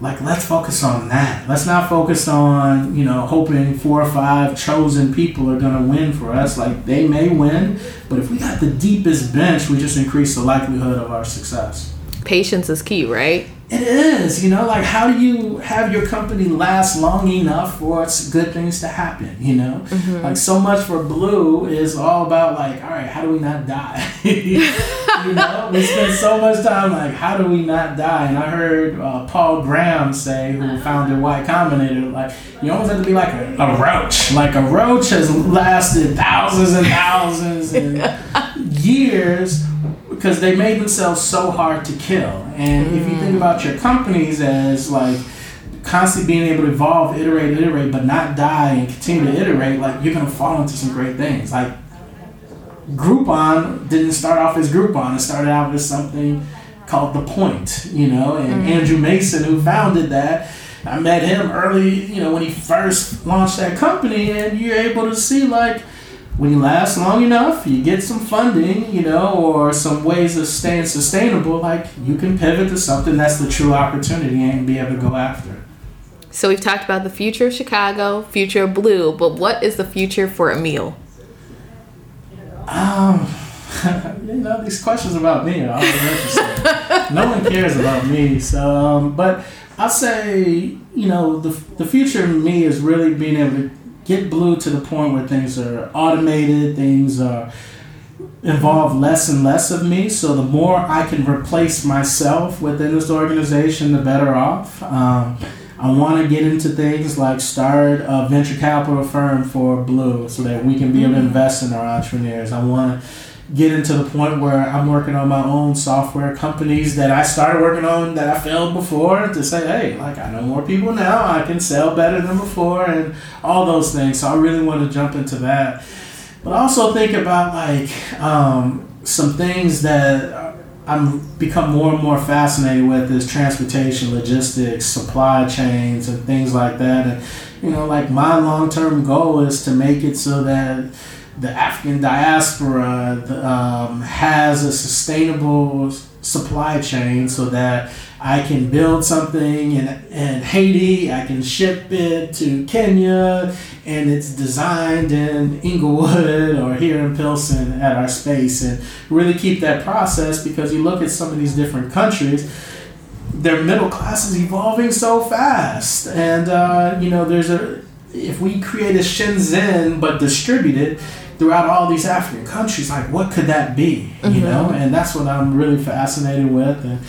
like, 0.00 0.20
let's 0.20 0.44
focus 0.44 0.82
on 0.82 1.08
that. 1.10 1.48
Let's 1.48 1.66
not 1.66 1.88
focus 1.88 2.26
on, 2.26 2.96
you 2.96 3.04
know, 3.04 3.26
hoping 3.26 3.78
four 3.78 4.02
or 4.02 4.10
five 4.10 4.58
chosen 4.58 5.14
people 5.14 5.48
are 5.50 5.60
going 5.60 5.76
to 5.76 5.88
win 5.88 6.12
for 6.12 6.32
us. 6.32 6.58
Like, 6.58 6.86
they 6.86 7.06
may 7.06 7.28
win, 7.28 7.78
but 8.08 8.18
if 8.18 8.30
we 8.30 8.38
got 8.38 8.58
the 8.58 8.70
deepest 8.70 9.32
bench, 9.32 9.68
we 9.68 9.78
just 9.78 9.96
increase 9.96 10.34
the 10.34 10.42
likelihood 10.42 10.98
of 10.98 11.10
our 11.12 11.24
success. 11.24 11.94
Patience 12.24 12.68
is 12.68 12.82
key, 12.82 13.04
right? 13.06 13.46
It 13.72 13.80
is, 13.80 14.44
you 14.44 14.50
know, 14.50 14.66
like 14.66 14.84
how 14.84 15.10
do 15.10 15.18
you 15.18 15.56
have 15.56 15.90
your 15.90 16.04
company 16.04 16.44
last 16.44 17.00
long 17.00 17.26
enough 17.28 17.78
for 17.78 18.06
good 18.30 18.52
things 18.52 18.80
to 18.80 18.88
happen, 18.88 19.34
you 19.40 19.54
know? 19.54 19.80
Mm-hmm. 19.86 20.22
Like 20.22 20.36
so 20.36 20.60
much 20.60 20.84
for 20.84 21.02
Blue 21.02 21.64
is 21.64 21.96
all 21.96 22.26
about 22.26 22.58
like, 22.58 22.84
all 22.84 22.90
right, 22.90 23.06
how 23.06 23.22
do 23.22 23.30
we 23.30 23.38
not 23.38 23.66
die? 23.66 24.12
you 24.24 24.58
know, 25.32 25.70
we 25.72 25.82
spend 25.82 26.12
so 26.12 26.38
much 26.38 26.62
time 26.62 26.92
like, 26.92 27.14
how 27.14 27.38
do 27.38 27.46
we 27.46 27.64
not 27.64 27.96
die? 27.96 28.26
And 28.26 28.36
I 28.36 28.50
heard 28.50 29.00
uh, 29.00 29.26
Paul 29.26 29.62
Graham 29.62 30.12
say, 30.12 30.52
who 30.52 30.78
founded 30.80 31.22
Y 31.22 31.42
Combinator, 31.46 32.12
like 32.12 32.32
you 32.62 32.70
almost 32.70 32.90
have 32.90 33.00
to 33.00 33.06
be 33.06 33.14
like 33.14 33.32
a, 33.32 33.56
a 33.58 33.80
roach. 33.80 34.34
Like 34.34 34.54
a 34.54 34.60
roach 34.60 35.08
has 35.08 35.34
lasted 35.34 36.14
thousands 36.14 36.74
and 36.74 36.86
thousands 36.86 37.72
and 37.72 38.76
years 38.84 39.64
because 40.22 40.40
they 40.40 40.54
made 40.54 40.80
themselves 40.80 41.20
so 41.20 41.50
hard 41.50 41.84
to 41.84 41.92
kill. 41.94 42.30
And 42.54 42.86
mm. 42.86 43.00
if 43.00 43.08
you 43.08 43.16
think 43.16 43.36
about 43.36 43.64
your 43.64 43.76
companies 43.78 44.40
as 44.40 44.88
like 44.88 45.18
constantly 45.82 46.32
being 46.32 46.48
able 46.48 46.62
to 46.66 46.70
evolve, 46.70 47.18
iterate, 47.18 47.58
iterate, 47.58 47.90
but 47.90 48.04
not 48.04 48.36
die 48.36 48.74
and 48.74 48.88
continue 48.88 49.32
to 49.32 49.36
iterate, 49.36 49.80
like 49.80 50.04
you're 50.04 50.14
gonna 50.14 50.30
fall 50.30 50.62
into 50.62 50.74
some 50.74 50.92
great 50.92 51.16
things. 51.16 51.50
Like 51.50 51.74
Groupon 52.92 53.88
didn't 53.88 54.12
start 54.12 54.38
off 54.38 54.56
as 54.56 54.72
Groupon; 54.72 55.16
it 55.16 55.20
started 55.20 55.50
out 55.50 55.74
as 55.74 55.88
something 55.88 56.46
called 56.86 57.16
The 57.16 57.22
Point, 57.22 57.88
you 57.90 58.06
know. 58.06 58.36
And 58.36 58.62
mm. 58.62 58.68
Andrew 58.68 58.98
Mason, 58.98 59.42
who 59.42 59.60
founded 59.60 60.10
that, 60.10 60.54
I 60.86 61.00
met 61.00 61.24
him 61.24 61.50
early, 61.50 62.04
you 62.04 62.22
know, 62.22 62.32
when 62.32 62.42
he 62.42 62.50
first 62.50 63.26
launched 63.26 63.56
that 63.56 63.76
company, 63.76 64.30
and 64.30 64.60
you're 64.60 64.76
able 64.76 65.10
to 65.10 65.16
see 65.16 65.48
like 65.48 65.82
when 66.38 66.50
you 66.50 66.58
last 66.58 66.96
long 66.96 67.22
enough, 67.22 67.66
you 67.66 67.82
get 67.82 68.02
some 68.02 68.18
funding, 68.18 68.92
you 68.92 69.02
know, 69.02 69.34
or 69.34 69.72
some 69.72 70.02
ways 70.02 70.36
of 70.36 70.46
staying 70.46 70.86
sustainable, 70.86 71.58
like 71.58 71.86
you 72.04 72.16
can 72.16 72.38
pivot 72.38 72.68
to 72.70 72.78
something 72.78 73.16
that's 73.16 73.38
the 73.38 73.50
true 73.50 73.74
opportunity 73.74 74.42
and 74.42 74.66
be 74.66 74.78
able 74.78 74.94
to 74.94 75.00
go 75.00 75.14
after. 75.14 75.62
So 76.30 76.48
we've 76.48 76.60
talked 76.60 76.84
about 76.84 77.04
the 77.04 77.10
future 77.10 77.48
of 77.48 77.52
Chicago, 77.52 78.22
future 78.22 78.64
of 78.64 78.72
Blue, 78.72 79.12
but 79.12 79.34
what 79.34 79.62
is 79.62 79.76
the 79.76 79.84
future 79.84 80.26
for 80.26 80.50
Emile? 80.50 80.96
Um, 82.66 83.28
you 84.26 84.34
know, 84.34 84.64
these 84.64 84.82
questions 84.82 85.14
about 85.14 85.44
me 85.44 85.64
are 85.64 85.74
always 85.74 85.94
interesting. 85.94 87.14
no 87.14 87.28
one 87.28 87.44
cares 87.44 87.76
about 87.76 88.06
me, 88.06 88.38
so 88.38 88.74
um, 88.74 89.14
but 89.14 89.44
I'll 89.76 89.90
say, 89.90 90.78
you 90.94 91.08
know, 91.08 91.38
the 91.38 91.50
the 91.76 91.84
future 91.84 92.24
of 92.24 92.30
me 92.30 92.64
is 92.64 92.80
really 92.80 93.12
being 93.12 93.36
able 93.36 93.56
to 93.56 93.70
get 94.04 94.30
blue 94.30 94.56
to 94.56 94.70
the 94.70 94.80
point 94.80 95.14
where 95.14 95.26
things 95.26 95.58
are 95.58 95.90
automated, 95.94 96.76
things 96.76 97.20
are 97.20 97.52
involve 98.42 98.96
less 98.96 99.28
and 99.28 99.44
less 99.44 99.70
of 99.70 99.86
me. 99.86 100.08
So 100.08 100.34
the 100.34 100.42
more 100.42 100.76
I 100.76 101.06
can 101.06 101.24
replace 101.28 101.84
myself 101.84 102.60
within 102.60 102.94
this 102.94 103.10
organization, 103.10 103.92
the 103.92 104.02
better 104.02 104.34
off. 104.34 104.82
Um, 104.82 105.38
I 105.78 105.90
want 105.90 106.22
to 106.22 106.28
get 106.28 106.44
into 106.44 106.68
things 106.68 107.18
like 107.18 107.40
start 107.40 108.02
a 108.02 108.28
venture 108.30 108.56
capital 108.56 109.02
firm 109.02 109.42
for 109.42 109.82
Blue 109.82 110.28
so 110.28 110.42
that 110.44 110.64
we 110.64 110.76
can 110.76 110.92
be 110.92 111.02
able 111.02 111.14
to 111.14 111.18
mm-hmm. 111.18 111.26
invest 111.28 111.62
in 111.64 111.72
our 111.72 111.84
entrepreneurs. 111.84 112.52
I 112.52 112.64
want 112.64 113.00
to 113.00 113.08
get 113.54 113.84
to 113.84 113.94
the 113.94 114.08
point 114.08 114.40
where 114.40 114.58
I'm 114.58 114.88
working 114.88 115.14
on 115.14 115.28
my 115.28 115.44
own 115.44 115.74
software 115.74 116.34
companies 116.34 116.96
that 116.96 117.10
I 117.10 117.22
started 117.22 117.60
working 117.60 117.84
on 117.84 118.14
that 118.14 118.34
I 118.34 118.40
failed 118.40 118.72
before 118.72 119.28
to 119.28 119.44
say, 119.44 119.66
hey, 119.66 119.98
like 119.98 120.18
I 120.18 120.30
know 120.30 120.42
more 120.42 120.62
people 120.62 120.92
now, 120.92 121.24
I 121.24 121.42
can 121.42 121.60
sell 121.60 121.94
better 121.94 122.20
than 122.20 122.38
before, 122.38 122.88
and 122.88 123.14
all 123.44 123.66
those 123.66 123.94
things. 123.94 124.20
So 124.20 124.28
I 124.28 124.34
really 124.34 124.64
want 124.64 124.86
to 124.86 124.92
jump 124.92 125.14
into 125.14 125.36
that. 125.36 125.84
But 126.42 126.54
also 126.54 126.92
think 126.92 127.12
about 127.12 127.54
like 127.54 128.20
um, 128.20 128.88
some 129.04 129.34
things 129.34 129.82
that 129.82 130.56
I'm 130.86 131.20
become 131.36 131.72
more 131.72 131.94
and 131.94 132.02
more 132.02 132.18
fascinated 132.18 132.88
with 132.88 133.12
is 133.12 133.30
transportation, 133.30 134.14
logistics, 134.14 134.84
supply 134.84 135.46
chains, 135.46 136.08
and 136.08 136.24
things 136.24 136.54
like 136.54 136.78
that. 136.78 137.06
And 137.06 137.24
you 137.62 137.70
know, 137.70 137.86
like 137.86 138.10
my 138.10 138.36
long 138.38 138.68
term 138.68 139.04
goal 139.04 139.40
is 139.40 139.64
to 139.66 139.70
make 139.70 140.02
it 140.02 140.16
so 140.16 140.42
that 140.42 140.92
the 141.42 141.50
African 141.50 142.00
diaspora 142.00 143.20
um, 143.44 144.00
has 144.00 144.64
a 144.64 144.72
sustainable 144.72 145.90
supply 146.22 146.80
chain 146.80 147.28
so 147.28 147.46
that 147.46 147.92
I 148.20 148.42
can 148.42 148.70
build 148.70 149.04
something 149.04 149.72
in, 149.72 149.88
in 150.12 150.42
Haiti, 150.42 151.12
I 151.12 151.26
can 151.26 151.42
ship 151.42 151.90
it 151.90 152.32
to 152.34 152.64
Kenya, 152.66 153.56
and 153.84 154.08
it's 154.08 154.30
designed 154.30 155.10
in 155.10 155.60
Inglewood 155.62 156.56
or 156.56 156.74
here 156.74 157.00
in 157.00 157.16
Pilsen 157.16 157.82
at 157.82 157.96
our 157.96 158.06
space, 158.06 158.62
and 158.62 158.80
really 159.10 159.34
keep 159.34 159.60
that 159.60 159.82
process 159.82 160.44
because 160.44 160.72
you 160.72 160.84
look 160.84 161.02
at 161.02 161.10
some 161.10 161.32
of 161.32 161.38
these 161.38 161.56
different 161.56 161.92
countries. 161.92 162.48
Their 163.34 163.64
middle 163.64 163.90
class 163.90 164.30
is 164.30 164.40
evolving 164.40 164.92
so 164.92 165.24
fast, 165.24 166.06
and 166.06 166.48
uh, 166.48 166.98
you 167.00 167.10
know 167.10 167.24
there's 167.24 167.50
a 167.50 167.82
if 168.14 168.40
we 168.40 168.60
create 168.60 168.94
a 168.94 169.00
Shenzhen 169.00 170.00
but 170.00 170.20
distribute 170.20 170.76
it, 170.76 171.00
throughout 171.42 171.68
all 171.68 171.88
these 171.88 172.06
African 172.06 172.46
countries. 172.46 172.88
Like, 172.88 173.06
what 173.12 173.32
could 173.32 173.46
that 173.46 173.74
be? 173.74 174.12
Mm-hmm. 174.20 174.34
You 174.34 174.40
know, 174.42 174.70
and 174.70 174.94
that's 174.94 175.12
what 175.12 175.26
I'm 175.26 175.56
really 175.56 175.82
fascinated 175.82 176.48
with. 176.48 176.84
And 176.84 177.00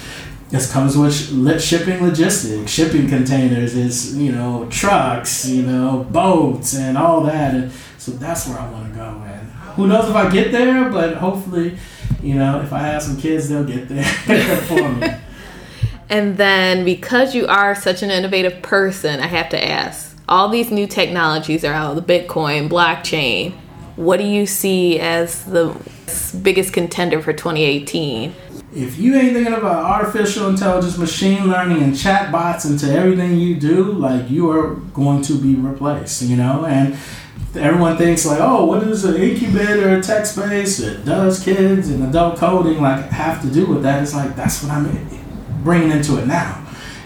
this 0.49 0.71
comes 0.71 0.97
with 0.97 1.61
shipping 1.61 2.01
logistics, 2.01 2.71
shipping 2.71 3.07
containers. 3.07 3.77
It's 3.77 4.13
you 4.15 4.31
know 4.31 4.67
trucks, 4.71 5.47
you 5.47 5.61
know 5.61 6.07
boats, 6.09 6.73
and 6.73 6.97
all 6.97 7.21
that. 7.21 7.53
And 7.53 7.71
so 7.99 8.11
that's 8.13 8.47
where 8.47 8.57
I 8.57 8.71
want 8.71 8.91
to 8.91 8.95
go. 8.95 9.21
And 9.23 9.51
who 9.75 9.85
knows 9.85 10.09
if 10.09 10.15
I 10.15 10.31
get 10.31 10.51
there, 10.51 10.89
but 10.89 11.17
hopefully, 11.17 11.77
you 12.23 12.33
know, 12.33 12.59
if 12.61 12.73
I 12.73 12.79
have 12.79 13.03
some 13.03 13.17
kids, 13.17 13.49
they'll 13.49 13.63
get 13.63 13.87
there 13.87 14.03
for 14.67 14.89
me. 14.89 15.07
And 16.09 16.37
then 16.37 16.85
because 16.85 17.33
you 17.33 17.47
are 17.47 17.73
such 17.73 18.03
an 18.03 18.11
innovative 18.11 18.61
person, 18.61 19.19
I 19.19 19.25
have 19.25 19.49
to 19.49 19.63
ask 19.63 20.15
all 20.29 20.47
these 20.49 20.69
new 20.69 20.85
technologies 20.85 21.65
are 21.65 21.73
out 21.73 21.95
the 21.95 22.01
Bitcoin, 22.01 22.69
blockchain 22.69 23.55
what 23.95 24.17
do 24.17 24.25
you 24.25 24.45
see 24.45 24.99
as 24.99 25.45
the 25.45 25.75
biggest 26.41 26.73
contender 26.73 27.21
for 27.21 27.33
2018? 27.33 28.33
If 28.75 28.97
you 28.97 29.15
ain't 29.15 29.33
thinking 29.33 29.53
about 29.53 29.85
artificial 29.85 30.49
intelligence, 30.49 30.97
machine 30.97 31.47
learning, 31.47 31.83
and 31.83 31.93
chatbots 31.93 32.65
into 32.69 32.91
everything 32.91 33.37
you 33.37 33.55
do, 33.55 33.83
like 33.83 34.29
you 34.31 34.49
are 34.49 34.75
going 34.93 35.21
to 35.23 35.39
be 35.39 35.53
replaced, 35.53 36.23
you 36.23 36.35
know? 36.35 36.65
And 36.65 36.97
everyone 37.55 37.97
thinks 37.97 38.25
like, 38.25 38.39
oh, 38.41 38.65
what 38.65 38.81
does 38.81 39.05
an 39.05 39.15
incubator, 39.21 39.95
a 39.95 40.01
tech 40.01 40.25
space, 40.25 40.79
it 40.79 41.05
does 41.05 41.43
kids 41.43 41.89
and 41.89 42.03
adult 42.03 42.37
coding 42.37 42.81
like 42.81 43.05
have 43.09 43.41
to 43.43 43.51
do 43.51 43.67
with 43.67 43.83
that? 43.83 44.01
It's 44.01 44.15
like 44.15 44.35
that's 44.35 44.63
what 44.63 44.71
I'm 44.71 45.07
bringing 45.63 45.91
into 45.91 46.19
it 46.19 46.25
now. 46.25 46.59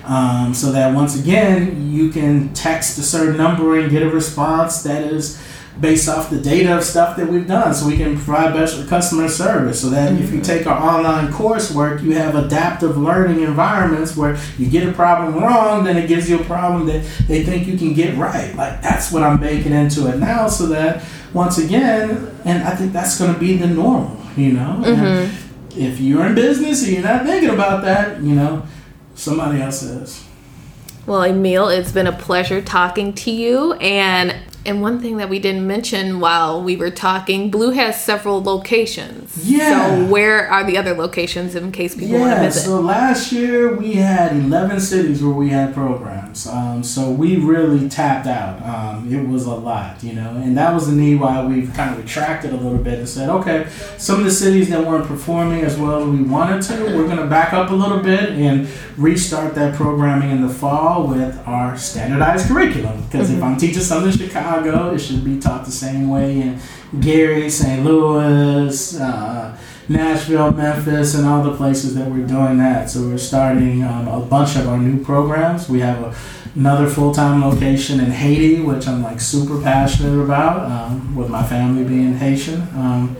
Um, 0.05 0.53
so 0.53 0.71
that 0.71 0.95
once 0.95 1.19
again 1.19 1.91
you 1.91 2.09
can 2.09 2.53
text 2.53 2.97
a 2.97 3.03
certain 3.03 3.35
number 3.35 3.77
and 3.77 3.91
get 3.91 4.03
a 4.03 4.09
response 4.09 4.83
that 4.83 5.03
is 5.03 5.37
based 5.79 6.09
off 6.09 6.29
the 6.29 6.39
data 6.39 6.75
of 6.75 6.83
stuff 6.83 7.15
that 7.17 7.27
we've 7.27 7.47
done 7.47 7.73
so 7.73 7.85
we 7.85 7.97
can 7.97 8.15
provide 8.15 8.53
better 8.53 8.85
customer 8.87 9.27
service 9.27 9.81
so 9.81 9.89
that 9.89 10.11
mm-hmm. 10.11 10.23
if 10.23 10.31
you 10.31 10.39
mm-hmm. 10.39 10.45
take 10.45 10.65
our 10.65 10.81
online 10.81 11.31
coursework 11.31 12.01
you 12.01 12.13
have 12.13 12.35
adaptive 12.35 12.97
learning 12.97 13.41
environments 13.41 14.17
where 14.17 14.39
you 14.57 14.67
get 14.67 14.87
a 14.87 14.91
problem 14.91 15.35
wrong 15.35 15.83
then 15.83 15.95
it 15.95 16.07
gives 16.07 16.29
you 16.29 16.39
a 16.39 16.43
problem 16.45 16.87
that 16.87 17.03
they 17.27 17.43
think 17.43 17.67
you 17.67 17.77
can 17.77 17.93
get 17.93 18.17
right 18.17 18.55
like 18.55 18.81
that's 18.81 19.11
what 19.11 19.21
i'm 19.21 19.39
baking 19.39 19.71
into 19.71 20.07
it 20.07 20.17
now 20.17 20.47
so 20.47 20.65
that 20.65 21.03
once 21.33 21.57
again 21.59 22.27
and 22.45 22.63
i 22.63 22.75
think 22.75 22.91
that's 22.91 23.19
going 23.19 23.31
to 23.31 23.39
be 23.39 23.55
the 23.57 23.67
normal 23.67 24.19
you 24.35 24.53
know 24.53 24.81
mm-hmm. 24.83 25.79
if 25.79 25.99
you're 25.99 26.25
in 26.25 26.33
business 26.33 26.83
and 26.83 26.93
you're 26.93 27.03
not 27.03 27.25
thinking 27.25 27.49
about 27.49 27.83
that 27.83 28.21
you 28.21 28.33
know 28.33 28.65
somebody 29.13 29.61
else 29.61 29.83
is 29.83 30.25
well 31.05 31.23
emile 31.23 31.69
it's 31.69 31.91
been 31.91 32.07
a 32.07 32.17
pleasure 32.17 32.61
talking 32.61 33.13
to 33.13 33.29
you 33.29 33.73
and 33.73 34.35
And 34.67 34.81
one 34.81 34.99
thing 34.99 35.15
that 35.15 35.29
we 35.29 35.39
didn't 35.39 35.65
mention 35.65 36.19
while 36.19 36.61
we 36.61 36.75
were 36.75 36.91
talking, 36.91 37.49
Blue 37.49 37.71
has 37.71 38.03
several 38.03 38.43
locations. 38.43 39.49
Yeah. 39.49 39.69
So 40.05 40.05
where 40.11 40.45
are 40.49 40.65
the 40.65 40.77
other 40.77 40.93
locations 40.93 41.55
in 41.55 41.71
case 41.71 41.95
people 41.95 42.19
want 42.19 42.31
to 42.31 42.35
Yeah, 42.35 42.43
visit? 42.43 42.63
so 42.65 42.81
last 42.81 43.31
year 43.31 43.73
we 43.77 43.93
had 43.93 44.33
11 44.35 44.81
cities 44.81 45.23
where 45.23 45.33
we 45.33 45.47
had 45.49 45.73
programs. 45.73 46.45
Um, 46.47 46.83
so 46.83 47.09
we 47.09 47.37
really 47.37 47.87
tapped 47.87 48.27
out. 48.27 48.61
Um, 48.61 49.11
it 49.13 49.25
was 49.25 49.45
a 49.45 49.55
lot, 49.55 50.03
you 50.03 50.11
know, 50.11 50.31
and 50.31 50.57
that 50.57 50.73
was 50.73 50.87
the 50.89 50.93
need 50.95 51.21
why 51.21 51.45
we've 51.45 51.73
kind 51.73 51.91
of 51.91 51.97
retracted 52.03 52.51
a 52.51 52.57
little 52.57 52.77
bit 52.77 52.99
and 52.99 53.07
said, 53.07 53.29
okay, 53.29 53.67
some 53.97 54.19
of 54.19 54.25
the 54.25 54.31
cities 54.31 54.69
that 54.69 54.85
weren't 54.85 55.05
performing 55.07 55.61
as 55.63 55.77
well 55.77 56.01
as 56.03 56.07
we 56.09 56.23
wanted 56.23 56.61
to, 56.63 56.73
we're 56.97 57.05
going 57.05 57.15
to 57.17 57.27
back 57.27 57.53
up 57.53 57.71
a 57.71 57.73
little 57.73 57.99
bit 57.99 58.31
and 58.31 58.67
restart 58.97 59.55
that 59.55 59.75
programming 59.75 60.29
in 60.31 60.41
the 60.45 60.53
fall 60.53 61.07
with 61.07 61.39
our 61.47 61.77
standardized 61.77 62.49
curriculum. 62.49 63.01
Because 63.05 63.31
if 63.31 63.41
I'm 63.41 63.55
teaching 63.55 63.81
something 63.81 64.11
in 64.11 64.17
Chicago, 64.17 64.56
it 64.65 64.99
should 64.99 65.23
be 65.23 65.39
taught 65.39 65.65
the 65.65 65.71
same 65.71 66.09
way 66.09 66.41
in 66.41 66.59
Gary, 66.99 67.49
St. 67.49 67.83
Louis, 67.83 68.99
uh, 68.99 69.57
Nashville, 69.89 70.51
Memphis, 70.51 71.15
and 71.15 71.25
all 71.25 71.43
the 71.43 71.55
places 71.55 71.95
that 71.95 72.09
we're 72.09 72.27
doing 72.27 72.57
that. 72.57 72.89
So 72.89 73.01
we're 73.01 73.17
starting 73.17 73.83
um, 73.83 74.07
a 74.07 74.19
bunch 74.19 74.55
of 74.55 74.67
our 74.67 74.77
new 74.77 75.03
programs. 75.03 75.69
We 75.69 75.79
have 75.79 76.01
a, 76.01 76.15
another 76.55 76.87
full-time 76.89 77.41
location 77.41 77.99
in 77.99 78.11
Haiti, 78.11 78.59
which 78.61 78.87
I'm 78.87 79.01
like 79.03 79.21
super 79.21 79.61
passionate 79.61 80.21
about, 80.21 80.69
um, 80.69 81.15
with 81.15 81.29
my 81.29 81.43
family 81.43 81.83
being 81.83 82.15
Haitian. 82.15 82.61
Um, 82.73 83.15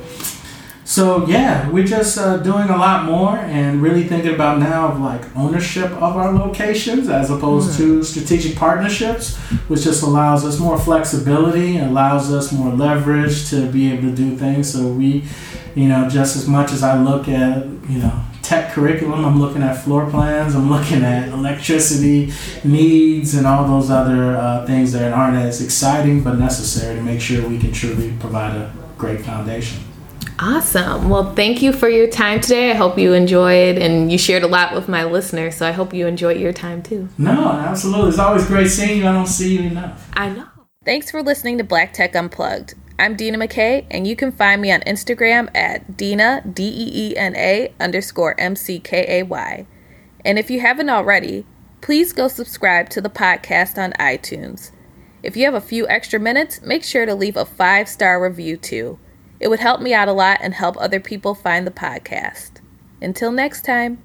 so 0.88 1.28
yeah, 1.28 1.70
we're 1.70 1.86
just 1.86 2.18
uh, 2.18 2.38
doing 2.38 2.70
a 2.70 2.78
lot 2.78 3.04
more 3.04 3.36
and 3.36 3.82
really 3.82 4.06
thinking 4.06 4.34
about 4.34 4.60
now 4.60 4.88
of 4.88 5.02
like 5.02 5.22
ownership 5.36 5.92
of 5.92 6.16
our 6.16 6.32
locations 6.32 7.10
as 7.10 7.30
opposed 7.30 7.76
to 7.76 8.02
strategic 8.04 8.56
partnerships, 8.56 9.36
which 9.68 9.82
just 9.82 10.02
allows 10.02 10.46
us 10.46 10.62
more 10.62 10.80
flexibility, 10.80 11.78
allows 11.78 12.32
us 12.32 12.54
more 12.54 12.74
leverage 12.74 13.50
to 13.50 13.70
be 13.70 13.92
able 13.92 14.04
to 14.04 14.16
do 14.16 14.38
things. 14.38 14.72
So 14.72 14.88
we, 14.88 15.26
you 15.76 15.90
know, 15.90 16.08
just 16.08 16.38
as 16.38 16.48
much 16.48 16.72
as 16.72 16.84
I 16.84 16.98
look 16.98 17.28
at 17.28 17.66
you 17.90 18.00
know 18.00 18.22
tech 18.42 18.72
curriculum, 18.72 19.26
I'm 19.26 19.42
looking 19.42 19.64
at 19.64 19.84
floor 19.84 20.10
plans, 20.10 20.56
I'm 20.56 20.70
looking 20.70 21.04
at 21.04 21.28
electricity 21.28 22.32
needs 22.64 23.34
and 23.34 23.46
all 23.46 23.68
those 23.68 23.90
other 23.90 24.38
uh, 24.38 24.66
things 24.66 24.94
that 24.94 25.12
aren't 25.12 25.36
as 25.36 25.62
exciting 25.62 26.24
but 26.24 26.36
necessary 26.36 26.96
to 26.96 27.02
make 27.02 27.20
sure 27.20 27.46
we 27.46 27.60
can 27.60 27.74
truly 27.74 28.14
provide 28.22 28.56
a 28.56 28.74
great 28.98 29.20
foundation. 29.20 29.80
Awesome. 30.40 31.10
Well, 31.10 31.34
thank 31.34 31.62
you 31.62 31.74
for 31.74 31.90
your 31.90 32.08
time 32.08 32.42
today. 32.42 32.72
I 32.72 32.76
hope 32.76 33.00
you 33.00 33.14
enjoyed 33.14 33.78
and 33.78 34.12
you 34.12 34.18
shared 34.18 34.44
a 34.44 34.48
lot 34.48 34.74
with 34.76 34.88
my 34.88 35.04
listeners. 35.04 35.56
So 35.56 35.68
I 35.68 35.72
hope 35.72 35.94
you 35.94 36.06
enjoyed 36.06 36.40
your 36.40 36.54
time 36.54 36.84
too. 36.84 37.10
No, 37.18 37.50
absolutely. 37.50 38.10
It's 38.10 38.20
always 38.20 38.46
great 38.46 38.68
seeing 38.68 39.00
you. 39.00 39.08
I 39.08 39.14
don't 39.14 39.26
see 39.26 39.58
you 39.58 39.70
enough. 39.70 40.10
I 40.14 40.30
know. 40.30 40.48
Thanks 40.86 41.10
for 41.10 41.24
listening 41.24 41.58
to 41.58 41.64
Black 41.64 41.92
Tech 41.92 42.16
Unplugged. 42.16 42.76
I'm 43.00 43.16
Deena 43.16 43.38
McKay, 43.38 43.86
and 43.92 44.08
you 44.08 44.16
can 44.16 44.32
find 44.32 44.62
me 44.62 44.72
on 44.72 44.82
Instagram 44.82 45.56
at 45.56 45.98
Deena, 45.98 46.44
D 46.52 46.64
E 46.64 47.12
E 47.12 47.18
N 47.18 47.36
A 47.36 47.74
underscore 47.80 48.40
M 48.40 48.56
C 48.56 48.80
K 48.80 49.20
A 49.20 49.24
Y. 49.24 49.68
And 50.24 50.40
if 50.40 50.50
you 50.50 50.62
haven't 50.62 50.90
already, 50.90 51.46
please 51.82 52.14
go 52.14 52.28
subscribe 52.28 52.90
to 52.90 53.02
the 53.02 53.10
podcast 53.10 53.78
on 53.78 53.94
iTunes. 53.94 54.72
If 55.24 55.36
you 55.36 55.46
have 55.46 55.54
a 55.54 55.62
few 55.62 55.88
extra 55.88 56.20
minutes, 56.20 56.62
make 56.62 56.84
sure 56.84 57.06
to 57.06 57.16
leave 57.16 57.38
a 57.38 57.46
five 57.46 57.90
star 57.90 58.22
review 58.22 58.56
too. 58.58 59.00
It 59.40 59.50
would 59.50 59.60
help 59.60 59.82
me 59.82 59.94
out 59.94 60.08
a 60.08 60.14
lot 60.14 60.40
and 60.42 60.54
help 60.54 60.78
other 60.78 61.00
people 61.00 61.36
find 61.36 61.66
the 61.66 61.72
podcast. 61.72 62.62
Until 63.02 63.32
next 63.32 63.64
time. 63.64 64.04